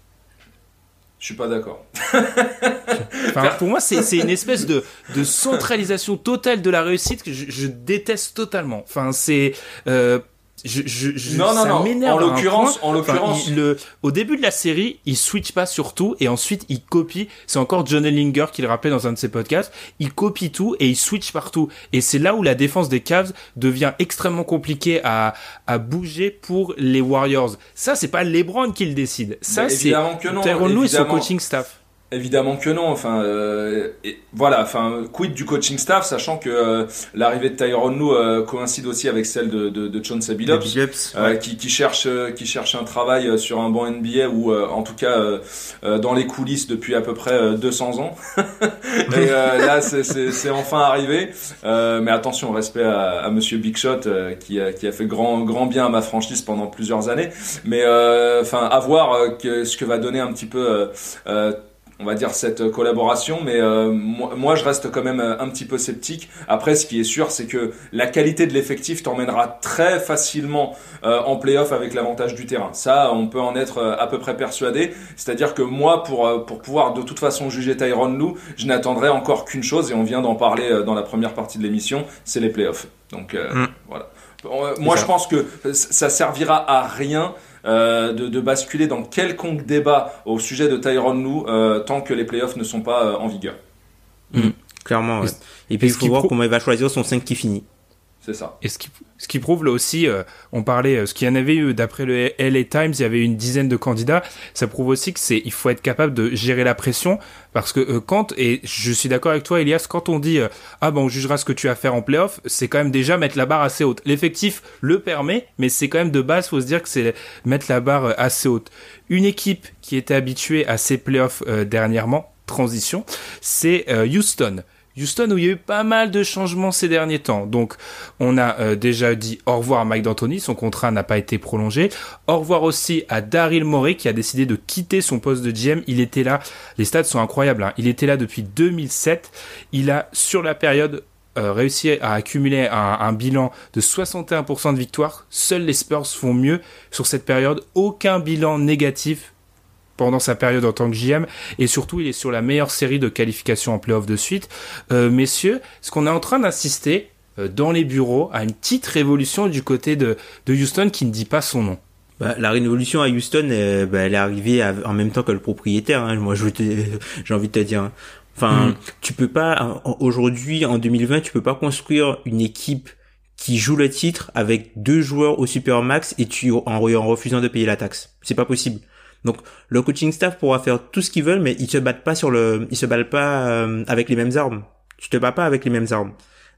Je 1.19 1.25
suis 1.25 1.35
pas 1.35 1.47
d'accord. 1.47 1.85
enfin, 2.13 3.49
pour 3.57 3.67
moi, 3.67 3.79
c'est 3.79 4.17
une 4.17 4.29
espèce 4.29 4.65
de, 4.65 4.83
de 5.15 5.23
centralisation 5.23 6.17
totale 6.17 6.61
de 6.61 6.69
la 6.69 6.83
réussite 6.83 7.23
que 7.23 7.33
je, 7.33 7.49
je 7.49 7.67
déteste 7.67 8.35
totalement. 8.35 8.83
Enfin, 8.83 9.11
c'est 9.11 9.53
euh, 9.87 10.19
je, 10.63 10.81
je, 10.85 11.11
je, 11.15 11.37
non, 11.37 11.53
non, 11.53 11.65
non. 11.65 12.07
En 12.07 12.17
l'occurrence, 12.17 12.79
en 12.81 12.93
l'occurrence, 12.93 13.43
enfin, 13.43 13.51
le, 13.55 13.77
au 14.03 14.11
début 14.11 14.37
de 14.37 14.41
la 14.41 14.51
série, 14.51 14.99
il 15.05 15.17
switch 15.17 15.51
pas 15.51 15.65
sur 15.65 15.93
tout 15.93 16.15
et 16.19 16.27
ensuite 16.27 16.65
il 16.69 16.81
copie. 16.81 17.27
C'est 17.45 17.59
encore 17.59 17.85
John 17.85 18.05
Ellinger 18.05 18.45
qui 18.51 18.61
le 18.61 18.67
rappelait 18.67 18.89
dans 18.89 19.05
un 19.05 19.13
de 19.13 19.17
ses 19.17 19.29
podcasts. 19.29 19.71
Il 19.99 20.13
copie 20.13 20.51
tout 20.51 20.75
et 20.79 20.87
il 20.87 20.95
switch 20.95 21.31
partout. 21.33 21.67
Et 21.93 22.01
c'est 22.01 22.19
là 22.19 22.33
où 22.35 22.41
la 22.41 22.55
défense 22.55 22.89
des 22.89 23.01
Cavs 23.01 23.33
devient 23.57 23.93
extrêmement 23.99 24.45
compliquée 24.45 25.01
à, 25.03 25.33
à 25.67 25.77
bouger 25.77 26.31
pour 26.31 26.73
les 26.77 27.01
Warriors. 27.01 27.57
Ça, 27.75 27.95
c'est 27.95 28.07
pas 28.07 28.23
LeBron 28.23 28.71
qui 28.71 28.85
le 28.85 28.93
décide. 28.93 29.37
Ça, 29.41 29.69
c'est 29.69 29.93
Tyrone 30.41 30.73
Lue 30.73 30.85
et 30.85 30.87
son 30.87 31.05
coaching 31.05 31.39
staff. 31.39 31.79
Évidemment 32.11 32.55
que 32.55 32.69
non. 32.69 32.87
Enfin, 32.87 33.23
euh, 33.23 33.89
et 34.03 34.19
voilà. 34.31 34.61
Enfin, 34.61 35.05
quid 35.11 35.33
du 35.33 35.43
coaching 35.43 35.79
staff, 35.79 36.05
sachant 36.05 36.37
que 36.37 36.49
euh, 36.51 36.85
l'arrivée 37.15 37.49
de 37.49 37.55
Tyrone 37.55 37.97
Lue 37.97 38.11
euh, 38.11 38.43
coïncide 38.43 38.85
aussi 38.85 39.09
avec 39.09 39.25
celle 39.25 39.49
de 39.49 39.69
de, 39.69 39.87
de 39.87 40.33
Billups, 40.35 41.15
euh, 41.15 41.31
ouais. 41.31 41.39
qui, 41.39 41.57
qui, 41.57 41.67
cherche 41.67 42.07
qui 42.35 42.45
cherche 42.45 42.75
un 42.75 42.83
travail 42.83 43.39
sur 43.39 43.59
un 43.59 43.71
banc 43.71 43.89
NBA 43.89 44.29
ou 44.29 44.53
en 44.53 44.83
tout 44.83 44.93
cas 44.93 45.17
dans 45.81 46.13
les 46.13 46.27
coulisses 46.27 46.67
depuis 46.67 46.93
à 46.93 47.01
peu 47.01 47.15
près 47.15 47.55
200 47.57 47.97
ans. 47.99 48.15
et 49.17 49.25
là, 49.25 49.81
c'est 49.81 50.49
enfin 50.51 50.81
arrivé. 50.81 51.31
mais 51.63 52.11
attention, 52.11 52.51
respect 52.51 52.83
à, 52.83 53.23
à 53.23 53.31
Monsieur 53.31 53.57
Big 53.57 53.77
Shot 53.77 54.01
qui 54.39 54.61
a 54.61 54.73
qui 54.73 54.85
a 54.87 54.91
fait 54.91 55.07
grand 55.07 55.41
grand 55.41 55.65
bien 55.65 55.87
à 55.87 55.89
ma 55.89 56.03
franchise 56.03 56.43
pendant 56.43 56.67
plusieurs 56.67 57.09
années. 57.09 57.29
Mais 57.63 57.83
enfin, 58.41 58.65
à 58.65 58.79
voir 58.79 59.39
que, 59.39 59.63
ce 59.63 59.75
que 59.75 59.85
va 59.85 59.97
donner 59.97 60.19
un 60.19 60.31
petit 60.31 60.45
peu 60.45 60.89
on 61.99 62.05
va 62.05 62.15
dire 62.15 62.31
cette 62.31 62.71
collaboration 62.71 63.39
mais 63.43 63.59
euh, 63.59 63.91
moi, 63.91 64.33
moi, 64.35 64.55
je 64.55 64.63
reste 64.63 64.91
quand 64.91 65.03
même 65.03 65.19
euh, 65.19 65.39
un 65.39 65.49
petit 65.49 65.65
peu 65.65 65.77
sceptique. 65.77 66.29
Après 66.47 66.75
ce 66.75 66.85
qui 66.85 66.99
est 66.99 67.05
sûr 67.05 67.31
c'est 67.31 67.47
que 67.47 67.71
la 67.91 68.07
qualité 68.07 68.47
de 68.47 68.53
l'effectif 68.53 69.03
t'emmènera 69.03 69.59
très 69.61 69.99
facilement 69.99 70.75
euh, 71.03 71.19
en 71.21 71.37
playoff 71.37 71.71
avec 71.71 71.93
l'avantage 71.93 72.35
du 72.35 72.45
terrain. 72.45 72.69
Ça 72.73 73.11
on 73.13 73.27
peut 73.27 73.39
en 73.39 73.55
être 73.55 73.77
euh, 73.77 73.95
à 73.97 74.07
peu 74.07 74.19
près 74.19 74.35
persuadé. 74.35 74.93
C'est 75.15 75.31
à 75.31 75.35
dire 75.35 75.53
que 75.53 75.61
moi 75.61 76.03
pour 76.03 76.27
euh, 76.27 76.39
pour 76.39 76.61
pouvoir 76.61 76.93
de 76.93 77.01
toute 77.01 77.19
façon 77.19 77.49
juger 77.49 77.77
Tyron 77.77 78.07
Lou 78.07 78.37
je 78.57 78.65
n'attendrai 78.65 79.09
encore 79.09 79.45
qu'une 79.45 79.63
chose 79.63 79.91
et 79.91 79.93
on 79.93 80.03
vient 80.03 80.21
d'en 80.21 80.35
parler 80.35 80.83
dans 80.85 80.93
la 80.93 81.03
première 81.03 81.33
partie 81.33 81.57
de 81.57 81.63
l'émission 81.63 82.05
c'est 82.23 82.39
les 82.39 82.49
playoffs. 82.49 82.87
Donc 83.11 83.33
mm. 83.33 83.67
voilà. 83.87 84.09
Moi 84.79 84.95
je 84.95 85.05
pense 85.05 85.27
que 85.27 85.45
ça 85.73 86.09
servira 86.09 86.69
à 86.69 86.87
rien 86.87 87.33
euh, 87.33 87.54
de, 87.65 88.27
de, 88.27 88.39
basculer 88.39 88.87
dans 88.87 89.03
quelconque 89.03 89.65
débat 89.65 90.21
au 90.25 90.39
sujet 90.39 90.67
de 90.67 90.77
Tyron 90.77 91.13
Lue 91.13 91.43
euh, 91.47 91.79
tant 91.79 92.01
que 92.01 92.13
les 92.13 92.25
playoffs 92.25 92.55
ne 92.55 92.63
sont 92.63 92.81
pas 92.81 93.05
euh, 93.05 93.15
en 93.15 93.27
vigueur. 93.27 93.55
Mmh, 94.33 94.49
clairement, 94.83 95.21
ouais. 95.21 95.29
Et 95.69 95.77
puis 95.77 95.87
il 95.87 95.93
faut 95.93 96.07
voir 96.07 96.23
comment 96.27 96.43
il 96.43 96.49
va 96.49 96.59
choisir 96.59 96.89
son 96.89 97.03
5 97.03 97.23
qui 97.23 97.35
finit. 97.35 97.63
C'est 98.25 98.33
ça. 98.33 98.57
Et 98.61 98.69
ce 98.69 98.77
qui, 98.77 98.89
ce 99.17 99.27
qui 99.27 99.39
prouve 99.39 99.63
là 99.63 99.71
aussi, 99.71 100.07
euh, 100.07 100.23
on 100.51 100.63
parlait, 100.63 100.97
euh, 100.97 101.05
ce 101.05 101.13
qu'il 101.13 101.27
y 101.27 101.31
en 101.31 101.35
avait 101.35 101.55
eu 101.55 101.73
d'après 101.73 102.05
le 102.05 102.31
LA 102.39 102.63
Times, 102.63 102.93
il 102.93 103.01
y 103.01 103.03
avait 103.03 103.21
une 103.21 103.37
dizaine 103.37 103.69
de 103.69 103.75
candidats. 103.77 104.23
Ça 104.53 104.67
prouve 104.67 104.87
aussi 104.87 105.13
que 105.13 105.19
c'est, 105.19 105.41
il 105.45 105.51
faut 105.51 105.69
être 105.69 105.81
capable 105.81 106.13
de 106.13 106.33
gérer 106.33 106.63
la 106.63 106.73
pression 106.73 107.19
parce 107.55 107.71
que 107.71 107.79
euh, 107.79 108.01
quand 108.01 108.33
et 108.37 108.59
je 108.65 108.91
suis 108.91 109.07
d'accord 109.07 109.31
avec 109.31 109.43
toi, 109.45 109.61
Elias, 109.61 109.85
quand 109.89 110.09
on 110.09 110.19
dit 110.19 110.39
euh, 110.39 110.49
ah 110.81 110.91
ben 110.91 110.99
on 110.99 111.07
jugera 111.07 111.37
ce 111.37 111.45
que 111.45 111.53
tu 111.53 111.69
as 111.69 111.75
fait 111.75 111.87
en 111.87 112.01
playoff, 112.01 112.41
c'est 112.45 112.67
quand 112.67 112.79
même 112.79 112.91
déjà 112.91 113.17
mettre 113.17 113.37
la 113.37 113.45
barre 113.45 113.61
assez 113.61 113.85
haute. 113.85 114.01
L'effectif 114.03 114.61
le 114.81 114.99
permet, 114.99 115.47
mais 115.57 115.69
c'est 115.69 115.87
quand 115.87 115.99
même 115.99 116.11
de 116.11 116.21
base, 116.21 116.49
faut 116.49 116.59
se 116.59 116.65
dire 116.65 116.83
que 116.83 116.89
c'est 116.89 117.15
mettre 117.45 117.67
la 117.69 117.79
barre 117.79 118.05
euh, 118.05 118.13
assez 118.17 118.49
haute. 118.49 118.69
Une 119.07 119.23
équipe 119.23 119.67
qui 119.81 119.95
était 119.95 120.15
habituée 120.15 120.67
à 120.67 120.77
ces 120.77 120.97
playoffs 120.97 121.43
euh, 121.47 121.63
dernièrement, 121.63 122.33
transition, 122.45 123.05
c'est 123.39 123.85
Houston. 124.05 124.57
Houston 124.97 125.31
où 125.31 125.37
il 125.37 125.43
y 125.43 125.47
a 125.49 125.51
eu 125.51 125.57
pas 125.57 125.83
mal 125.83 126.11
de 126.11 126.23
changements 126.23 126.71
ces 126.71 126.87
derniers 126.87 127.19
temps. 127.19 127.45
Donc 127.45 127.75
on 128.19 128.37
a 128.37 128.59
euh, 128.59 128.75
déjà 128.75 129.15
dit 129.15 129.39
au 129.45 129.57
revoir 129.57 129.81
à 129.81 129.85
Mike 129.85 130.03
D'Antoni, 130.03 130.39
son 130.39 130.55
contrat 130.55 130.91
n'a 130.91 131.03
pas 131.03 131.17
été 131.17 131.37
prolongé. 131.37 131.89
Au 132.27 132.39
revoir 132.39 132.63
aussi 132.63 133.03
à 133.09 133.21
Daryl 133.21 133.65
Morey 133.65 133.95
qui 133.95 134.07
a 134.07 134.13
décidé 134.13 134.45
de 134.45 134.55
quitter 134.55 135.01
son 135.01 135.19
poste 135.19 135.43
de 135.43 135.51
GM. 135.51 135.81
Il 135.87 135.99
était 135.99 136.23
là, 136.23 136.39
les 136.77 136.85
stats 136.85 137.03
sont 137.03 137.19
incroyables, 137.19 137.63
hein. 137.63 137.73
il 137.77 137.87
était 137.87 138.05
là 138.05 138.17
depuis 138.17 138.43
2007. 138.43 139.31
Il 139.71 139.91
a 139.91 140.09
sur 140.13 140.41
la 140.43 140.55
période 140.55 141.03
euh, 141.37 141.51
réussi 141.51 141.91
à 142.01 142.13
accumuler 142.13 142.67
un, 142.67 142.97
un, 143.01 143.11
bilan 143.11 143.51
de 143.73 143.81
61% 143.81 144.73
de 144.73 144.79
victoires. 144.79 145.25
Seuls 145.29 145.63
les 145.63 145.73
Spurs 145.73 146.07
font 146.07 146.33
mieux 146.33 146.61
sur 146.91 147.05
cette 147.07 147.25
période. 147.25 147.61
Aucun 147.73 148.19
bilan 148.19 148.59
négatif 148.59 149.33
pendant 149.97 150.19
sa 150.19 150.35
période 150.35 150.65
en 150.65 150.73
tant 150.73 150.89
que 150.89 150.95
GM 150.95 151.25
et 151.59 151.67
surtout 151.67 151.99
il 151.99 152.07
est 152.07 152.13
sur 152.13 152.31
la 152.31 152.41
meilleure 152.41 152.71
série 152.71 152.99
de 152.99 153.09
qualification 153.09 153.73
en 153.73 153.79
playoff 153.79 154.05
de 154.05 154.15
suite. 154.15 154.49
Euh, 154.91 155.09
messieurs, 155.09 155.61
est-ce 155.81 155.91
qu'on 155.91 156.07
est 156.07 156.11
en 156.11 156.19
train 156.19 156.39
d'assister 156.39 157.09
euh, 157.39 157.47
dans 157.47 157.71
les 157.71 157.83
bureaux 157.83 158.29
à 158.33 158.43
une 158.43 158.53
petite 158.53 158.85
révolution 158.85 159.47
du 159.47 159.63
côté 159.63 159.95
de, 159.95 160.17
de 160.45 160.53
Houston 160.53 160.89
qui 160.89 161.05
ne 161.05 161.11
dit 161.11 161.25
pas 161.25 161.41
son 161.41 161.63
nom 161.63 161.77
bah, 162.17 162.33
la 162.37 162.51
révolution 162.51 163.01
à 163.01 163.09
Houston, 163.09 163.49
euh, 163.51 163.85
bah, 163.85 163.99
elle 163.99 164.13
est 164.13 164.17
arrivée 164.17 164.63
en 164.85 164.93
même 164.93 165.11
temps 165.11 165.23
que 165.23 165.33
le 165.33 165.39
propriétaire. 165.39 166.01
Hein. 166.01 166.15
Moi, 166.15 166.33
j'ai 167.25 167.33
envie 167.33 167.47
de 167.47 167.51
te 167.51 167.59
dire. 167.59 167.81
Hein. 167.81 167.91
Enfin, 168.37 168.67
mm. 168.67 168.75
tu 169.01 169.11
peux 169.11 169.27
pas 169.27 169.81
aujourd'hui 169.99 170.63
en 170.63 170.77
2020, 170.77 171.19
tu 171.19 171.33
peux 171.33 171.41
pas 171.41 171.55
construire 171.55 172.19
une 172.23 172.39
équipe 172.39 172.89
qui 173.37 173.57
joue 173.57 173.75
le 173.75 173.89
titre 173.89 174.31
avec 174.33 174.71
deux 174.75 175.01
joueurs 175.01 175.39
au 175.39 175.45
supermax 175.45 176.15
et 176.17 176.25
tu 176.25 176.51
en, 176.51 176.63
en 176.65 176.79
refusant 176.79 177.41
de 177.41 177.47
payer 177.47 177.65
la 177.65 177.75
taxe. 177.75 178.15
C'est 178.21 178.35
pas 178.35 178.45
possible. 178.45 178.79
Donc 179.25 179.37
le 179.67 179.81
coaching 179.81 180.11
staff 180.11 180.37
pourra 180.37 180.59
faire 180.59 180.79
tout 180.91 181.01
ce 181.01 181.11
qu'ils 181.11 181.23
veulent, 181.23 181.41
mais 181.41 181.55
ils 181.59 181.69
se 181.69 181.77
battent 181.77 182.03
pas 182.03 182.15
sur 182.15 182.31
le, 182.31 182.67
ils 182.71 182.77
se 182.77 182.85
battent 182.85 183.09
pas 183.09 183.47
euh, 183.47 183.83
avec 183.87 184.07
les 184.07 184.15
mêmes 184.15 184.37
armes. 184.37 184.63
Tu 184.97 185.09
te 185.09 185.17
bats 185.17 185.33
pas 185.33 185.45
avec 185.45 185.65
les 185.65 185.71
mêmes 185.71 185.87
armes. 185.91 186.13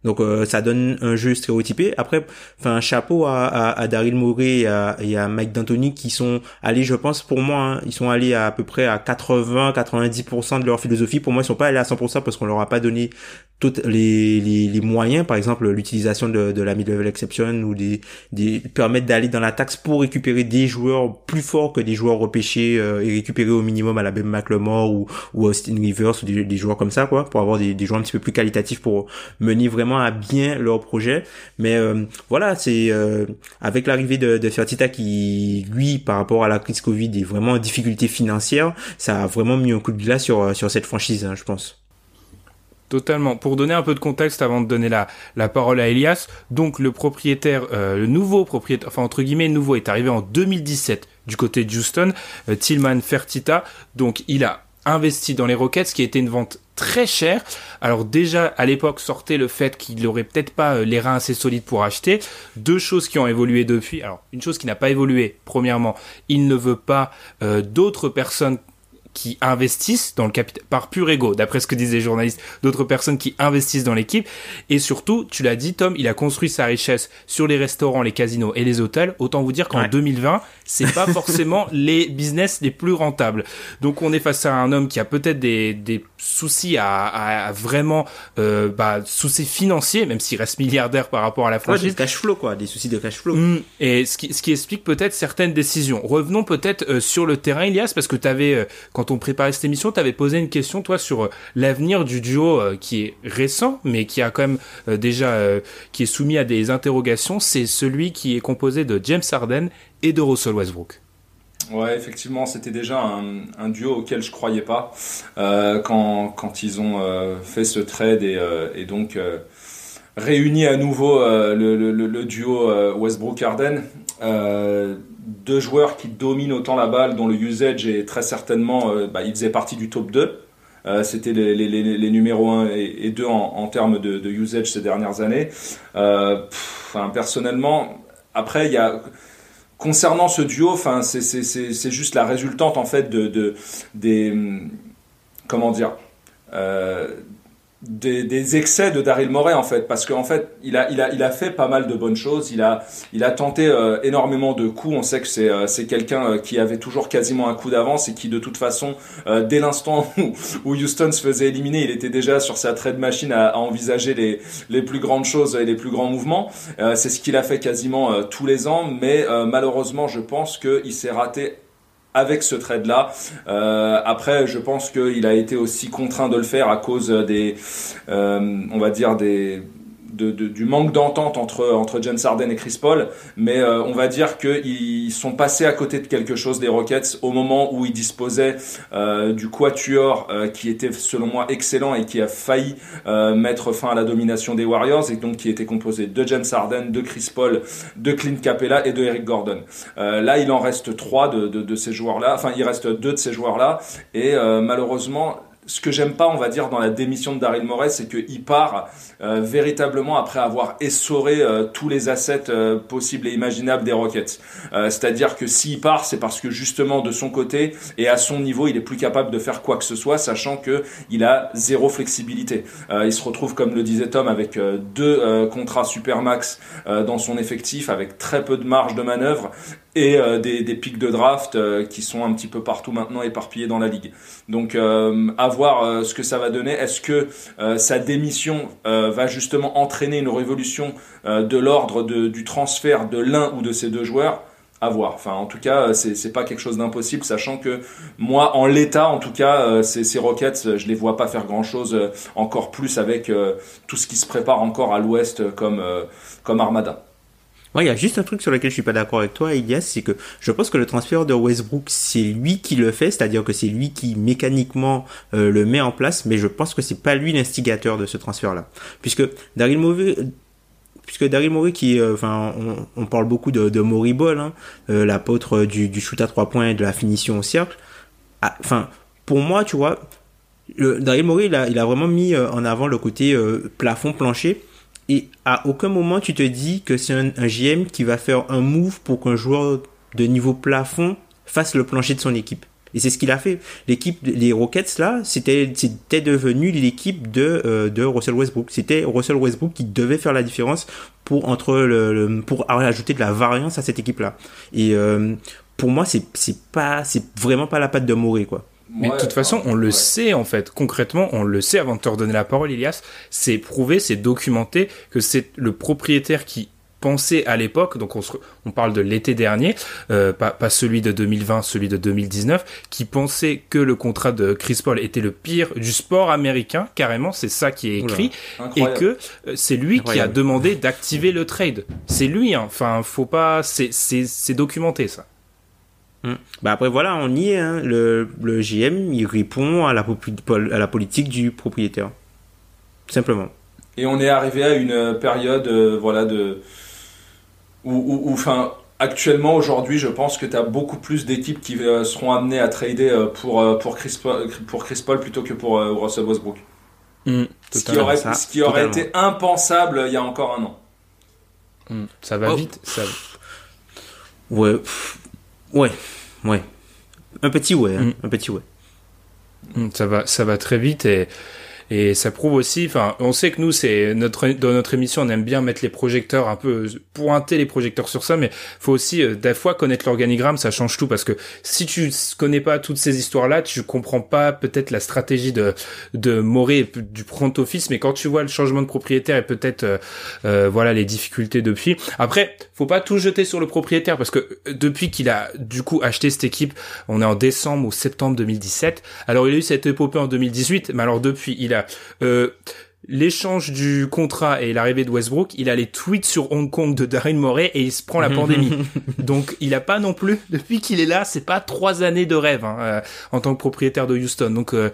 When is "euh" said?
0.21-0.45, 22.79-23.03, 31.75-32.05, 32.91-33.25, 47.73-47.97, 52.47-52.55, 60.75-60.85, 88.37-88.69, 96.87-96.99, 98.53-98.65, 101.25-101.29, 102.59-102.75, 104.87-104.97, 128.91-129.07, 130.85-131.03, 135.95-136.45, 153.67-153.99, 155.49-155.67, 156.31-156.37, 173.47-174.01, 178.09-178.61, 183.57-183.83, 188.93-189.33, 190.29-190.47, 209.21-209.41, 211.41-211.65, 212.49-212.79, 238.85-239.11, 241.25-241.43, 249.61-249.81, 265.33-265.51, 271.99-272.15, 274.89-275.05, 297.65-297.89, 304.95-305.35, 320.09-320.33, 329.47-329.53, 345.67-345.97, 351.79-352.03, 353.09-353.27, 379.23-379.35, 389.83-389.97, 390.45-390.69, 402.21-402.51, 412.79-413.01, 414.73-414.89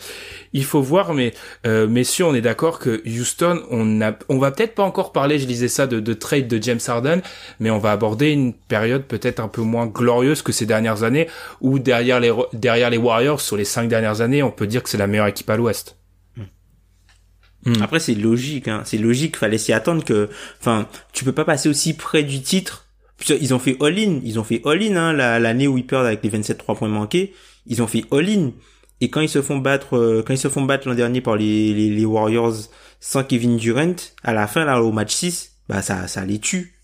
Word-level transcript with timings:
il 0.53 0.65
faut 0.65 0.81
voir, 0.81 1.13
mais 1.13 1.33
messieurs, 1.65 2.25
on 2.25 2.35
est 2.35 2.41
d'accord 2.41 2.79
que 2.79 3.01
Houston, 3.07 3.63
on 3.71 4.01
a, 4.01 4.13
on 4.29 4.37
va 4.37 4.51
peut-être 4.51 4.75
pas 4.75 4.83
encore 4.83 5.11
parler, 5.11 5.39
je 5.39 5.45
disais 5.45 5.67
ça, 5.67 5.87
de, 5.87 5.99
de 5.99 6.13
trade 6.13 6.47
de 6.47 6.61
James 6.61 6.79
Harden, 6.85 7.21
mais 7.59 7.71
on 7.71 7.79
va 7.79 7.91
aborder 7.91 8.29
une 8.29 8.53
période 8.53 9.03
peut-être 9.03 9.39
un 9.39 9.47
peu 9.47 9.61
moins 9.61 9.87
glorieuse 9.87 10.41
que 10.41 10.51
ces 10.51 10.65
dernières 10.65 11.03
années, 11.03 11.27
où 11.61 11.79
derrière 11.79 12.19
les 12.19 12.31
derrière 12.53 12.89
les 12.89 12.97
Warriors 12.97 13.41
sur 13.41 13.57
les 13.57 13.65
cinq 13.65 13.87
dernières 13.89 14.21
années, 14.21 14.43
on 14.43 14.51
peut 14.51 14.67
dire 14.67 14.83
que 14.83 14.89
c'est 14.89 14.97
la 14.97 15.07
meilleure 15.07 15.27
équipe 15.27 15.49
à 15.49 15.57
l'Ouest. 15.57 15.95
Hmm. 17.65 17.81
Après, 17.81 17.99
c'est 17.99 18.15
logique, 18.15 18.67
hein. 18.67 18.81
C'est 18.85 18.97
logique, 18.97 19.37
fallait 19.37 19.57
s'y 19.57 19.73
attendre 19.73 20.03
que, 20.03 20.29
enfin, 20.59 20.87
tu 21.13 21.23
peux 21.23 21.31
pas 21.31 21.45
passer 21.45 21.69
aussi 21.69 21.95
près 21.95 22.23
du 22.23 22.41
titre. 22.41 22.85
Ils 23.29 23.53
ont 23.53 23.59
fait 23.59 23.77
all-in, 23.81 24.19
ils 24.23 24.39
ont 24.39 24.43
fait 24.43 24.61
all-in, 24.65 24.97
hein, 24.97 25.13
l'année 25.13 25.67
où 25.67 25.77
ils 25.77 25.85
perdent 25.85 26.05
avec 26.05 26.23
les 26.23 26.29
27 26.29 26.57
3 26.57 26.75
points 26.75 26.89
manqués. 26.89 27.33
Ils 27.65 27.81
ont 27.81 27.87
fait 27.87 28.03
all-in. 28.11 28.51
Et 28.99 29.09
quand 29.09 29.21
ils 29.21 29.29
se 29.29 29.41
font 29.41 29.57
battre, 29.57 29.97
euh, 29.97 30.23
quand 30.25 30.33
ils 30.33 30.39
se 30.39 30.49
font 30.49 30.61
battre 30.61 30.87
l'an 30.87 30.95
dernier 30.95 31.21
par 31.21 31.35
les, 31.35 31.73
les, 31.73 32.05
Warriors 32.05 32.53
sans 32.99 33.23
Kevin 33.23 33.57
Durant, 33.57 33.95
à 34.23 34.33
la 34.33 34.47
fin, 34.47 34.65
là, 34.65 34.81
au 34.81 34.91
match 34.91 35.13
6, 35.13 35.57
bah, 35.67 35.81
ça, 35.81 36.07
ça 36.07 36.25
les 36.25 36.39
tue. 36.39 36.75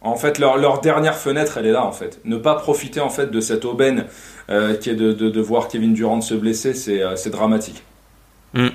En 0.00 0.16
fait, 0.16 0.38
leur, 0.38 0.58
leur 0.58 0.80
dernière 0.80 1.16
fenêtre, 1.16 1.58
elle 1.58 1.66
est 1.66 1.72
là, 1.72 1.84
en 1.84 1.92
fait. 1.92 2.20
Ne 2.24 2.36
pas 2.36 2.54
profiter, 2.54 3.00
en 3.00 3.08
fait, 3.08 3.30
de 3.30 3.40
cette 3.40 3.64
aubaine, 3.64 4.06
euh, 4.50 4.76
qui 4.76 4.90
est 4.90 4.94
de, 4.94 5.12
de, 5.12 5.30
de, 5.30 5.40
voir 5.40 5.68
Kevin 5.68 5.94
Durant 5.94 6.20
se 6.20 6.34
blesser, 6.34 6.74
c'est, 6.74 7.02
euh, 7.02 7.16
c'est 7.16 7.30
dramatique. 7.30 7.82
Mm. 8.52 8.68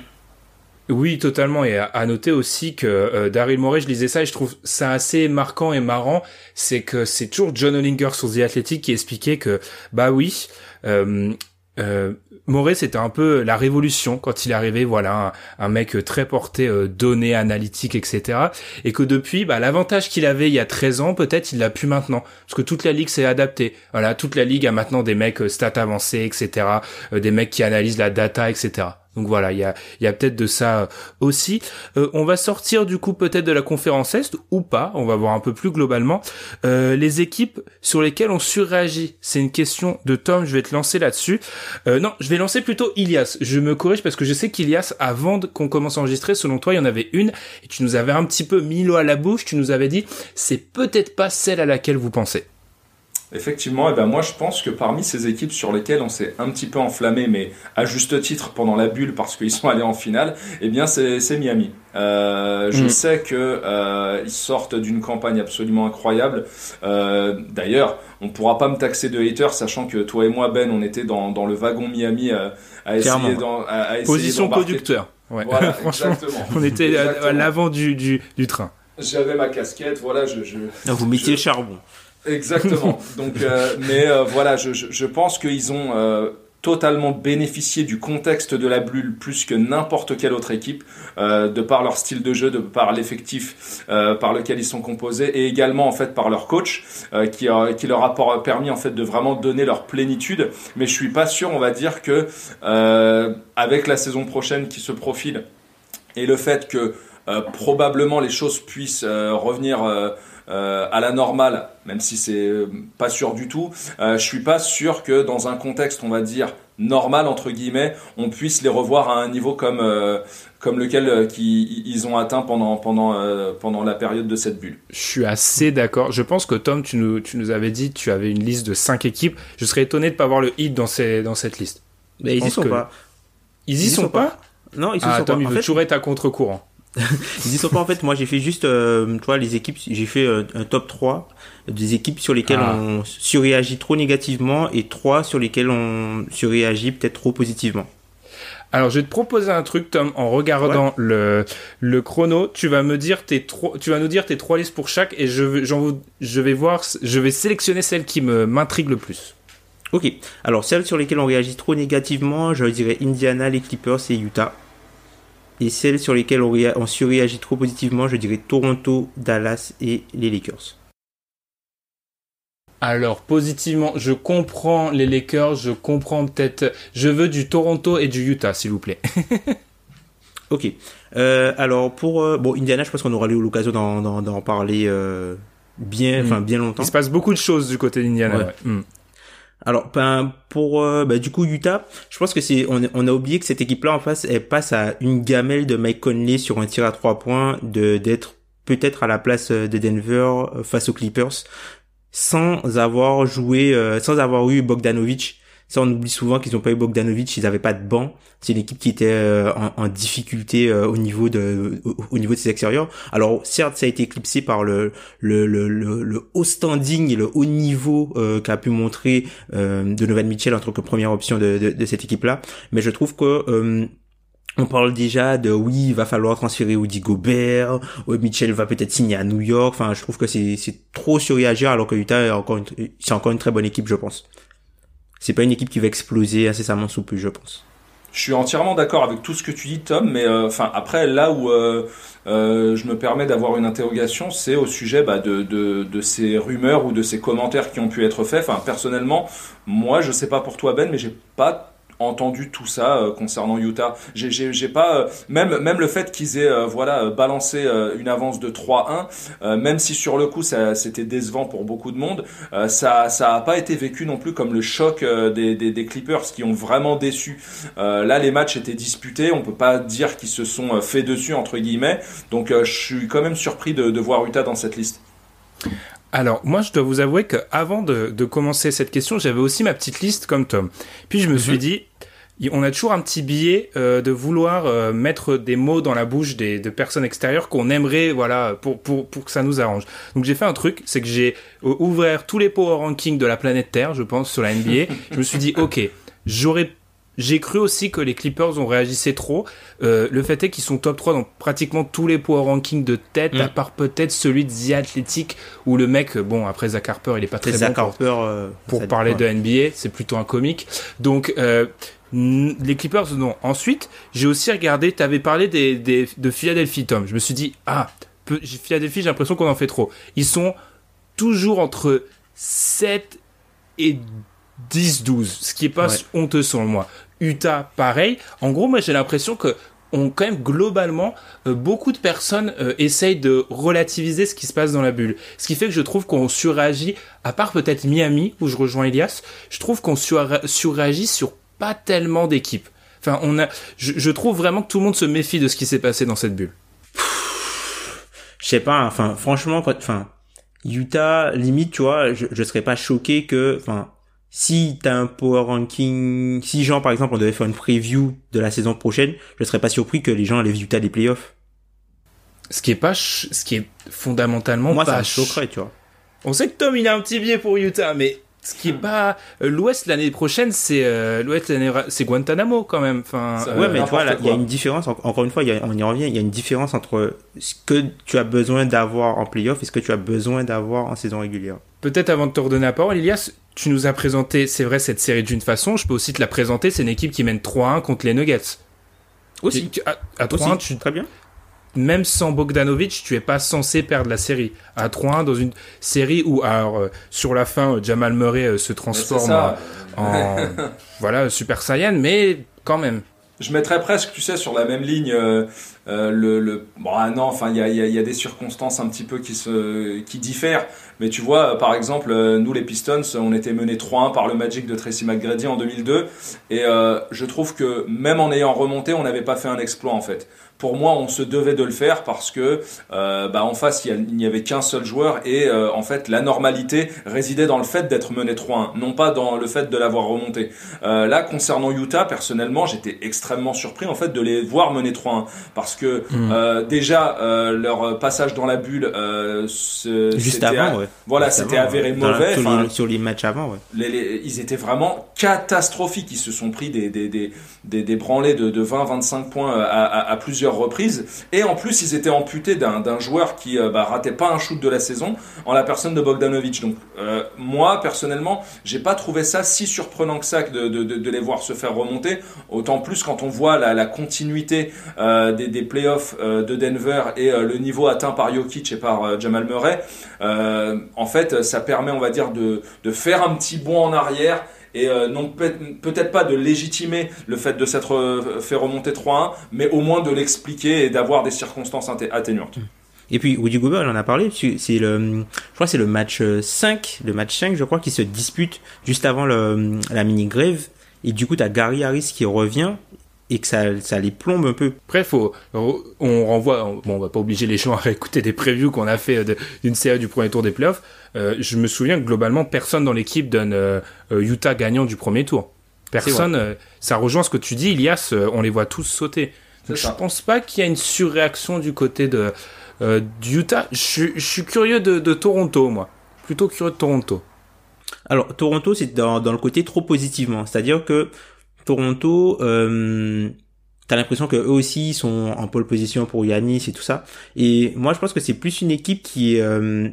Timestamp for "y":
20.54-20.58, 29.58-29.64, 46.76-46.80, 132.46-132.50, 133.82-133.90, 135.00-135.04, 374.26-374.30, 375.42-375.50, 375.76-375.82, 376.14-376.18, 407.56-407.98, 510.62-510.64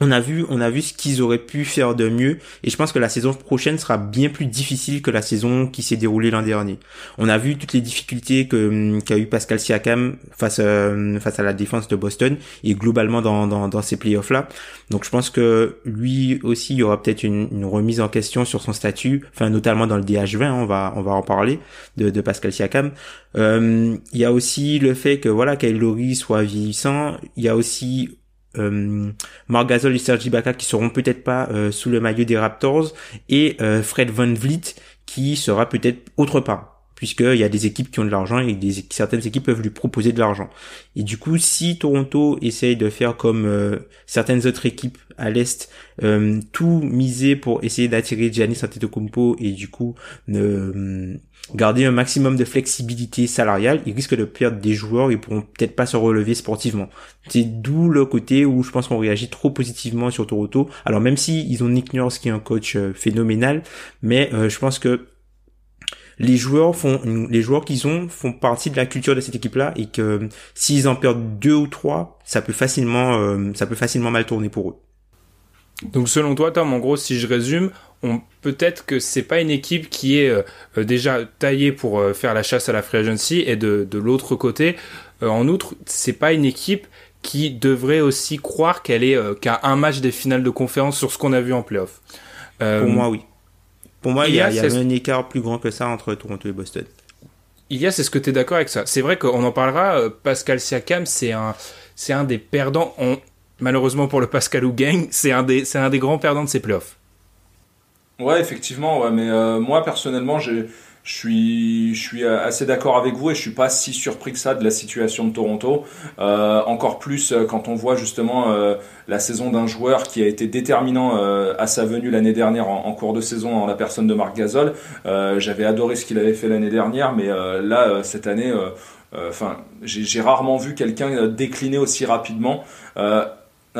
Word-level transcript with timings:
on 0.00 0.10
a 0.10 0.20
vu, 0.20 0.44
on 0.48 0.60
a 0.60 0.70
vu 0.70 0.82
ce 0.82 0.94
qu'ils 0.94 1.22
auraient 1.22 1.38
pu 1.38 1.64
faire 1.64 1.94
de 1.94 2.08
mieux, 2.08 2.38
et 2.62 2.70
je 2.70 2.76
pense 2.76 2.92
que 2.92 2.98
la 2.98 3.08
saison 3.08 3.34
prochaine 3.34 3.78
sera 3.78 3.98
bien 3.98 4.28
plus 4.28 4.46
difficile 4.46 5.02
que 5.02 5.10
la 5.10 5.22
saison 5.22 5.66
qui 5.66 5.82
s'est 5.82 5.96
déroulée 5.96 6.30
l'an 6.30 6.42
dernier. 6.42 6.78
On 7.18 7.28
a 7.28 7.38
vu 7.38 7.56
toutes 7.56 7.72
les 7.72 7.80
difficultés 7.80 8.48
que 8.48 8.68
hum, 8.68 9.02
qu'a 9.02 9.16
eu 9.16 9.26
Pascal 9.26 9.60
Siakam 9.60 10.16
face 10.36 10.60
euh, 10.60 11.18
face 11.20 11.38
à 11.38 11.42
la 11.42 11.52
défense 11.52 11.88
de 11.88 11.96
Boston 11.96 12.36
et 12.64 12.74
globalement 12.74 13.22
dans 13.22 13.46
dans, 13.46 13.68
dans 13.68 13.82
ces 13.82 13.96
playoffs 13.96 14.30
là. 14.30 14.48
Donc 14.90 15.04
je 15.04 15.10
pense 15.10 15.30
que 15.30 15.78
lui 15.84 16.40
aussi 16.42 16.74
il 16.74 16.78
y 16.78 16.82
aura 16.82 17.02
peut-être 17.02 17.22
une, 17.22 17.64
remise 17.64 18.00
en 18.00 18.08
question 18.08 18.44
sur 18.44 18.62
son 18.62 18.72
statut, 18.72 19.24
enfin 19.34 19.50
notamment 19.50 19.86
dans 19.86 19.96
le 19.96 20.04
DH20, 20.04 20.50
on 20.50 20.66
va 20.66 20.92
on 20.96 21.02
va 21.02 21.12
en 21.12 21.22
parler 21.22 21.58
de, 21.96 22.20
Pascal 22.20 22.52
Siakam. 22.52 22.92
Euh, 23.36 23.96
il 24.12 24.18
y 24.18 24.24
a 24.24 24.32
aussi 24.32 24.78
le 24.78 24.94
fait 24.94 25.20
que 25.20 25.28
voilà 25.28 25.56
soit 26.14 26.42
vieillissant. 26.42 27.16
Il 27.36 27.44
y 27.44 27.48
a 27.48 27.56
aussi 27.56 28.17
euh, 28.58 29.10
Marc 29.48 29.70
et 29.70 29.98
Sergi 29.98 30.28
Ibaka 30.28 30.54
qui 30.54 30.66
seront 30.66 30.90
peut-être 30.90 31.24
pas 31.24 31.48
euh, 31.50 31.70
sous 31.70 31.90
le 31.90 32.00
maillot 32.00 32.24
des 32.24 32.38
Raptors 32.38 32.92
et 33.28 33.56
euh, 33.60 33.82
Fred 33.82 34.10
Van 34.10 34.32
Vliet 34.32 34.74
qui 35.06 35.36
sera 35.36 35.68
peut-être 35.68 36.10
autre 36.16 36.40
part 36.40 36.77
puisqu'il 36.98 37.36
y 37.36 37.44
a 37.44 37.48
des 37.48 37.64
équipes 37.64 37.92
qui 37.92 38.00
ont 38.00 38.04
de 38.04 38.10
l'argent 38.10 38.40
et 38.40 38.58
certaines 38.90 39.24
équipes 39.24 39.44
peuvent 39.44 39.62
lui 39.62 39.70
proposer 39.70 40.10
de 40.10 40.18
l'argent. 40.18 40.50
Et 40.96 41.04
du 41.04 41.16
coup, 41.16 41.38
si 41.38 41.78
Toronto 41.78 42.38
essaye 42.42 42.76
de 42.76 42.90
faire 42.90 43.16
comme 43.16 43.46
euh, 43.46 43.78
certaines 44.06 44.44
autres 44.48 44.66
équipes 44.66 44.98
à 45.16 45.30
l'Est, 45.30 45.70
euh, 46.02 46.40
tout 46.50 46.80
miser 46.82 47.36
pour 47.36 47.62
essayer 47.62 47.86
d'attirer 47.86 48.32
Giannis 48.32 48.58
Antetokounmpo 48.64 49.36
et 49.38 49.52
du 49.52 49.68
coup 49.68 49.94
ne 50.26 51.18
garder 51.54 51.84
un 51.84 51.92
maximum 51.92 52.36
de 52.36 52.44
flexibilité 52.44 53.28
salariale, 53.28 53.80
ils 53.86 53.94
risquent 53.94 54.16
de 54.16 54.24
perdre 54.24 54.58
des 54.58 54.74
joueurs, 54.74 55.12
ils 55.12 55.20
pourront 55.20 55.42
peut-être 55.42 55.76
pas 55.76 55.86
se 55.86 55.96
relever 55.96 56.34
sportivement. 56.34 56.88
C'est 57.28 57.44
d'où 57.44 57.88
le 57.88 58.04
côté 58.06 58.44
où 58.44 58.64
je 58.64 58.72
pense 58.72 58.88
qu'on 58.88 58.98
réagit 58.98 59.28
trop 59.28 59.50
positivement 59.50 60.10
sur 60.10 60.26
Toronto. 60.26 60.68
Alors 60.84 61.00
même 61.00 61.16
si 61.16 61.48
ils 61.48 61.62
ont 61.62 61.68
Nick 61.68 61.92
Nurse 61.92 62.18
qui 62.18 62.28
est 62.28 62.32
un 62.32 62.40
coach 62.40 62.74
euh, 62.74 62.92
phénoménal, 62.92 63.62
mais 64.02 64.30
euh, 64.34 64.48
je 64.48 64.58
pense 64.58 64.80
que 64.80 65.06
les 66.18 66.36
joueurs 66.36 66.74
font 66.74 67.00
les 67.04 67.42
joueurs 67.42 67.64
qu'ils 67.64 67.86
ont 67.86 68.08
font 68.08 68.32
partie 68.32 68.70
de 68.70 68.76
la 68.76 68.86
culture 68.86 69.14
de 69.14 69.20
cette 69.20 69.34
équipe 69.34 69.56
là 69.56 69.72
et 69.76 69.86
que 69.86 70.02
euh, 70.02 70.28
s'ils 70.54 70.88
en 70.88 70.96
perdent 70.96 71.38
deux 71.38 71.54
ou 71.54 71.66
trois 71.66 72.18
ça 72.24 72.42
peut 72.42 72.52
facilement 72.52 73.36
ça 73.54 73.66
peut 73.66 73.74
facialement 73.74 74.10
mal 74.10 74.26
tourner 74.26 74.48
pour 74.48 74.70
eux 74.70 74.76
donc 75.92 76.08
selon 76.08 76.34
toi 76.34 76.50
Tom 76.50 76.72
en 76.72 76.78
gros 76.78 76.96
si 76.96 77.18
je 77.18 77.26
résume 77.26 77.70
peut-être 78.42 78.86
que 78.86 78.98
c'est 78.98 79.22
pas 79.22 79.40
une 79.40 79.50
équipe 79.50 79.90
qui 79.90 80.18
est 80.18 80.30
euh, 80.30 80.84
déjà 80.84 81.20
taillée 81.38 81.72
pour 81.72 81.98
euh, 81.98 82.12
faire 82.12 82.34
la 82.34 82.42
chasse 82.42 82.68
à 82.68 82.72
la 82.72 82.82
free 82.82 82.98
agency 82.98 83.42
et 83.46 83.56
de, 83.56 83.86
de 83.88 83.98
l'autre 83.98 84.36
côté, 84.36 84.76
euh, 85.22 85.28
en 85.28 85.48
outre, 85.48 85.74
c'est 85.86 86.12
pas 86.12 86.32
une 86.32 86.44
équipe 86.44 86.86
qui 87.22 87.50
devrait 87.50 88.00
aussi 88.00 88.38
croire 88.38 88.82
qu'elle 88.82 89.02
est 89.02 89.18
qu'à 89.40 89.58
un 89.64 89.74
match 89.74 89.98
des 89.98 90.12
finales 90.12 90.44
de 90.44 90.50
conférence 90.50 90.96
sur 90.96 91.10
ce 91.10 91.18
qu'on 91.18 91.32
a 91.32 91.40
vu 91.40 91.52
en 91.52 91.62
playoff. 91.62 92.00
pour 92.58 92.86
moi, 92.86 93.08
oui. 93.08 93.22
Pour 94.00 94.12
moi, 94.12 94.28
il 94.28 94.34
y 94.34 94.40
a, 94.40 94.50
y 94.50 94.58
a 94.58 94.64
un 94.64 94.88
écart 94.88 95.28
plus 95.28 95.40
grand 95.40 95.58
que 95.58 95.70
ça 95.70 95.88
entre 95.88 96.14
Toronto 96.14 96.48
et 96.48 96.52
Boston. 96.52 96.84
Ilias, 97.70 97.96
est-ce 97.98 98.10
que 98.10 98.18
tu 98.18 98.30
es 98.30 98.32
d'accord 98.32 98.56
avec 98.56 98.68
ça 98.68 98.86
C'est 98.86 99.00
vrai 99.00 99.18
qu'on 99.18 99.44
en 99.44 99.52
parlera. 99.52 100.08
Pascal 100.22 100.60
Siakam, 100.60 101.04
c'est 101.04 101.32
un, 101.32 101.54
c'est 101.94 102.12
un 102.12 102.24
des 102.24 102.38
perdants. 102.38 102.94
On, 102.98 103.18
malheureusement 103.60 104.08
pour 104.08 104.20
le 104.20 104.26
Pascal 104.26 104.64
ou 104.64 104.72
Gang, 104.72 105.08
c'est 105.10 105.32
un 105.32 105.42
des, 105.42 105.64
c'est 105.64 105.78
un 105.78 105.90
des 105.90 105.98
grands 105.98 106.18
perdants 106.18 106.44
de 106.44 106.48
ces 106.48 106.60
playoffs. 106.60 106.96
Ouais, 108.18 108.40
effectivement, 108.40 109.00
ouais, 109.00 109.10
mais 109.10 109.30
euh, 109.30 109.60
moi 109.60 109.84
personnellement, 109.84 110.38
je 111.08 111.14
suis, 111.14 111.94
je 111.94 112.02
suis 112.06 112.26
assez 112.26 112.66
d'accord 112.66 112.98
avec 112.98 113.14
vous 113.14 113.30
et 113.30 113.34
je 113.34 113.40
suis 113.40 113.52
pas 113.52 113.70
si 113.70 113.94
surpris 113.94 114.30
que 114.32 114.38
ça 114.38 114.54
de 114.54 114.62
la 114.62 114.70
situation 114.70 115.26
de 115.26 115.32
Toronto. 115.32 115.86
Euh, 116.18 116.62
encore 116.66 116.98
plus 116.98 117.32
euh, 117.32 117.46
quand 117.46 117.66
on 117.66 117.74
voit 117.74 117.96
justement 117.96 118.50
euh, 118.50 118.74
la 119.06 119.18
saison 119.18 119.50
d'un 119.50 119.66
joueur 119.66 120.02
qui 120.02 120.22
a 120.22 120.26
été 120.26 120.46
déterminant 120.48 121.16
à 121.58 121.66
sa 121.66 121.86
venue 121.86 122.10
l'année 122.10 122.34
dernière 122.34 122.68
en, 122.68 122.92
cours 122.92 123.14
de 123.14 123.22
saison 123.22 123.56
en 123.56 123.66
la 123.66 123.72
personne 123.72 124.06
de 124.06 124.12
Marc 124.12 124.36
Gasol. 124.36 124.74
J'avais 125.04 125.64
adoré 125.64 125.96
ce 125.96 126.04
qu'il 126.04 126.18
avait 126.18 126.34
fait 126.34 126.48
l'année 126.48 126.68
dernière, 126.68 127.14
mais 127.14 127.26
là 127.26 128.02
cette 128.02 128.26
année, 128.26 128.52
enfin, 129.16 129.56
j'ai 129.82 130.20
rarement 130.20 130.58
vu 130.58 130.74
quelqu'un 130.74 131.26
décliner 131.26 131.78
aussi 131.78 132.04
rapidement 132.04 132.64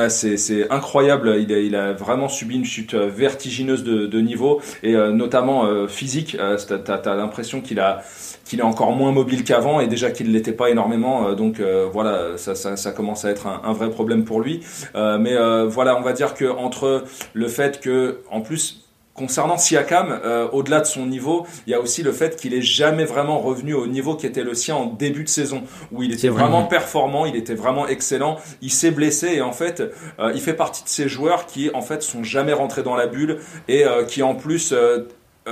c'est 0.08 0.70
incroyable. 0.70 1.36
Il 1.38 1.74
a, 1.74 1.92
vraiment 1.92 2.28
subi 2.28 2.56
une 2.56 2.64
chute 2.64 2.94
euh, 2.94 3.08
vertigineuse 3.08 3.84
de, 3.84 4.20
niveau 4.20 4.60
et 4.82 4.94
euh, 4.94 5.12
notamment 5.12 5.64
euh, 5.64 5.86
physique. 5.86 6.36
T'as 6.36 6.94
as, 6.94 7.14
l'impression 7.16 7.60
qu'il 7.60 7.80
a 7.80 8.02
qu'il 8.44 8.60
est 8.60 8.64
encore 8.64 8.92
moins 8.92 9.12
mobile 9.12 9.44
qu'avant 9.44 9.80
et 9.80 9.88
déjà 9.88 10.10
qu'il 10.10 10.32
l'était 10.32 10.52
pas 10.52 10.70
énormément. 10.70 11.34
donc 11.34 11.60
voilà, 11.92 12.38
ça, 12.38 12.54
ça, 12.54 12.76
ça, 12.76 12.92
commence 12.92 13.26
à 13.26 13.30
être 13.30 13.46
un, 13.46 13.60
un 13.62 13.74
vrai 13.74 13.90
problème 13.90 14.24
pour 14.24 14.40
lui. 14.40 14.62
mais 14.94 15.36
voilà, 15.66 15.98
on 15.98 16.02
va 16.02 16.14
dire 16.14 16.32
que 16.34 16.46
entre 16.46 17.04
le 17.34 17.48
fait 17.48 17.80
que, 17.80 18.20
en 18.30 18.40
plus, 18.40 18.87
Concernant 19.18 19.58
Siakam, 19.58 20.20
euh, 20.24 20.48
au-delà 20.52 20.80
de 20.80 20.86
son 20.86 21.04
niveau, 21.06 21.44
il 21.66 21.72
y 21.72 21.74
a 21.74 21.80
aussi 21.80 22.04
le 22.04 22.12
fait 22.12 22.36
qu'il 22.36 22.54
est 22.54 22.62
jamais 22.62 23.04
vraiment 23.04 23.40
revenu 23.40 23.74
au 23.74 23.88
niveau 23.88 24.14
qui 24.14 24.26
était 24.26 24.44
le 24.44 24.54
sien 24.54 24.76
en 24.76 24.86
début 24.86 25.24
de 25.24 25.28
saison, 25.28 25.64
où 25.90 26.04
il 26.04 26.12
était 26.12 26.28
vraiment 26.28 26.62
performant, 26.64 27.26
il 27.26 27.34
était 27.34 27.56
vraiment 27.56 27.88
excellent. 27.88 28.36
Il 28.62 28.70
s'est 28.70 28.92
blessé 28.92 29.28
et 29.34 29.42
en 29.42 29.52
fait, 29.52 29.82
euh, 30.20 30.32
il 30.34 30.40
fait 30.40 30.54
partie 30.54 30.84
de 30.84 30.88
ces 30.88 31.08
joueurs 31.08 31.46
qui 31.46 31.70
en 31.74 31.82
fait 31.82 32.02
sont 32.02 32.22
jamais 32.22 32.52
rentrés 32.52 32.82
dans 32.82 32.94
la 32.94 33.06
bulle 33.06 33.38
et 33.66 33.84
euh, 33.84 34.04
qui 34.04 34.22
en 34.22 34.34
plus 34.34 34.72
euh, 34.72 35.08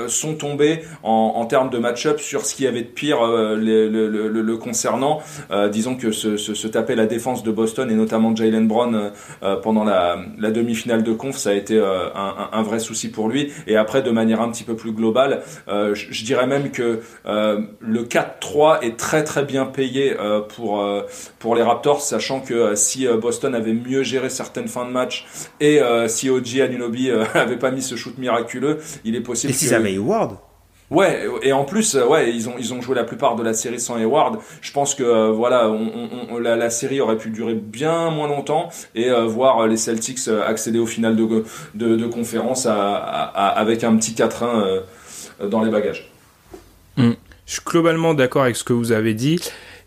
sont 0.08 0.34
tombés 0.34 0.80
en, 1.02 1.32
en 1.36 1.46
termes 1.46 1.70
de 1.70 1.78
match-up 1.78 2.20
sur 2.20 2.44
ce 2.44 2.54
qu'il 2.54 2.64
y 2.64 2.68
avait 2.68 2.82
de 2.82 2.88
pire 2.88 3.22
euh, 3.22 3.56
le, 3.56 3.88
le, 3.88 4.28
le, 4.28 4.56
concernant. 4.56 5.20
Euh, 5.50 5.68
disons 5.68 5.96
que 5.96 6.12
se, 6.12 6.36
se, 6.36 6.54
se, 6.54 6.68
taper 6.68 6.94
la 6.94 7.06
défense 7.06 7.42
de 7.42 7.50
Boston 7.50 7.90
et 7.90 7.94
notamment 7.94 8.34
Jalen 8.34 8.66
Brown 8.66 9.12
pendant 9.62 9.84
la, 9.84 10.18
la 10.38 10.50
demi-finale 10.50 11.02
de 11.02 11.12
conf, 11.12 11.36
ça 11.36 11.50
a 11.50 11.52
été 11.52 11.78
un, 11.78 12.48
un, 12.52 12.62
vrai 12.62 12.78
souci 12.78 13.10
pour 13.10 13.28
lui. 13.28 13.52
Et 13.66 13.76
après, 13.76 14.02
de 14.02 14.10
manière 14.10 14.40
un 14.40 14.50
petit 14.50 14.64
peu 14.64 14.74
plus 14.74 14.92
globale, 14.92 15.42
je, 15.68 15.92
je, 15.94 16.24
dirais 16.24 16.46
même 16.46 16.70
que 16.70 17.00
le 17.24 18.02
4-3 18.02 18.82
est 18.82 18.96
très 18.96 19.24
très 19.24 19.44
bien 19.44 19.66
payé 19.66 20.16
pour, 20.56 20.84
pour 21.38 21.54
les 21.54 21.62
Raptors, 21.62 22.00
sachant 22.00 22.40
que 22.40 22.74
si 22.74 23.06
Boston 23.06 23.54
avait 23.54 23.74
mieux 23.74 24.02
géré 24.02 24.30
certaines 24.30 24.68
fins 24.68 24.86
de 24.86 24.90
match 24.90 25.26
et 25.60 25.80
si 26.08 26.30
OG 26.30 26.60
Anunobi 26.60 27.10
avait 27.34 27.58
pas 27.58 27.70
mis 27.70 27.82
ce 27.82 27.96
shoot 27.96 28.16
miraculeux, 28.18 28.78
il 29.04 29.14
est 29.14 29.20
possible 29.20 29.52
que... 29.52 29.85
Hayward. 29.86 30.36
Ouais, 30.90 31.26
et 31.42 31.52
en 31.52 31.64
plus, 31.64 31.96
euh, 31.96 32.06
ouais, 32.06 32.32
ils 32.32 32.48
ont 32.48 32.54
ils 32.58 32.72
ont 32.72 32.80
joué 32.80 32.94
la 32.94 33.02
plupart 33.02 33.34
de 33.34 33.42
la 33.42 33.54
série 33.54 33.80
sans 33.80 33.96
Hayward. 33.96 34.38
Je 34.60 34.70
pense 34.70 34.94
que 34.94 35.02
euh, 35.02 35.32
voilà, 35.32 35.68
on, 35.68 36.38
la, 36.38 36.54
la, 36.54 36.70
série 36.70 37.00
aurait 37.00 37.18
pu 37.18 37.30
durer 37.30 37.54
bien 37.54 38.10
moins 38.10 38.28
longtemps 38.28 38.68
et 38.94 39.10
euh, 39.10 39.24
voir 39.24 39.66
les 39.66 39.76
Celtics 39.76 40.28
accéder 40.28 40.78
au 40.78 40.86
final 40.86 41.16
de 41.16 41.44
de, 41.74 41.96
de 41.96 42.06
conférence 42.06 42.66
à, 42.66 42.76
avec 42.76 43.82
un 43.82 43.96
petit 43.96 44.12
4-1 44.12 44.82
dans 45.50 45.62
les 45.62 45.72
bagages. 45.72 46.12
Hmm. 46.96 47.12
Je 47.46 47.52
suis 47.52 47.62
globalement 47.64 48.14
d'accord 48.14 48.42
avec 48.42 48.54
ce 48.54 48.62
que 48.62 48.72
vous 48.72 48.92
avez 48.92 49.14
dit 49.14 49.40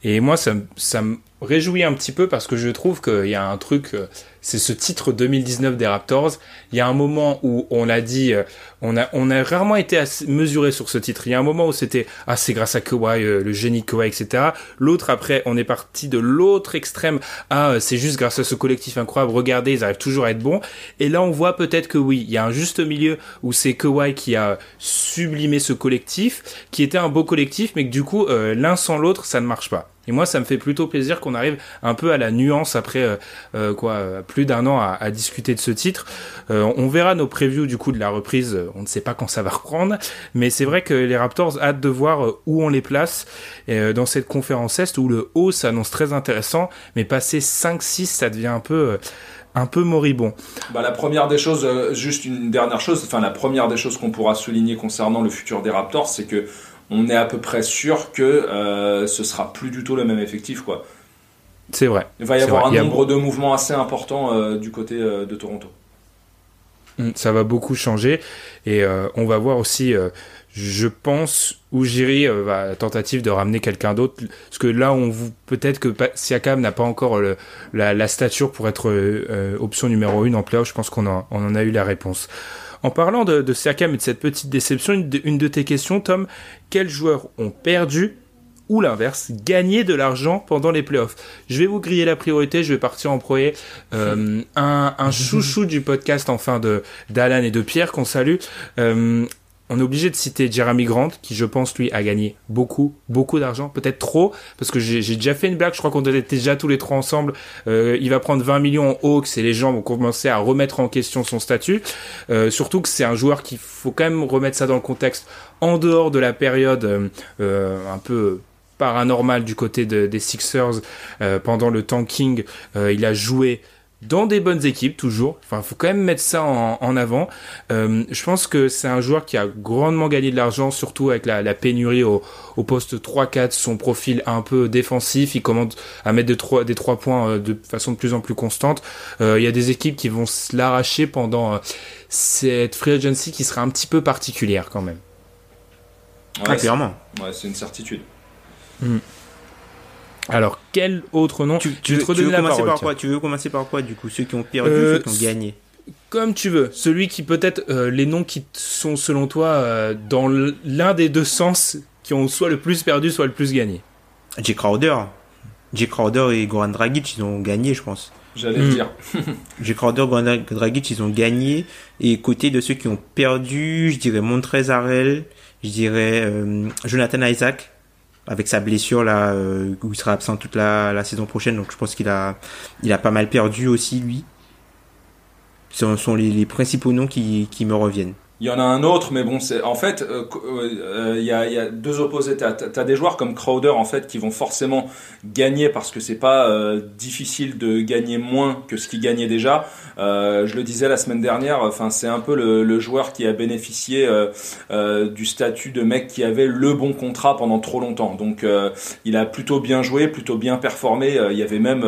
et 0.04 0.20
moi 0.20 0.36
ça 0.36 0.54
ça 0.76 1.02
me 1.42 1.48
réjouit 1.48 1.84
un 1.84 1.94
petit 1.94 2.12
peu 2.12 2.28
parce 2.28 2.48
que 2.48 2.58
je 2.58 2.70
trouve 2.70 3.02
qu'il 3.02 3.28
y 3.28 3.36
a 3.36 3.48
un 3.48 3.58
truc 3.58 3.96
c'est 4.42 4.58
ce 4.58 4.72
titre 4.72 5.12
2019 5.12 5.76
des 5.76 5.88
Raptors. 5.88 6.38
Il 6.72 6.78
y 6.78 6.82
a 6.82 6.88
un 6.88 6.94
moment 6.94 7.40
où 7.44 7.68
on 7.70 7.90
a 7.90 8.02
dit, 8.02 8.34
euh, 8.34 8.44
on 8.82 8.96
a, 8.98 9.10
on 9.14 9.30
a 9.30 9.44
rarement 9.44 9.76
été 9.76 10.02
mesuré 10.28 10.72
sur 10.72 10.90
ce 10.90 10.98
titre. 10.98 11.28
Il 11.28 11.32
y 11.32 11.34
a 11.34 11.40
un 11.40 11.44
moment 11.44 11.68
où 11.68 11.74
c'était, 11.74 12.06
ah, 12.28 12.36
c'est 12.36 12.54
grâce 12.54 12.76
à 12.76 12.82
Kawhi, 12.82 13.24
euh, 13.24 13.44
le 13.44 13.52
génie 13.52 13.84
Kawhi, 13.84 14.08
etc. 14.08 14.52
L'autre, 14.78 15.10
après, 15.10 15.42
on 15.46 15.58
est 15.58 15.64
parti 15.64 16.08
de 16.08 16.18
l'autre 16.18 16.76
extrême, 16.76 17.20
ah, 17.50 17.76
c'est 17.80 17.98
juste 17.98 18.18
grâce 18.18 18.40
à 18.40 18.44
ce 18.44 18.56
collectif 18.56 18.98
incroyable. 18.98 19.34
Regardez, 19.34 19.74
ils 19.74 19.84
arrivent 19.84 19.98
toujours 19.98 20.26
à 20.26 20.32
être 20.32 20.40
bons. 20.40 20.62
Et 21.00 21.10
là, 21.10 21.22
on 21.22 21.32
voit 21.32 21.56
peut-être 21.56 21.88
que 21.88 21.98
oui, 21.98 22.24
il 22.26 22.32
y 22.32 22.38
a 22.38 22.46
un 22.46 22.52
juste 22.52 22.80
milieu 22.80 23.18
où 23.44 23.52
c'est 23.52 23.74
Kawhi 23.74 24.14
qui 24.14 24.36
a 24.36 24.58
sublimé 24.78 25.60
ce 25.60 25.74
collectif, 25.74 26.66
qui 26.72 26.84
était 26.84 26.98
un 26.98 27.10
beau 27.10 27.24
collectif, 27.24 27.74
mais 27.76 27.86
que 27.86 27.92
du 27.92 28.04
coup, 28.04 28.26
euh, 28.28 28.56
l'un 28.56 28.76
sans 28.76 28.98
l'autre, 28.98 29.26
ça 29.26 29.42
ne 29.42 29.46
marche 29.46 29.70
pas. 29.70 29.90
Et 30.10 30.12
moi, 30.12 30.26
ça 30.26 30.39
me 30.39 30.45
fait 30.45 30.57
plutôt 30.57 30.88
plaisir 30.88 31.20
qu'on 31.20 31.36
arrive 31.36 31.57
un 31.84 31.93
peu 31.93 32.12
à 32.12 32.18
la 32.18 32.32
nuance 32.32 32.76
après 32.76 33.03
euh, 33.03 33.18
euh, 33.53 33.76
quoi, 33.76 34.24
plus 34.26 34.47
d'un 34.47 34.66
an 34.66 34.80
à, 34.80 34.97
à, 34.99 35.12
discuter 35.12 35.53
de 35.53 35.60
ce 35.60 35.70
titre. 35.70 36.07
Euh, 36.49 36.74
on 36.78 36.88
verra 36.88 37.14
nos 37.14 37.28
previews 37.28 37.68
du 37.68 37.78
coup 37.78 37.91
de 37.91 37.99
la 37.99 38.10
reprise. 38.10 38.57
On 38.74 38.82
ne 38.82 38.88
sait 38.88 39.01
pas 39.01 39.14
quand 39.14 39.28
ça 39.28 39.43
va 39.43 39.51
reprendre, 39.51 39.99
mais 40.34 40.49
c'est 40.49 40.66
vrai 40.66 40.82
que 40.82 40.95
les 40.95 41.16
Raptors 41.16 41.62
hâte 41.62 41.80
de 41.80 41.89
voir 41.89 42.22
où 42.47 42.64
on 42.64 42.70
les 42.70 42.82
place 42.82 43.28
dans 43.68 44.07
cette 44.07 44.28
conférence 44.28 44.80
est 44.80 44.97
où 44.97 45.07
le 45.07 45.30
haut 45.36 45.51
s'annonce 45.51 45.91
très 45.91 46.12
intéressant, 46.12 46.70
mais 46.95 47.05
passer 47.05 47.38
5-6, 47.38 48.05
ça 48.05 48.32
devient 48.32 48.47
un 48.47 48.62
peu 48.62 48.97
un 49.55 49.66
peu 49.66 49.84
moribond. 49.84 50.34
Bah, 50.74 50.82
la 50.82 50.91
première 50.91 51.28
des 51.28 51.38
choses, 51.38 51.68
juste 51.93 52.26
une 52.26 52.49
dernière 52.49 52.82
chose, 52.82 53.03
enfin 53.05 53.20
la 53.20 53.30
première 53.30 53.68
des 53.68 53.78
choses 53.78 53.97
qu'on 53.97 54.12
pourra 54.12 54.34
souligner 54.34 54.76
concernant 54.76 55.22
le 55.22 55.30
futur 55.30 55.62
des 55.62 55.70
Raptors, 55.70 56.07
c'est 56.07 56.26
que 56.26 56.47
on 56.90 57.08
est 57.08 57.16
à 57.16 57.26
peu 57.26 57.38
près 57.38 57.62
sûr 57.62 58.12
que 58.12 58.24
euh, 58.24 59.08
ce 59.08 59.24
sera 59.24 59.54
plus 59.54 59.70
du 59.70 59.84
tout 59.84 59.96
le 59.96 60.06
même 60.06 60.20
effectif, 60.20 60.62
quoi. 60.62 60.86
C'est 61.72 61.88
vrai. 61.88 62.08
Il 62.20 62.26
va 62.26 62.38
y 62.38 62.42
avoir 62.42 62.68
un 62.68 62.72
nombre 62.72 63.06
de 63.06 63.14
mouvements 63.14 63.54
assez 63.54 63.74
important 63.74 64.34
euh, 64.34 64.58
du 64.58 64.72
côté 64.72 64.96
euh, 64.96 65.26
de 65.26 65.36
Toronto. 65.36 65.68
Mm, 66.98 67.12
ça 67.14 67.32
va 67.32 67.44
beaucoup 67.44 67.76
changer 67.76 68.22
et 68.66 68.84
on 69.16 69.26
va 69.26 69.38
voir 69.38 69.58
aussi, 69.58 69.94
je 70.52 70.88
pense, 70.88 71.62
où 71.72 71.86
Jiri 71.86 72.28
va 72.28 72.66
la 72.66 72.76
tentative 72.76 73.22
de 73.22 73.30
ramener 73.30 73.60
quelqu'un 73.60 73.94
d'autre. 73.94 74.24
Parce 74.50 74.58
que 74.58 74.68
là, 74.68 74.92
on 74.92 75.10
vous 75.10 75.32
peut-être 75.46 75.80
que 75.80 75.94
Siakam 76.16 76.60
n'a 76.60 76.72
pas 76.72 76.84
encore 76.84 77.22
la, 77.74 78.08
stature 78.08 78.52
pour 78.52 78.68
être 78.68 78.92
option 79.60 79.90
numéro 79.90 80.26
une 80.26 80.36
en 80.36 80.44
playoff. 80.44 80.68
Je 80.68 80.74
pense 80.74 80.90
qu'on 80.90 81.08
on 81.08 81.24
en 81.32 81.56
a 81.56 81.64
eu 81.64 81.72
la 81.72 81.84
réponse. 81.84 82.28
En 82.84 82.92
parlant 82.92 83.26
de, 83.26 83.42
de 83.42 83.54
Siakam 83.54 83.94
et 83.94 83.98
de 83.98 84.02
cette 84.02 84.20
petite 84.20 84.50
déception, 84.50 84.94
une 85.24 85.38
de, 85.38 85.48
tes 85.48 85.64
questions, 85.64 86.00
Tom, 86.00 86.28
quels 86.70 86.90
joueurs 86.90 87.28
ont 87.38 87.50
perdu 87.50 88.18
ou 88.70 88.82
l'inverse, 88.82 89.32
gagné 89.32 89.84
de 89.84 89.96
l'argent 89.96 90.40
pendant 90.40 90.70
les 90.70 90.84
playoffs? 90.84 91.16
Je 91.50 91.58
vais 91.60 91.66
vous 91.66 91.80
griller 91.80 92.06
la 92.06 92.16
priorité, 92.16 92.64
je 92.64 92.74
vais 92.74 92.80
partir 92.80 93.12
en 93.12 93.18
premier. 93.18 93.54
Euh, 93.94 94.42
un, 94.56 94.96
un 94.98 95.12
chouchou 95.12 95.66
du 95.66 95.82
podcast 95.82 96.30
enfin 96.30 96.60
de 96.60 96.84
d'Alan 97.10 97.44
et 97.44 97.52
de 97.52 97.62
Pierre 97.62 97.92
qu'on 97.92 98.06
salue. 98.06 98.36
Euh, 98.78 99.26
on 99.70 99.80
est 99.80 99.84
obligé 99.84 100.10
de 100.10 100.16
citer 100.16 100.52
Jeremy 100.52 100.86
Grant, 100.86 101.10
qui 101.22 101.36
je 101.36 101.46
pense 101.46 101.78
lui 101.78 101.92
a 101.92 102.02
gagné 102.02 102.36
beaucoup, 102.50 102.96
beaucoup 103.08 103.40
d'argent, 103.40 103.70
peut-être 103.70 104.00
trop, 104.00 104.34
parce 104.58 104.72
que 104.72 104.80
j'ai 104.80 105.16
déjà 105.16 105.36
fait 105.36 105.48
une 105.48 105.58
blague, 105.58 105.74
je 105.74 105.78
crois 105.78 105.92
qu'on 105.92 106.02
était 106.02 106.36
déjà 106.38 106.56
tous 106.56 106.68
les 106.68 106.80
trois 106.80 106.98
ensemble. 106.98 107.34
Euh, 107.68 107.98
il 108.02 108.10
va 108.10 108.20
prendre 108.20 108.44
20 108.44 108.60
millions 108.60 108.92
en 108.92 109.08
Hawks 109.08 109.38
et 109.38 109.44
les 109.44 109.54
gens 109.54 109.72
vont 109.72 109.84
commencer 109.84 110.28
à 110.28 110.38
remettre 110.38 110.80
en 110.80 110.88
question 110.88 111.24
son 111.24 111.40
statut. 111.40 111.84
Euh, 112.32 112.50
surtout 112.50 112.82
que 112.82 112.90
c'est 112.90 113.04
un 113.04 113.16
joueur 113.16 113.44
qu'il 113.44 113.60
faut 113.60 113.92
quand 113.92 114.06
même 114.06 114.24
remettre 114.24 114.58
ça 114.58 114.66
dans 114.66 114.76
le 114.76 114.82
contexte 114.82 115.28
en 115.62 115.78
dehors 115.78 116.10
de 116.10 116.20
la 116.20 116.34
période 116.34 117.12
euh, 117.40 117.94
un 117.94 117.98
peu 118.00 118.40
paranormale 118.80 119.44
du 119.44 119.56
côté 119.56 119.86
de, 119.86 120.08
des 120.08 120.20
Sixers 120.20 120.82
pendant 121.44 121.70
le 121.70 121.84
tanking. 121.84 122.46
il 122.76 123.04
a 123.04 123.14
joué 123.14 123.62
dans 124.02 124.26
des 124.26 124.39
bonnes 124.39 124.66
équipes 124.66 124.95
toujours. 124.95 125.38
Enfin, 125.43 125.62
faut 125.62 125.76
quand 125.76 125.88
même 125.88 126.02
mettre 126.02 126.22
ça 126.22 126.43
en, 126.43 126.78
en 126.80 126.95
avant. 126.95 127.28
Euh, 127.72 128.04
je 128.10 128.24
pense 128.24 128.47
que 128.47 128.70
c'est 128.70 128.88
un 128.88 129.02
joueur 129.02 129.26
qui 129.26 129.36
a 129.38 129.45
grandement 129.45 130.08
gagné 130.08 130.32
de 130.32 130.36
l'argent, 130.36 130.72
surtout 130.72 131.10
avec 131.10 131.26
la, 131.26 131.41
la 131.41 131.54
pénurie 131.54 132.04
au, 132.04 132.22
au 132.56 132.64
poste 132.64 132.95
3-4, 132.95 133.52
son 133.52 133.78
profil 133.78 134.24
un 134.26 134.41
peu 134.41 134.70
défensif. 134.70 135.36
Il 135.36 135.41
commence 135.41 135.76
à 136.06 136.14
mettre 136.14 136.28
des 136.28 136.38
trois, 136.38 136.64
des 136.64 136.76
trois 136.76 136.97
points 136.97 137.30
euh, 137.30 137.39
de 137.39 137.58
façon 137.68 137.91
de 137.91 137.97
plus 137.97 138.14
en 138.14 138.22
plus 138.22 138.36
constante. 138.36 138.82
Euh, 139.20 139.39
il 139.39 139.43
y 139.43 139.47
a 139.47 139.52
des 139.52 139.70
équipes 139.70 139.97
qui 139.97 140.08
vont 140.08 140.26
se 140.26 140.56
l'arracher 140.56 141.06
pendant 141.06 141.54
euh, 141.54 141.58
cette 142.08 142.76
free 142.76 142.91
agency 142.91 143.32
qui 143.32 143.43
sera 143.43 143.62
un 143.62 143.70
petit 143.70 143.88
peu 143.88 144.02
particulière 144.02 144.70
quand 144.70 144.82
même. 144.82 145.00
Ouais, 146.38 146.45
ah, 146.47 146.56
clairement. 146.56 146.93
Ouais, 147.22 147.34
c'est 147.34 147.47
une 147.50 147.56
certitude. 147.56 148.02
Hmm. 148.82 149.00
Alors, 150.30 150.60
quel 150.72 151.04
autre 151.12 151.46
nom 151.46 151.58
Tu, 151.58 151.74
tu, 151.82 151.96
veux, 151.96 152.06
commencer 152.06 152.64
par 152.64 152.80
quoi? 152.80 152.96
Tu 152.96 153.08
veux 153.08 153.20
commencer 153.20 153.50
par 153.50 153.68
quoi, 153.68 153.82
du 153.82 153.96
coup? 153.96 154.10
Ceux 154.10 154.24
qui 154.24 154.36
ont 154.36 154.44
perdu, 154.44 154.70
euh, 154.70 154.96
ceux 154.98 155.04
qui 155.04 155.10
ont 155.10 155.28
gagné 155.28 155.56
Comme 156.10 156.34
tu 156.34 156.50
veux. 156.50 156.70
Celui 156.72 157.08
qui 157.08 157.24
peut-être, 157.24 157.64
euh, 157.70 157.90
les 157.90 158.06
noms 158.06 158.24
qui 158.24 158.46
sont 158.54 158.96
selon 158.96 159.28
toi 159.28 159.48
euh, 159.48 159.96
dans 160.10 160.28
l'un 160.28 160.94
des 160.94 161.10
deux 161.10 161.24
sens, 161.24 161.78
qui 162.04 162.14
ont 162.14 162.28
soit 162.28 162.50
le 162.50 162.58
plus 162.58 162.84
perdu, 162.84 163.10
soit 163.10 163.26
le 163.26 163.32
plus 163.32 163.54
gagné. 163.54 163.82
Jake 164.42 164.58
Crowder. 164.58 164.96
Jake 165.74 165.90
Crowder 165.90 166.30
et 166.34 166.46
Goran 166.48 166.70
Dragic, 166.70 167.18
ils 167.18 167.24
ont 167.24 167.40
gagné, 167.40 167.74
je 167.74 167.84
pense. 167.84 168.12
J'allais 168.36 168.60
le 168.60 168.70
dire. 168.70 168.90
Jake 169.62 169.78
Crowder, 169.78 170.06
Goran 170.08 170.38
Dragic, 170.50 170.92
ils 170.92 171.02
ont 171.02 171.10
gagné. 171.10 171.66
Et 172.00 172.20
côté 172.22 172.52
de 172.52 172.62
ceux 172.62 172.76
qui 172.76 172.88
ont 172.88 173.00
perdu, 173.16 173.92
je 173.92 174.00
dirais 174.00 174.22
Montrezarel, 174.22 175.26
je 175.64 175.70
dirais 175.70 176.32
Jonathan 176.86 177.22
Isaac 177.24 177.72
avec 178.30 178.48
sa 178.48 178.62
blessure 178.62 179.04
là 179.04 179.34
euh, 179.34 179.76
où 179.84 179.92
il 179.92 179.96
sera 179.98 180.14
absent 180.14 180.38
toute 180.38 180.56
la, 180.56 181.04
saison 181.04 181.26
prochaine. 181.26 181.58
Donc 181.58 181.72
je 181.72 181.78
pense 181.78 181.96
qu'il 181.96 182.08
a 182.08 182.38
il 182.84 182.94
a 182.94 182.98
pas 182.98 183.12
mal 183.12 183.30
perdu 183.30 183.68
aussi 183.68 184.00
lui. 184.00 184.24
Ce 185.72 185.96
sont 185.98 186.16
les, 186.16 186.46
principaux 186.46 186.94
noms 186.94 187.08
qui 187.08 187.48
me 187.66 187.76
reviennent 187.76 188.14
il 188.42 188.48
y 188.48 188.50
en 188.50 188.60
a 188.60 188.64
un 188.64 188.84
autre, 188.84 189.12
mais 189.12 189.24
bon, 189.24 189.42
c'est 189.42 189.62
en 189.64 189.76
fait, 189.76 190.02
euh, 190.02 190.24
euh, 190.46 191.16
il 191.18 191.26
y, 191.26 191.32
a, 191.32 191.46
y, 191.50 191.58
a, 191.58 191.70
deux 191.70 192.00
opposés. 192.00 192.38
T'as 192.38 192.56
as 192.74 192.84
des 192.86 192.96
joueurs 192.96 193.18
comme 193.18 193.36
Crowder 193.36 193.70
en 193.70 193.84
fait 193.84 194.08
qui 194.08 194.18
vont 194.18 194.32
forcément 194.32 194.90
gagner 195.26 195.68
parce 195.68 195.92
que 195.92 196.00
c'est 196.00 196.16
pas 196.16 196.48
euh, 196.48 196.80
difficile 196.98 197.58
de 197.58 197.82
gagner 197.82 198.18
moins 198.18 198.64
que 198.68 198.78
ce 198.78 198.88
qu'ils 198.88 199.02
gagnaient 199.02 199.28
déjà. 199.28 199.68
je 199.98 200.56
le 200.56 200.64
disais 200.64 200.88
la 200.88 200.96
semaine 200.96 201.20
dernière. 201.20 201.64
Enfin, 201.64 201.90
c'est 201.90 202.08
un 202.08 202.22
peu 202.22 202.34
le, 202.34 202.64
le, 202.64 202.80
joueur 202.80 203.12
qui 203.12 203.28
a 203.28 203.34
bénéficié 203.34 204.08
du 204.70 205.26
statut 205.26 205.72
de 205.72 205.82
mec 205.82 206.08
qui 206.08 206.24
avait 206.24 206.48
le 206.48 206.74
bon 206.74 206.94
contrat 206.94 207.36
pendant 207.36 207.60
trop 207.60 207.82
longtemps. 207.82 208.16
Donc, 208.16 208.46
il 209.04 209.18
a 209.18 209.26
plutôt 209.26 209.60
bien 209.60 209.84
joué, 209.84 210.08
plutôt 210.08 210.38
bien 210.38 210.56
performé. 210.56 211.20
Il 211.32 211.38
y 211.38 211.44
avait 211.44 211.60
même 211.60 211.86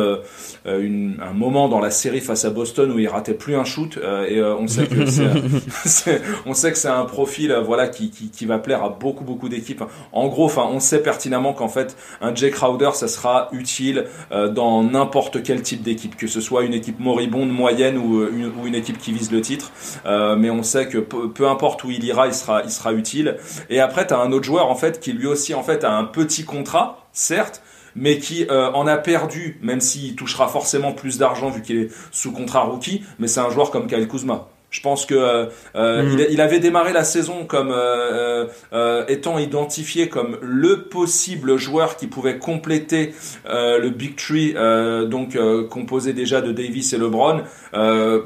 une, 0.66 1.16
un 1.22 1.32
moment 1.32 1.68
dans 1.68 1.80
la 1.80 1.90
série 1.90 2.20
face 2.20 2.44
à 2.44 2.50
Boston 2.50 2.92
où 2.92 2.98
il 2.98 3.08
ratait 3.08 3.32
plus 3.32 3.56
un 3.56 3.64
shoot 3.64 3.98
et 4.28 4.42
on 4.42 4.68
sait 4.68 4.86
que 4.86 5.06
c'est 5.06 6.20
on 6.46 6.54
sait 6.54 6.72
que 6.72 6.78
c'est 6.78 6.88
un 6.88 7.04
profil, 7.04 7.54
voilà, 7.64 7.88
qui, 7.88 8.10
qui, 8.10 8.46
va 8.46 8.58
plaire 8.58 8.82
à 8.82 8.88
beaucoup, 8.88 9.24
beaucoup 9.24 9.48
d'équipes. 9.48 9.82
En 10.12 10.28
gros, 10.28 10.46
enfin, 10.46 10.68
on 10.70 10.80
sait 10.80 11.02
pertinemment 11.02 11.52
qu'en 11.52 11.68
fait, 11.68 11.96
un 12.20 12.34
Jay 12.34 12.50
Crowder, 12.50 12.90
ça 12.94 13.08
sera 13.08 13.48
utile 13.52 14.06
dans 14.30 14.82
n'importe 14.82 15.42
quel 15.42 15.62
type 15.62 15.82
d'équipe, 15.82 16.16
que 16.16 16.26
ce 16.26 16.40
soit 16.40 16.64
une 16.64 16.74
équipe 16.74 17.00
moribonde, 17.00 17.50
moyenne 17.50 17.98
ou 17.98 18.26
une, 18.26 18.52
ou 18.58 18.66
une 18.66 18.74
équipe 18.74 18.98
qui 18.98 19.12
vise 19.12 19.30
le 19.30 19.40
titre. 19.40 19.72
mais 20.04 20.50
on 20.50 20.62
sait 20.62 20.88
que 20.88 20.98
peu, 20.98 21.48
importe 21.48 21.84
où 21.84 21.90
il 21.90 22.04
ira, 22.04 22.26
il 22.26 22.34
sera, 22.34 22.62
il 22.62 22.70
sera 22.70 22.92
utile. 22.92 23.36
Et 23.70 23.80
après, 23.80 24.06
tu 24.06 24.14
un 24.14 24.32
autre 24.32 24.44
joueur 24.44 24.70
en 24.70 24.74
fait 24.74 25.00
qui 25.00 25.12
lui 25.12 25.26
aussi 25.26 25.54
en 25.54 25.62
fait 25.62 25.84
a 25.84 25.92
un 25.92 26.04
petit 26.04 26.44
contrat, 26.44 27.06
certes, 27.12 27.62
mais 27.94 28.18
qui 28.18 28.46
euh, 28.50 28.70
en 28.72 28.86
a 28.86 28.96
perdu, 28.96 29.58
même 29.62 29.80
s'il 29.80 30.16
touchera 30.16 30.48
forcément 30.48 30.92
plus 30.92 31.18
d'argent 31.18 31.50
vu 31.50 31.62
qu'il 31.62 31.78
est 31.78 31.88
sous 32.10 32.32
contrat 32.32 32.62
rookie. 32.62 33.02
Mais 33.18 33.28
c'est 33.28 33.40
un 33.40 33.50
joueur 33.50 33.70
comme 33.70 33.86
Kyle 33.86 34.08
Kuzma. 34.08 34.48
Je 34.72 34.80
pense 34.80 35.04
que 35.04 35.14
euh, 35.14 35.46
euh, 35.76 36.02
mm. 36.02 36.26
il, 36.30 36.40
avait 36.40 36.58
démarré 36.58 36.94
la 36.94 37.04
saison 37.04 37.44
comme 37.44 37.70
euh, 37.70 38.46
étant 39.06 39.38
identifié 39.38 40.08
comme 40.08 40.38
le 40.40 40.84
possible 40.84 41.58
joueur 41.58 41.96
qui 41.96 42.06
pouvait 42.06 42.38
compléter 42.38 43.14
le 43.44 43.88
Big 43.90 44.16
Tree, 44.16 44.54
donc 45.08 45.38
composé 45.68 46.14
déjà 46.14 46.40
de 46.40 46.52
Davis 46.52 46.94
et 46.94 46.98
LeBron. 46.98 47.42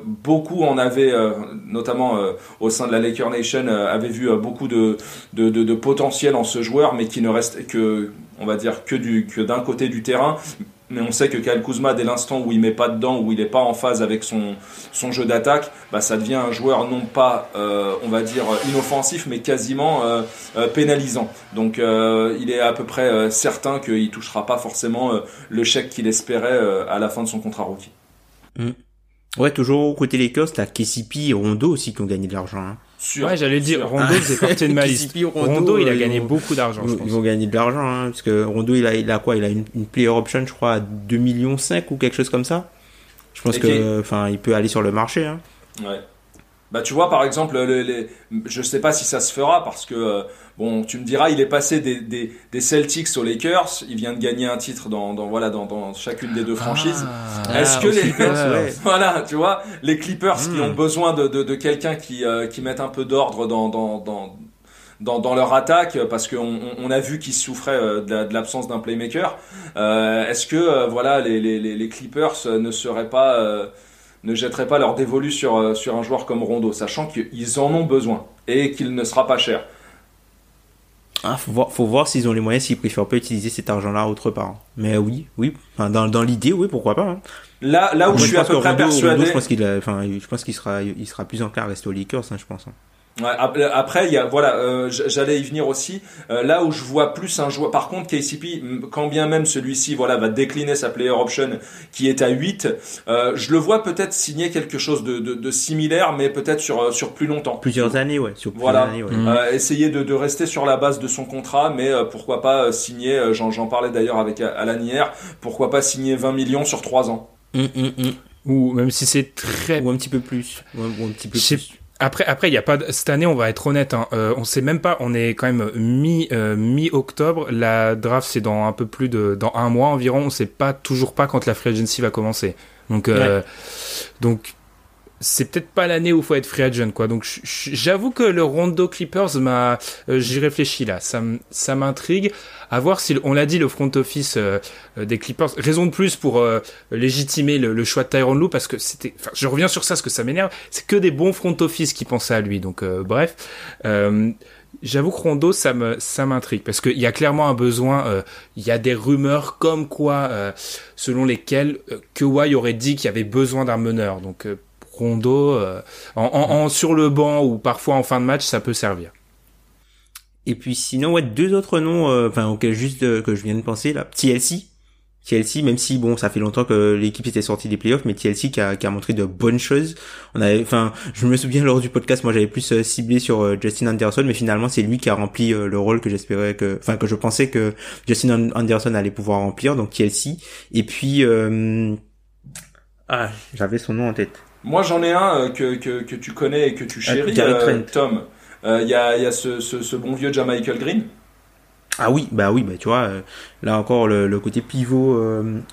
beaucoup 0.04 0.62
en 0.62 0.78
avaient, 0.78 1.12
notamment 1.66 2.18
au 2.60 2.70
sein 2.70 2.86
de 2.86 2.92
la 2.92 3.00
Laker 3.00 3.28
Nation, 3.30 3.66
avaient 3.66 4.08
vu 4.08 4.28
beaucoup 4.36 4.68
de, 4.68 4.96
de, 5.32 5.50
de, 5.50 5.64
de, 5.64 5.74
potentiel 5.74 6.36
en 6.36 6.44
ce 6.44 6.62
joueur, 6.62 6.94
mais 6.94 7.06
qui 7.06 7.20
ne 7.20 7.28
reste 7.28 7.66
que 7.66 8.12
on 8.38 8.46
va 8.46 8.56
dire 8.56 8.84
que 8.84 8.94
du 8.94 9.26
que 9.26 9.40
d'un 9.40 9.60
côté 9.60 9.88
du 9.88 10.02
terrain 10.02 10.36
mais 10.88 11.00
on 11.00 11.10
sait 11.10 11.28
que 11.28 11.38
Kyle 11.38 11.62
Kuzma, 11.62 11.94
dès 11.94 12.04
l'instant 12.04 12.40
où 12.40 12.52
il 12.52 12.60
met 12.60 12.70
pas 12.70 12.88
dedans, 12.88 13.20
où 13.20 13.32
il 13.32 13.38
n'est 13.38 13.46
pas 13.46 13.60
en 13.60 13.74
phase 13.74 14.02
avec 14.02 14.22
son, 14.22 14.54
son 14.92 15.10
jeu 15.10 15.24
d'attaque, 15.24 15.72
bah, 15.90 16.00
ça 16.00 16.16
devient 16.16 16.34
un 16.34 16.52
joueur 16.52 16.88
non 16.88 17.00
pas, 17.00 17.50
euh, 17.56 17.94
on 18.04 18.08
va 18.08 18.22
dire, 18.22 18.44
inoffensif, 18.68 19.26
mais 19.26 19.40
quasiment 19.40 20.04
euh, 20.04 20.22
euh, 20.56 20.68
pénalisant. 20.68 21.30
Donc 21.54 21.78
il 21.78 22.50
est 22.50 22.60
à 22.60 22.72
peu 22.72 22.84
près 22.84 23.30
certain 23.30 23.78
qu'il 23.80 24.10
touchera 24.10 24.46
pas 24.46 24.58
forcément 24.58 25.12
le 25.48 25.64
chèque 25.64 25.90
qu'il 25.90 26.06
espérait 26.06 26.86
à 26.88 26.98
la 26.98 27.08
fin 27.08 27.22
de 27.22 27.28
son 27.28 27.40
contrat 27.40 27.64
rookie. 27.64 27.90
Mm. 28.58 28.70
Ouais, 29.38 29.50
toujours 29.50 29.94
côté 29.96 30.16
Lakers, 30.16 30.52
t'as 30.52 30.66
KCP 30.66 31.28
et 31.28 31.32
Rondo 31.34 31.70
aussi 31.70 31.92
qui 31.92 32.00
ont 32.00 32.06
gagné 32.06 32.26
de 32.26 32.32
l'argent. 32.32 32.58
Hein 32.58 32.78
ouais, 33.18 33.36
j'allais 33.36 33.60
dire, 33.60 33.88
Rondo 33.88 34.14
faisait 34.14 34.36
partie 34.36 34.68
de 34.68 34.72
ma 34.72 34.86
liste. 34.86 35.16
Rondo, 35.34 35.78
il 35.78 35.88
a 35.88 35.96
gagné 35.96 36.20
beaucoup 36.20 36.54
d'argent. 36.54 36.82
Ils, 36.86 37.06
ils, 37.06 37.12
vont 37.12 37.20
gagner 37.20 37.46
de 37.46 37.54
l'argent, 37.54 37.86
hein, 37.86 38.10
parce 38.10 38.22
que 38.22 38.44
Rondo, 38.44 38.74
il 38.74 38.86
a, 38.86 38.94
il 38.94 39.10
a 39.10 39.18
quoi? 39.18 39.36
Il 39.36 39.44
a 39.44 39.48
une, 39.48 39.64
une, 39.74 39.86
player 39.86 40.08
option, 40.08 40.46
je 40.46 40.52
crois, 40.52 40.74
à 40.74 40.80
2 40.80 41.16
millions 41.16 41.58
5 41.58 41.90
ou 41.90 41.96
quelque 41.96 42.16
chose 42.16 42.30
comme 42.30 42.44
ça. 42.44 42.70
Je 43.34 43.42
pense 43.42 43.58
que, 43.58 44.00
enfin, 44.00 44.28
il 44.30 44.38
peut 44.38 44.54
aller 44.54 44.68
sur 44.68 44.82
le 44.82 44.92
marché. 44.92 45.26
Hein. 45.26 45.40
Ouais. 45.82 46.00
Bah, 46.72 46.82
tu 46.82 46.94
vois, 46.94 47.08
par 47.08 47.22
exemple, 47.22 47.56
les, 47.58 47.84
les, 47.84 48.08
je 48.44 48.60
sais 48.60 48.80
pas 48.80 48.92
si 48.92 49.04
ça 49.04 49.20
se 49.20 49.32
fera 49.32 49.62
parce 49.62 49.86
que, 49.86 49.94
euh, 49.94 50.22
bon, 50.58 50.82
tu 50.82 50.98
me 50.98 51.04
diras, 51.04 51.30
il 51.30 51.40
est 51.40 51.46
passé 51.46 51.78
des, 51.78 52.00
des, 52.00 52.36
des, 52.50 52.60
Celtics 52.60 53.16
aux 53.16 53.22
Lakers, 53.22 53.84
il 53.88 53.96
vient 53.96 54.12
de 54.12 54.18
gagner 54.18 54.46
un 54.46 54.56
titre 54.56 54.88
dans, 54.88 55.14
dans 55.14 55.26
voilà, 55.26 55.50
dans, 55.50 55.66
dans 55.66 55.94
chacune 55.94 56.34
des 56.34 56.42
deux 56.42 56.56
franchises. 56.56 57.06
Ah. 57.48 57.60
Est-ce 57.60 57.78
que 57.78 57.86
les 57.86 58.00
Clippers, 58.00 58.72
voilà, 58.82 59.22
tu 59.26 59.36
vois, 59.36 59.62
les 59.82 59.96
Clippers 59.96 60.38
qui 60.38 60.60
ont 60.60 60.70
hmm. 60.70 60.74
besoin 60.74 61.12
de, 61.12 61.28
de, 61.28 61.44
de 61.44 61.54
quelqu'un 61.54 61.94
qui, 61.94 62.24
euh, 62.24 62.48
qui 62.48 62.62
mette 62.62 62.80
un 62.80 62.88
peu 62.88 63.04
d'ordre 63.04 63.46
dans, 63.46 63.68
dans, 63.68 63.98
dans 63.98 64.36
dans, 64.98 65.18
dans, 65.18 65.34
leur 65.34 65.52
attaque 65.52 65.98
parce 66.08 66.26
qu'on 66.26 66.58
on 66.78 66.90
a 66.90 67.00
vu 67.00 67.18
qu'ils 67.18 67.34
souffraient 67.34 67.72
euh, 67.72 68.00
de 68.00 68.32
l'absence 68.32 68.66
d'un 68.66 68.78
playmaker. 68.78 69.36
Euh, 69.76 70.26
Est-ce 70.26 70.46
que 70.46 70.88
voilà 70.88 71.20
les, 71.20 71.38
les, 71.38 71.60
les, 71.60 71.88
Clippers 71.90 72.46
ne 72.46 72.70
seraient 72.70 73.10
pas 73.10 73.68
ne 74.26 74.34
jetteraient 74.34 74.66
pas 74.66 74.78
leur 74.78 74.94
dévolu 74.94 75.30
sur, 75.30 75.56
euh, 75.56 75.74
sur 75.74 75.94
un 75.96 76.02
joueur 76.02 76.26
comme 76.26 76.42
Rondo, 76.42 76.72
sachant 76.72 77.06
qu'ils 77.06 77.60
en 77.60 77.72
ont 77.72 77.84
besoin 77.84 78.26
et 78.46 78.72
qu'il 78.72 78.94
ne 78.94 79.04
sera 79.04 79.26
pas 79.26 79.38
cher. 79.38 79.64
Ah, 81.22 81.36
faut 81.36 81.52
voir, 81.52 81.72
faut 81.72 81.86
voir 81.86 82.08
s'ils 82.08 82.28
ont 82.28 82.32
les 82.32 82.40
moyens, 82.40 82.64
s'ils 82.64 82.76
préfèrent 82.76 83.06
pas 83.06 83.16
utiliser 83.16 83.48
cet 83.48 83.70
argent-là 83.70 84.06
autre 84.06 84.30
part. 84.30 84.56
Mais 84.76 84.98
oui, 84.98 85.26
oui, 85.38 85.54
enfin, 85.74 85.88
dans, 85.90 86.08
dans 86.08 86.22
l'idée, 86.22 86.52
oui, 86.52 86.68
pourquoi 86.68 86.94
pas. 86.94 87.08
Hein. 87.08 87.20
Là, 87.62 87.94
là 87.94 88.10
où 88.10 88.18
je, 88.18 88.26
suis 88.26 88.36
à 88.36 88.44
peu 88.44 88.58
près 88.60 88.76
persuadé. 88.76 89.24
je 89.24 89.32
pense 89.32 89.46
qu'il, 89.46 89.64
enfin, 89.64 90.02
sera, 90.52 90.82
il 90.82 91.06
sera 91.06 91.24
plus 91.24 91.42
enclin 91.42 91.62
à 91.62 91.66
rester 91.66 91.88
aux 91.88 91.92
Lakers, 91.92 92.24
hein, 92.30 92.36
je 92.38 92.44
pense. 92.44 92.66
Hein. 92.66 92.72
Après, 93.22 94.06
il 94.06 94.12
y 94.12 94.18
a 94.18 94.26
voilà, 94.26 94.56
euh, 94.56 94.90
j'allais 94.90 95.40
y 95.40 95.42
venir 95.42 95.66
aussi. 95.66 96.02
Euh, 96.30 96.42
là 96.42 96.64
où 96.64 96.70
je 96.70 96.82
vois 96.82 97.14
plus 97.14 97.38
un 97.38 97.48
joueur, 97.48 97.70
par 97.70 97.88
contre, 97.88 98.08
KCP, 98.08 98.62
quand 98.90 99.06
bien 99.06 99.26
même 99.26 99.46
celui-ci, 99.46 99.94
voilà, 99.94 100.16
va 100.16 100.28
décliner 100.28 100.74
sa 100.74 100.90
player 100.90 101.10
option 101.10 101.58
qui 101.92 102.08
est 102.08 102.20
à 102.20 102.28
8, 102.28 102.68
euh, 103.08 103.32
je 103.34 103.52
le 103.52 103.58
vois 103.58 103.82
peut-être 103.82 104.12
signer 104.12 104.50
quelque 104.50 104.78
chose 104.78 105.02
de, 105.02 105.18
de, 105.18 105.34
de 105.34 105.50
similaire, 105.50 106.12
mais 106.12 106.28
peut-être 106.28 106.60
sur 106.60 106.92
sur 106.92 107.12
plus 107.12 107.26
longtemps. 107.26 107.56
Plusieurs 107.56 107.96
années, 107.96 108.18
ouais. 108.18 108.32
Sur 108.34 108.52
voilà, 108.54 108.82
années, 108.82 109.02
ouais. 109.02 109.10
Mmh. 109.10 109.36
essayer 109.52 109.88
de, 109.88 110.02
de 110.02 110.14
rester 110.14 110.44
sur 110.44 110.66
la 110.66 110.76
base 110.76 110.98
de 110.98 111.08
son 111.08 111.24
contrat, 111.24 111.72
mais 111.74 111.90
pourquoi 112.10 112.42
pas 112.42 112.70
signer. 112.72 113.32
J'en 113.32 113.66
parlais 113.66 113.90
d'ailleurs 113.90 114.18
avec 114.18 114.40
Alan 114.40 114.78
hier. 114.78 115.12
Pourquoi 115.40 115.70
pas 115.70 115.80
signer 115.80 116.16
20 116.16 116.32
millions 116.32 116.64
sur 116.64 116.82
3 116.82 117.10
ans. 117.10 117.30
Mmh, 117.54 117.62
mmh, 117.74 118.10
ou 118.44 118.72
même 118.72 118.90
si 118.90 119.06
c'est 119.06 119.34
très 119.34 119.80
ou 119.80 119.90
un 119.90 119.96
petit 119.96 120.08
peu 120.08 120.20
plus, 120.20 120.62
ou 120.76 120.82
un, 120.82 121.08
petit 121.12 121.28
peu 121.28 121.38
plus. 121.38 121.78
Après, 121.98 122.24
après, 122.26 122.48
il 122.50 122.52
y 122.52 122.58
a 122.58 122.62
pas 122.62 122.78
cette 122.90 123.08
année, 123.08 123.24
on 123.24 123.34
va 123.34 123.48
être 123.48 123.66
honnête. 123.66 123.94
Hein, 123.94 124.06
euh, 124.12 124.34
on 124.36 124.44
sait 124.44 124.60
même 124.60 124.80
pas. 124.80 124.98
On 125.00 125.14
est 125.14 125.30
quand 125.30 125.46
même 125.46 125.70
mi 125.74 126.28
euh, 126.30 126.54
mi 126.54 126.90
octobre. 126.92 127.46
La 127.50 127.94
draft 127.94 128.28
c'est 128.30 128.42
dans 128.42 128.66
un 128.66 128.72
peu 128.72 128.86
plus 128.86 129.08
de 129.08 129.34
dans 129.34 129.52
un 129.54 129.70
mois 129.70 129.88
environ. 129.88 130.18
On 130.18 130.30
sait 130.30 130.46
pas 130.46 130.74
toujours 130.74 131.14
pas 131.14 131.26
quand 131.26 131.46
la 131.46 131.54
free 131.54 131.70
agency 131.70 132.02
va 132.02 132.10
commencer. 132.10 132.54
Donc 132.90 133.08
euh, 133.08 133.40
donc 134.20 134.54
c'est 135.20 135.50
peut-être 135.50 135.68
pas 135.68 135.86
l'année 135.86 136.12
où 136.12 136.22
faut 136.22 136.34
être 136.34 136.46
free 136.46 136.62
agent 136.62 136.90
quoi. 136.90 137.08
Donc 137.08 137.26
j'avoue 137.44 138.10
que 138.10 138.22
le 138.22 138.42
Rondo 138.42 138.88
Clippers 138.88 139.36
m'a 139.36 139.78
euh, 140.08 140.18
j'y 140.18 140.38
réfléchis 140.40 140.84
là, 140.84 141.00
ça 141.00 141.22
ça 141.50 141.74
m'intrigue 141.74 142.32
à 142.70 142.80
voir 142.80 143.00
si 143.00 143.16
on 143.24 143.32
l'a 143.32 143.46
dit 143.46 143.58
le 143.58 143.68
front 143.68 143.90
office 143.94 144.36
euh, 144.36 144.58
euh, 144.98 145.04
des 145.04 145.18
Clippers 145.18 145.50
raison 145.56 145.86
de 145.86 145.90
plus 145.90 146.16
pour 146.16 146.44
légitimer 146.90 147.58
le, 147.58 147.84
choix 147.84 148.04
de 148.04 148.08
Tyron 148.08 148.34
Lue 148.34 148.50
parce 148.50 148.66
que 148.66 148.78
c'était 148.78 149.14
enfin 149.18 149.30
je 149.34 149.46
reviens 149.46 149.68
sur 149.68 149.84
ça 149.84 149.94
parce 149.94 150.02
que 150.02 150.10
ça 150.10 150.24
m'énerve, 150.24 150.50
c'est 150.70 150.86
que 150.86 150.96
des 150.96 151.10
bons 151.10 151.32
front 151.32 151.56
office 151.60 151.92
qui 151.92 152.04
pensaient 152.04 152.34
à 152.34 152.40
lui. 152.40 152.60
Donc 152.60 152.84
bref, 152.84 153.36
J'avoue 154.82 155.10
que 155.10 155.16
Rondo, 155.16 155.52
ça 155.52 155.72
me, 155.72 155.96
ça 155.98 156.26
m'intrigue 156.26 156.62
parce 156.62 156.82
qu'il 156.82 156.98
y 156.98 157.06
a 157.06 157.12
clairement 157.12 157.48
un 157.48 157.54
besoin. 157.54 158.22
Il 158.56 158.66
y 158.66 158.70
a 158.70 158.76
des 158.76 158.92
rumeurs 158.92 159.56
comme 159.56 159.88
quoi, 159.88 160.52
selon 160.96 161.24
lesquelles 161.24 161.78
Kawhi 162.12 162.54
aurait 162.54 162.74
dit 162.74 162.94
qu'il 162.94 163.06
y 163.06 163.08
avait 163.08 163.24
besoin 163.24 163.64
d'un 163.64 163.78
meneur. 163.78 164.20
Donc 164.20 164.46
Rondo 164.96 165.52
euh, 165.52 165.82
en, 166.14 166.68
sur 166.68 166.94
le 166.94 167.08
banc 167.08 167.44
ou 167.44 167.58
parfois 167.58 167.96
en 167.96 168.02
fin 168.02 168.20
de 168.20 168.24
match, 168.24 168.44
ça 168.44 168.60
peut 168.60 168.72
servir. 168.72 169.12
Et 170.46 170.54
puis 170.54 170.74
sinon, 170.74 171.12
ouais, 171.12 171.22
deux 171.22 171.54
autres 171.54 171.80
noms, 171.80 172.08
euh, 172.08 172.28
enfin 172.28 172.46
auxquels 172.46 172.72
juste 172.72 173.02
euh, 173.02 173.20
que 173.20 173.34
je 173.34 173.42
viens 173.42 173.54
de 173.54 173.62
penser 173.62 173.92
là, 173.92 174.04
TLC. 174.04 174.66
TLC, 175.24 175.62
même 175.62 175.76
si 175.76 175.98
bon, 175.98 176.16
ça 176.16 176.30
fait 176.30 176.38
longtemps 176.38 176.64
que 176.64 176.94
l'équipe 176.94 177.26
était 177.26 177.42
sortie 177.42 177.68
des 177.68 177.76
playoffs, 177.76 178.04
mais 178.04 178.14
TLC 178.14 178.52
qui 178.52 178.60
a, 178.60 178.76
qui 178.76 178.86
a 178.86 178.90
montré 178.90 179.12
de 179.12 179.24
bonnes 179.24 179.58
choses. 179.58 179.96
On 180.36 180.40
avait, 180.40 180.62
enfin, 180.62 180.92
je 181.14 181.26
me 181.26 181.36
souviens 181.36 181.64
lors 181.64 181.80
du 181.80 181.88
podcast, 181.88 182.22
moi 182.22 182.32
j'avais 182.32 182.46
plus 182.46 182.80
ciblé 182.84 183.18
sur 183.18 183.60
Justin 183.60 183.88
Anderson, 183.88 184.22
mais 184.24 184.34
finalement 184.34 184.68
c'est 184.68 184.82
lui 184.82 184.98
qui 184.98 185.10
a 185.10 185.14
rempli 185.14 185.48
le 185.48 185.78
rôle 185.80 186.00
que 186.00 186.08
j'espérais 186.08 186.54
que, 186.54 186.78
enfin 186.80 186.96
que 186.96 187.08
je 187.08 187.16
pensais 187.16 187.50
que 187.50 187.74
Justin 188.06 188.50
Anderson 188.54 188.94
allait 188.94 189.10
pouvoir 189.10 189.40
remplir, 189.40 189.74
donc 189.74 189.90
TLC. 189.90 190.36
Et 190.70 190.84
puis, 190.84 191.24
ah, 193.08 193.30
j'avais 193.54 193.78
son 193.78 193.94
nom 193.94 194.08
en 194.08 194.14
tête. 194.14 194.45
Moi, 194.66 194.82
j'en 194.82 195.00
ai 195.04 195.12
un 195.12 195.44
euh, 195.44 195.48
que, 195.48 195.76
que, 195.76 196.02
que, 196.02 196.16
tu 196.16 196.32
connais 196.32 196.68
et 196.68 196.74
que 196.74 196.82
tu 196.82 197.00
chéris, 197.00 197.34
euh, 197.38 197.82
Tom. 197.90 198.22
Euh, 198.64 198.82
il 198.82 198.88
y, 198.88 198.94
a, 198.94 199.16
y 199.16 199.24
a 199.24 199.30
ce, 199.30 199.60
ce, 199.60 199.80
ce, 199.80 199.94
bon 199.94 200.12
vieux 200.12 200.32
Michael 200.44 200.78
Green. 200.78 201.04
Ah 201.98 202.10
oui, 202.10 202.28
bah 202.30 202.52
oui, 202.52 202.62
bah 202.62 202.74
tu 202.78 202.88
vois, 202.88 203.10
là 203.62 203.78
encore 203.78 204.06
le, 204.06 204.26
le, 204.26 204.40
côté 204.40 204.60
pivot, 204.60 205.18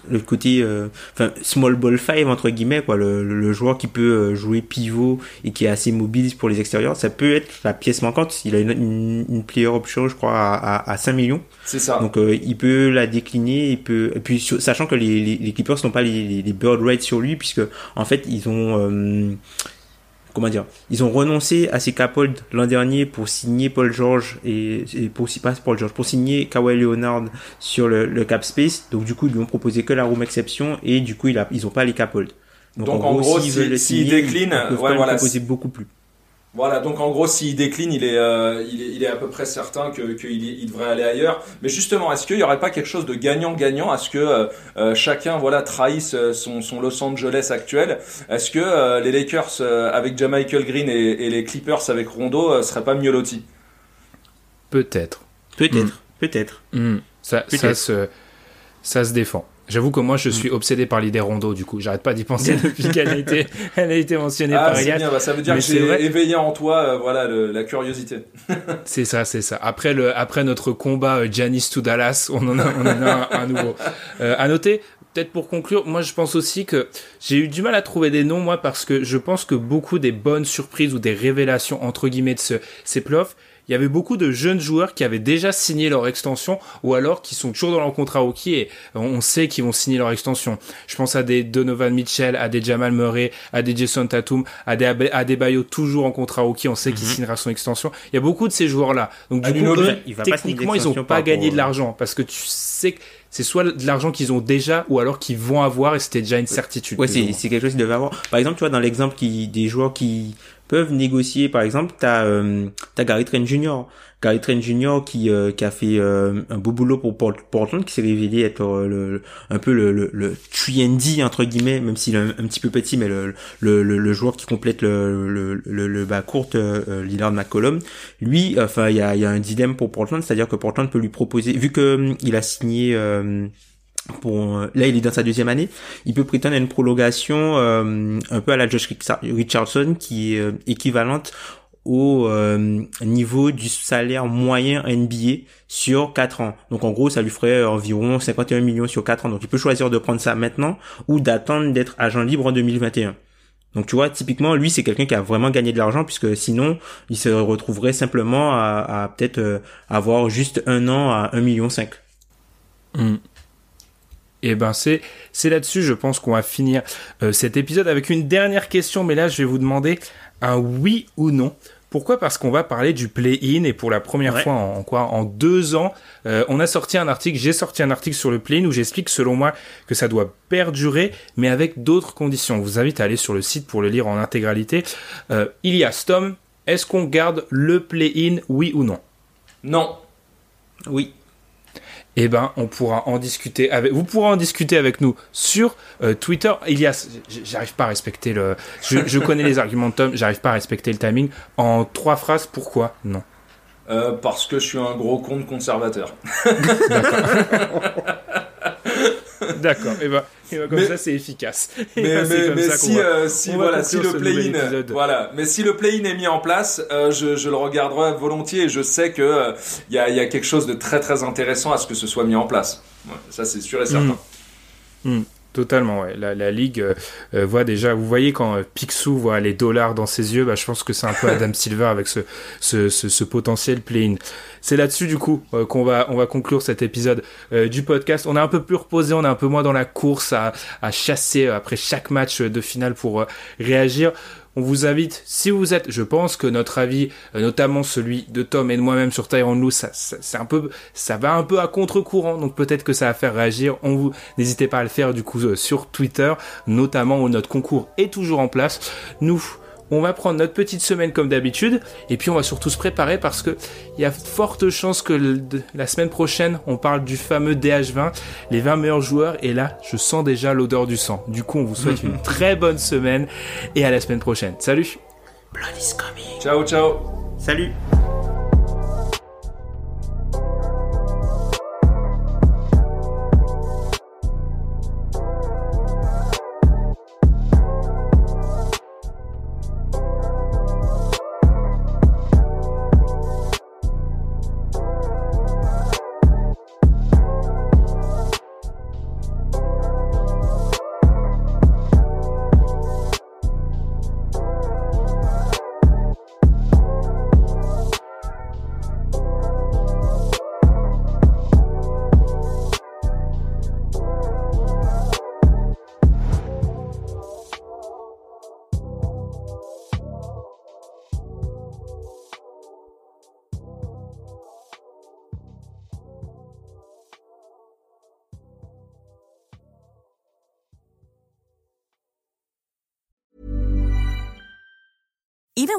le 0.09 0.19
côté, 0.19 0.65
enfin 1.13 1.31
small 1.41 1.75
ball 1.75 1.97
five 1.97 2.27
entre 2.29 2.49
guillemets 2.49 2.81
quoi, 2.81 2.95
le, 2.95 3.23
le, 3.23 3.53
joueur 3.53 3.77
qui 3.77 3.87
peut 3.87 4.33
jouer 4.33 4.61
pivot 4.61 5.19
et 5.43 5.51
qui 5.51 5.65
est 5.65 5.67
assez 5.67 5.91
mobile 5.91 6.35
pour 6.37 6.49
les 6.49 6.59
extérieurs, 6.59 6.95
ça 6.95 7.09
peut 7.09 7.35
être 7.35 7.49
la 7.63 7.73
pièce 7.73 8.01
manquante. 8.01 8.45
Il 8.45 8.55
a 8.55 8.59
une, 8.59 9.25
une, 9.27 9.43
player 9.43 9.67
option, 9.67 10.07
je 10.07 10.15
crois, 10.15 10.33
à, 10.33 10.75
à, 10.75 10.91
à 10.91 10.97
5 10.97 11.13
millions. 11.13 11.41
C'est 11.65 11.79
ça. 11.79 11.99
Donc 11.99 12.17
il 12.17 12.57
peut 12.57 12.89
la 12.89 13.05
décliner, 13.05 13.71
il 13.71 13.81
peut, 13.83 14.11
et 14.15 14.19
puis 14.19 14.39
sachant 14.39 14.87
que 14.87 14.95
les, 14.95 15.19
les, 15.19 15.37
les 15.37 15.51
Clippers 15.53 15.77
n'ont 15.83 15.91
pas 15.91 16.01
les, 16.01 16.41
les, 16.41 16.53
bird 16.53 16.81
rates 16.81 17.01
sur 17.01 17.19
lui 17.19 17.35
puisque 17.35 17.61
en 17.95 18.05
fait 18.05 18.23
ils 18.27 18.47
ont 18.47 19.37
comment 20.33 20.49
dire, 20.49 20.65
ils 20.89 21.03
ont 21.03 21.11
renoncé 21.11 21.69
à 21.71 21.79
ces 21.79 21.93
cap 21.93 22.17
l'an 22.51 22.67
dernier 22.67 23.05
pour 23.05 23.29
signer 23.29 23.69
Paul 23.69 23.91
George 23.91 24.39
et, 24.43 24.85
et 24.93 25.09
pour 25.09 25.27
pas 25.41 25.53
Paul 25.53 25.77
George 25.77 25.93
pour 25.93 26.05
signer 26.05 26.47
Kawhi 26.47 26.77
Leonard 26.77 27.25
sur 27.59 27.87
le, 27.87 28.05
le, 28.05 28.25
cap 28.25 28.43
space. 28.43 28.87
Donc 28.91 29.03
du 29.05 29.15
coup 29.15 29.27
ils 29.27 29.33
lui 29.33 29.39
ont 29.39 29.45
proposé 29.45 29.83
que 29.83 29.93
la 29.93 30.03
room 30.03 30.23
exception 30.23 30.79
et 30.83 31.01
du 31.01 31.15
coup 31.15 31.27
il 31.29 31.37
a, 31.37 31.47
ils 31.51 31.65
ont 31.65 31.71
pas 31.71 31.85
les 31.85 31.93
cap 31.93 32.15
Donc, 32.77 32.89
en 32.89 33.15
gros, 33.15 33.39
s'ils 33.39 33.77
si, 33.79 34.03
si 34.03 34.05
déclinent, 34.05 34.53
ouais, 34.53 34.95
voilà, 34.95 35.15
proposer 35.15 35.39
beaucoup 35.39 35.69
plus. 35.69 35.87
Voilà, 36.55 36.81
donc 36.81 36.99
en 36.99 37.09
gros, 37.09 37.25
s'il 37.25 37.55
décline, 37.55 37.91
il 37.91 38.03
est, 38.03 38.15
euh, 38.15 38.63
il 38.71 38.79
est, 38.83 38.89
il 38.89 39.03
est 39.03 39.07
à 39.07 39.15
peu 39.15 39.27
près 39.27 39.45
certain 39.45 39.89
que 39.89 40.13
qu'il 40.13 40.43
il 40.43 40.67
devrait 40.67 40.85
aller 40.85 41.01
ailleurs. 41.01 41.43
Mais 41.63 41.69
justement, 41.69 42.13
est-ce 42.13 42.27
qu'il 42.27 42.37
n'y 42.37 42.43
aurait 42.43 42.59
pas 42.59 42.69
quelque 42.69 42.85
chose 42.85 43.07
de 43.07 43.15
gagnant-gagnant 43.15 43.89
à 43.89 43.97
ce 43.97 44.11
que 44.11 44.19
euh, 44.19 44.45
euh, 44.77 44.93
chacun, 44.93 45.37
voilà, 45.37 45.63
trahisse 45.63 46.15
son, 46.33 46.61
son 46.61 46.79
Los 46.79 47.03
Angeles 47.03 47.47
actuel? 47.49 47.97
Est-ce 48.29 48.51
que 48.51 49.01
les 49.01 49.11
Lakers 49.11 49.61
avec 49.61 50.21
Michael 50.21 50.65
Green 50.65 50.89
et, 50.89 51.25
et, 51.25 51.29
les 51.31 51.43
Clippers 51.43 51.89
avec 51.89 52.07
Rondo 52.07 52.61
seraient 52.61 52.83
pas 52.83 52.93
mieux 52.93 53.11
lotis? 53.11 53.43
Peut-être. 54.69 55.21
Peut-être. 55.57 55.85
Hmm. 55.85 55.89
Peut-être. 56.19 56.61
Hmm. 56.71 56.97
Ça, 57.23 57.45
ça 57.47 57.73
se, 57.73 58.07
ça 58.83 59.03
se 59.03 59.13
défend. 59.13 59.47
J'avoue 59.73 59.89
que 59.89 60.01
moi, 60.01 60.17
je 60.17 60.29
suis 60.29 60.51
mm. 60.51 60.53
obsédé 60.53 60.85
par 60.85 61.01
l'idée 61.01 61.19
Rondo, 61.19 61.55
du 61.55 61.65
coup. 61.65 61.79
J'arrête 61.79 62.03
pas 62.03 62.13
d'y 62.13 62.25
penser 62.25 62.55
depuis 62.63 62.89
qu'elle 62.89 63.09
a 63.09 63.17
été, 63.17 63.47
elle 63.75 63.91
a 63.91 63.95
été 63.95 64.15
mentionnée 64.17 64.53
ah, 64.53 64.69
par 64.69 64.79
Elias. 64.79 64.97
Bien, 64.97 65.09
bah, 65.09 65.19
ça 65.19 65.33
veut 65.33 65.41
dire 65.41 65.55
que 65.55 65.61
j'ai 65.61 66.05
éveillé 66.05 66.35
en 66.35 66.51
toi, 66.51 66.77
euh, 66.77 66.97
voilà, 66.99 67.27
la 67.27 67.63
curiosité. 67.63 68.19
c'est 68.85 69.05
ça, 69.05 69.25
c'est 69.25 69.41
ça. 69.41 69.57
Après 69.59 69.95
le, 69.95 70.15
après 70.15 70.43
notre 70.43 70.73
combat 70.73 71.17
euh, 71.17 71.27
Janis 71.31 71.69
to 71.73 71.81
Dallas, 71.81 72.29
on 72.31 72.47
en 72.47 72.59
a, 72.59 72.65
on 72.77 72.81
en 72.81 73.01
a 73.01 73.35
un, 73.35 73.47
nouveau. 73.47 73.75
Euh, 74.21 74.35
à 74.37 74.47
noter, 74.47 74.81
peut-être 75.13 75.31
pour 75.31 75.49
conclure, 75.49 75.87
moi 75.87 76.03
je 76.03 76.13
pense 76.13 76.35
aussi 76.35 76.65
que 76.65 76.87
j'ai 77.19 77.37
eu 77.37 77.47
du 77.47 77.63
mal 77.63 77.73
à 77.73 77.81
trouver 77.81 78.11
des 78.11 78.23
noms, 78.23 78.41
moi, 78.41 78.61
parce 78.61 78.85
que 78.85 79.03
je 79.03 79.17
pense 79.17 79.43
que 79.43 79.55
beaucoup 79.55 79.97
des 79.97 80.11
bonnes 80.11 80.45
surprises 80.45 80.93
ou 80.93 80.99
des 80.99 81.15
révélations, 81.15 81.83
entre 81.83 82.09
guillemets, 82.09 82.35
de 82.35 82.39
ce, 82.39 82.53
ces 82.83 83.01
playoffs, 83.01 83.35
il 83.67 83.71
y 83.71 83.75
avait 83.75 83.87
beaucoup 83.87 84.17
de 84.17 84.31
jeunes 84.31 84.59
joueurs 84.59 84.93
qui 84.93 85.03
avaient 85.03 85.19
déjà 85.19 85.51
signé 85.51 85.89
leur 85.89 86.07
extension 86.07 86.59
ou 86.83 86.95
alors 86.95 87.21
qui 87.21 87.35
sont 87.35 87.51
toujours 87.51 87.71
dans 87.71 87.79
leur 87.79 87.93
contrat 87.93 88.19
rookie 88.19 88.55
et 88.55 88.69
on 88.93 89.21
sait 89.21 89.47
qu'ils 89.47 89.63
vont 89.63 89.71
signer 89.71 89.97
leur 89.97 90.11
extension. 90.11 90.57
Je 90.87 90.95
pense 90.95 91.15
à 91.15 91.23
des 91.23 91.43
Donovan 91.43 91.93
Mitchell, 91.93 92.35
à 92.35 92.49
des 92.49 92.61
Jamal 92.61 92.91
Murray, 92.91 93.31
à 93.53 93.61
des 93.61 93.75
Jason 93.75 94.07
Tatum, 94.07 94.43
à 94.65 94.75
des 94.75 94.85
Adebayo 94.85 95.63
toujours 95.63 96.05
en 96.05 96.11
contrat 96.11 96.41
rookie, 96.41 96.67
on 96.67 96.75
sait 96.75 96.91
qu'il 96.91 97.07
mhm. 97.07 97.13
signera 97.13 97.35
son 97.35 97.49
extension. 97.49 97.91
Il 98.11 98.15
y 98.15 98.19
a 98.19 98.21
beaucoup 98.21 98.47
de 98.47 98.53
ces 98.53 98.67
joueurs-là. 98.67 99.09
Donc 99.29 99.43
du 99.43 99.63
coup, 99.63 99.75
techniquement, 100.23 100.75
ils 100.75 100.87
ont 100.87 101.03
pas 101.03 101.21
gagné 101.21 101.49
de 101.49 101.57
l'argent 101.57 101.95
parce 101.97 102.13
que 102.13 102.21
tu 102.21 102.41
sais 102.45 102.93
que 102.93 102.99
c'est 103.33 103.41
soit 103.41 103.63
de 103.63 103.87
l'argent 103.87 104.11
qu'ils 104.11 104.31
ont 104.31 104.41
déjà 104.41 104.85
ou 104.89 104.99
alors 104.99 105.17
qu'ils 105.17 105.39
vont 105.39 105.63
avoir 105.63 105.95
et 105.95 105.99
c'était 105.99 106.21
déjà 106.21 106.37
une 106.37 106.45
certitude. 106.45 106.99
Ouais, 106.99 107.07
c'est 107.07 107.33
quelque 107.49 107.61
chose 107.61 107.71
qu'ils 107.71 107.79
devaient 107.79 107.95
avoir. 107.95 108.21
Par 108.29 108.39
exemple, 108.39 108.57
tu 108.57 108.59
vois, 108.59 108.69
dans 108.69 108.79
l'exemple 108.79 109.15
qui, 109.15 109.47
des 109.47 109.67
joueurs 109.67 109.91
qui 109.91 110.35
peuvent 110.73 110.91
négocier. 110.91 111.49
Par 111.49 111.61
exemple, 111.61 111.93
t'as 111.99 112.25
euh, 112.25 112.65
as 112.97 113.05
Gary 113.05 113.25
Trent 113.25 113.45
Jr. 113.45 113.83
Gary 114.23 114.41
Trent 114.41 114.59
Jr. 114.59 115.03
qui 115.05 115.29
euh, 115.29 115.51
qui 115.51 115.63
a 115.63 115.69
fait 115.69 115.99
euh, 115.99 116.41
un 116.49 116.57
beau 116.57 116.71
boulot 116.71 116.97
pour 116.97 117.15
Portland, 117.15 117.85
qui 117.85 117.93
s'est 117.93 118.01
révélé 118.01 118.41
être 118.41 118.63
euh, 118.63 118.87
le, 118.87 119.21
un 119.51 119.59
peu 119.59 119.71
le 119.71 119.91
le, 119.91 120.09
le 120.11 120.35
trendy 120.51 121.21
entre 121.21 121.43
guillemets, 121.43 121.79
même 121.79 121.95
s'il 121.95 122.15
est 122.15 122.17
un, 122.17 122.47
petit 122.47 122.59
peu 122.59 122.71
petit, 122.71 122.97
mais 122.97 123.07
le 123.07 123.35
le, 123.59 123.83
le, 123.83 124.13
joueur 124.13 124.35
qui 124.35 124.47
complète 124.47 124.81
le 124.81 125.29
le 125.29 125.61
le, 125.63 125.87
le 125.87 126.05
bas 126.05 126.23
courte 126.23 126.55
Lillard 126.55 127.31
McCollum. 127.31 127.77
Lui, 128.19 128.55
enfin, 128.59 128.89
il 128.89 128.95
y 128.95 129.01
a 129.01 129.15
il 129.15 129.21
y 129.21 129.25
a 129.25 129.29
un 129.29 129.39
dilemme 129.39 129.75
pour 129.75 129.91
Portland, 129.91 130.23
c'est-à-dire 130.23 130.47
que 130.47 130.55
Portland 130.55 130.89
peut 130.89 130.97
lui 130.97 131.09
proposer, 131.09 131.53
vu 131.53 131.71
que 131.71 132.15
il 132.23 132.35
a 132.35 132.41
signé 132.41 132.97
pour 134.21 134.57
euh, 134.57 134.67
là 134.75 134.87
il 134.87 134.97
est 134.97 135.01
dans 135.01 135.11
sa 135.11 135.23
deuxième 135.23 135.49
année, 135.49 135.69
il 136.05 136.13
peut 136.13 136.23
prétendre 136.23 136.55
à 136.55 136.57
une 136.57 136.67
prolongation 136.67 137.57
euh, 137.57 138.19
un 138.29 138.41
peu 138.41 138.51
à 138.51 138.57
la 138.57 138.67
Josh 138.67 138.89
Richardson 139.21 139.95
qui 139.97 140.35
est 140.35 140.39
euh, 140.39 140.51
équivalente 140.67 141.31
au 141.85 142.29
niveau 143.01 143.51
du 143.51 143.67
salaire 143.67 144.25
moyen 144.25 144.83
NBA 144.87 145.43
sur 145.67 146.13
4 146.13 146.39
ans. 146.39 146.55
Donc 146.71 146.85
en 146.85 146.91
gros, 146.91 147.09
ça 147.09 147.21
lui 147.21 147.29
ferait 147.29 147.65
environ 147.65 148.21
51 148.21 148.61
millions 148.61 148.87
sur 148.87 149.03
4 149.03 149.25
ans. 149.25 149.29
Donc 149.29 149.43
il 149.43 149.49
peut 149.49 149.57
choisir 149.57 149.89
de 149.89 149.97
prendre 149.97 150.21
ça 150.21 150.33
maintenant 150.33 150.79
ou 151.09 151.19
d'attendre 151.19 151.73
d'être 151.73 151.95
agent 151.97 152.23
libre 152.23 152.45
en 152.45 152.53
2021. 152.53 153.17
Donc 153.75 153.87
tu 153.87 153.97
vois, 153.97 154.09
typiquement, 154.09 154.55
lui, 154.55 154.69
c'est 154.69 154.83
quelqu'un 154.83 155.05
qui 155.05 155.13
a 155.13 155.21
vraiment 155.21 155.49
gagné 155.49 155.73
de 155.73 155.77
l'argent 155.77 156.05
puisque 156.05 156.37
sinon, 156.37 156.79
il 157.09 157.17
se 157.17 157.27
retrouverait 157.27 157.91
simplement 157.91 158.53
à, 158.53 159.13
peut-être 159.17 159.61
avoir 159.89 160.29
juste 160.29 160.63
un 160.67 160.87
an 160.87 161.11
à 161.11 161.31
1,5 161.33 161.41
million. 161.41 161.67
Mm. 162.95 163.15
Et 164.43 164.49
eh 164.49 164.55
ben 164.55 164.73
c'est 164.73 165.01
c'est 165.31 165.49
là-dessus, 165.49 165.83
je 165.83 165.93
pense 165.93 166.19
qu'on 166.19 166.33
va 166.33 166.41
finir 166.41 166.81
euh, 167.23 167.31
cet 167.31 167.55
épisode 167.55 167.87
avec 167.87 168.09
une 168.09 168.27
dernière 168.27 168.67
question, 168.67 169.05
mais 169.05 169.15
là 169.15 169.29
je 169.29 169.37
vais 169.37 169.45
vous 169.45 169.57
demander 169.57 169.99
un 170.41 170.57
oui 170.57 171.07
ou 171.15 171.31
non. 171.31 171.55
Pourquoi? 171.89 172.19
Parce 172.19 172.37
qu'on 172.37 172.51
va 172.51 172.63
parler 172.63 172.91
du 172.91 173.07
play-in 173.07 173.63
et 173.63 173.71
pour 173.71 173.89
la 173.89 174.01
première 174.01 174.41
fois 174.41 174.53
en, 174.53 174.83
quoi? 174.83 175.03
En 175.03 175.23
deux 175.23 175.75
ans, 175.75 175.93
euh, 176.25 176.43
on 176.49 176.59
a 176.59 176.67
sorti 176.67 176.97
un 176.97 177.07
article, 177.07 177.37
j'ai 177.37 177.53
sorti 177.53 177.83
un 177.83 177.91
article 177.91 178.17
sur 178.17 178.31
le 178.31 178.39
play-in 178.39 178.65
où 178.65 178.71
j'explique 178.71 179.09
selon 179.09 179.35
moi 179.35 179.53
que 179.87 179.95
ça 179.95 180.09
doit 180.09 180.35
perdurer, 180.49 181.11
mais 181.37 181.47
avec 181.47 181.83
d'autres 181.83 182.13
conditions. 182.13 182.57
Je 182.57 182.61
vous 182.63 182.79
invite 182.79 182.99
à 182.99 183.05
aller 183.05 183.15
sur 183.15 183.33
le 183.33 183.41
site 183.41 183.65
pour 183.65 183.81
le 183.81 183.87
lire 183.87 184.07
en 184.07 184.17
intégralité. 184.17 184.83
Euh, 185.31 185.47
il 185.61 185.75
y 185.75 185.85
a 185.85 185.91
Stom, 185.91 186.35
est-ce 186.67 186.85
qu'on 186.85 187.05
garde 187.05 187.45
le 187.49 187.79
play-in, 187.79 188.37
oui 188.49 188.71
ou 188.73 188.83
non? 188.83 188.99
Non. 189.63 189.95
Oui 190.87 191.13
eh 192.15 192.27
ben, 192.27 192.51
on 192.57 192.67
pourra 192.67 193.07
en 193.07 193.17
discuter 193.17 193.71
avec. 193.71 193.91
Vous 193.91 194.03
pourrez 194.03 194.27
en 194.27 194.37
discuter 194.37 194.77
avec 194.77 195.01
nous 195.01 195.15
sur 195.31 195.75
euh, 196.01 196.13
Twitter. 196.13 196.53
Ilias, 196.67 197.07
j'arrive 197.43 197.73
pas 197.73 197.85
à 197.85 197.87
respecter 197.87 198.33
le. 198.33 198.55
Je, 198.81 199.19
connais 199.19 199.43
les 199.43 199.59
arguments 199.59 199.89
de 199.89 199.95
Tom, 199.95 200.11
j'arrive 200.13 200.39
pas 200.39 200.51
à 200.51 200.53
respecter 200.53 200.91
le 200.91 200.97
timing. 200.97 201.29
En 201.57 201.85
trois 201.85 202.15
phrases, 202.15 202.45
pourquoi? 202.45 202.95
Non 203.03 203.23
euh, 203.89 204.11
Parce 204.13 204.45
que 204.45 204.59
je 204.59 204.67
suis 204.67 204.77
un 204.77 204.95
gros 204.95 205.19
compte 205.19 205.45
conservateur. 205.45 206.13
D'accord. 206.89 207.81
Et 210.01 210.07
bah, 210.07 210.25
comme 210.69 210.85
ça, 210.85 210.97
c'est 210.97 211.13
efficace. 211.13 211.69
Mais, 211.95 212.25
si, 212.77 212.99
euh, 212.99 213.27
si 213.27 213.51
voilà, 213.51 213.83
si 213.83 213.97
le 213.97 214.11
play-in, 214.13 214.83
voilà, 214.89 215.31
mais 215.35 215.45
si 215.45 215.63
le 215.63 215.75
play-in 215.75 216.03
est 216.03 216.15
mis 216.15 216.27
en 216.27 216.39
place, 216.39 216.81
euh, 216.91 217.11
je, 217.11 217.35
je, 217.35 217.49
le 217.49 217.55
regarderai 217.55 218.13
volontiers 218.13 218.63
et 218.63 218.69
je 218.69 218.81
sais 218.81 219.11
que 219.11 219.21
il 219.21 219.25
euh, 219.25 219.53
y, 219.89 219.97
a, 219.97 220.09
y, 220.09 220.19
a, 220.19 220.25
quelque 220.25 220.45
chose 220.45 220.67
de 220.67 220.73
très 220.73 220.99
très 220.99 221.23
intéressant 221.23 221.71
à 221.71 221.77
ce 221.77 221.87
que 221.87 221.95
ce 221.95 222.07
soit 222.07 222.23
mis 222.23 222.35
en 222.35 222.47
place. 222.47 222.83
ça, 223.29 223.45
c'est 223.45 223.61
sûr 223.61 223.81
et 223.81 223.85
certain. 223.85 224.17
Hmm. 225.03 225.17
Hmm. 225.17 225.23
Totalement, 225.53 226.01
ouais. 226.01 226.15
La, 226.17 226.33
la 226.33 226.49
ligue 226.49 226.81
euh, 226.81 227.45
voit 227.45 227.63
déjà. 227.63 227.93
Vous 227.93 228.07
voyez 228.07 228.33
quand 228.33 228.55
euh, 228.55 228.63
Picsou 228.73 229.19
voit 229.19 229.39
les 229.39 229.53
dollars 229.53 229.93
dans 229.93 230.07
ses 230.07 230.35
yeux, 230.35 230.45
bah, 230.45 230.55
je 230.55 230.65
pense 230.65 230.81
que 230.81 230.93
c'est 230.93 231.05
un 231.05 231.13
peu 231.13 231.29
Adam 231.29 231.53
Silver 231.53 231.85
avec 231.85 232.07
ce, 232.07 232.21
ce, 232.59 232.89
ce, 232.89 233.07
ce 233.07 233.23
potentiel 233.23 233.81
play-in. 233.81 234.15
C'est 234.65 234.77
là-dessus 234.77 235.07
du 235.07 235.17
coup 235.17 235.43
qu'on 235.67 235.83
va 235.83 236.07
on 236.09 236.15
va 236.15 236.25
conclure 236.25 236.61
cet 236.61 236.81
épisode 236.81 237.21
du 237.51 237.83
podcast. 237.83 238.25
On 238.25 238.37
est 238.37 238.39
un 238.39 238.47
peu 238.47 238.63
plus 238.63 238.77
reposé, 238.77 239.13
on 239.13 239.23
est 239.23 239.27
un 239.27 239.35
peu 239.35 239.47
moins 239.47 239.61
dans 239.61 239.73
la 239.73 239.83
course 239.83 240.31
à, 240.31 240.53
à 240.81 240.91
chasser 240.91 241.47
après 241.47 241.75
chaque 241.75 242.09
match 242.09 242.41
de 242.41 242.61
finale 242.61 242.93
pour 242.93 243.25
réagir 243.59 244.13
on 244.55 244.61
vous 244.61 244.85
invite, 244.85 245.23
si 245.25 245.49
vous 245.49 245.73
êtes, 245.73 245.89
je 245.89 246.03
pense 246.03 246.37
que 246.37 246.45
notre 246.45 246.77
avis, 246.77 247.09
euh, 247.33 247.41
notamment 247.41 247.81
celui 247.81 248.25
de 248.29 248.43
Tom 248.43 248.69
et 248.69 248.77
de 248.77 248.81
moi-même 248.81 249.11
sur 249.11 249.27
Tyrone 249.27 249.59
Lou, 249.59 249.71
ça, 249.71 249.89
c'est 249.93 250.37
un 250.37 250.45
peu, 250.45 250.69
ça 250.93 251.17
va 251.17 251.33
un 251.33 251.43
peu 251.43 251.59
à 251.59 251.67
contre-courant, 251.67 252.37
donc 252.37 252.55
peut-être 252.55 252.83
que 252.83 252.93
ça 252.93 253.07
va 253.07 253.13
faire 253.15 253.33
réagir. 253.33 253.77
On 253.81 253.95
vous, 253.95 254.11
n'hésitez 254.37 254.67
pas 254.67 254.79
à 254.79 254.83
le 254.83 254.89
faire 254.89 255.13
du 255.13 255.23
coup 255.23 255.39
euh, 255.39 255.55
sur 255.55 255.87
Twitter, 255.87 256.33
notamment 256.67 257.19
où 257.21 257.29
notre 257.29 257.49
concours 257.49 257.89
est 257.97 258.13
toujours 258.13 258.39
en 258.39 258.47
place. 258.47 258.91
Nous, 259.21 259.43
on 259.91 260.01
va 260.01 260.13
prendre 260.13 260.39
notre 260.39 260.53
petite 260.53 260.81
semaine 260.81 261.11
comme 261.11 261.29
d'habitude, 261.29 261.79
et 262.09 262.17
puis 262.17 262.29
on 262.29 262.35
va 262.35 262.43
surtout 262.43 262.69
se 262.69 262.77
préparer 262.77 263.17
parce 263.19 263.41
que 263.41 263.57
il 263.97 264.01
y 264.01 264.05
a 264.05 264.11
forte 264.11 264.69
chance 264.69 265.01
que 265.01 265.39
la 265.75 265.87
semaine 265.87 266.09
prochaine, 266.09 266.59
on 266.67 266.77
parle 266.77 267.03
du 267.03 267.17
fameux 267.17 267.55
DH20, 267.55 268.13
les 268.51 268.61
20 268.61 268.75
meilleurs 268.77 269.01
joueurs, 269.01 269.37
et 269.43 269.53
là, 269.53 269.77
je 269.89 269.97
sens 269.97 270.23
déjà 270.23 270.53
l'odeur 270.53 270.87
du 270.87 270.97
sang. 270.97 271.23
Du 271.27 271.43
coup, 271.43 271.59
on 271.59 271.65
vous 271.65 271.75
souhaite 271.75 272.03
une 272.03 272.21
très 272.23 272.55
bonne 272.55 272.77
semaine, 272.77 273.27
et 273.75 273.85
à 273.85 273.91
la 273.91 273.99
semaine 273.99 274.19
prochaine. 274.19 274.55
Salut 274.59 274.97
Blood 275.53 275.77
is 275.77 275.93
coming. 275.95 276.41
Ciao, 276.41 276.63
ciao 276.63 276.95
Salut 277.37 277.71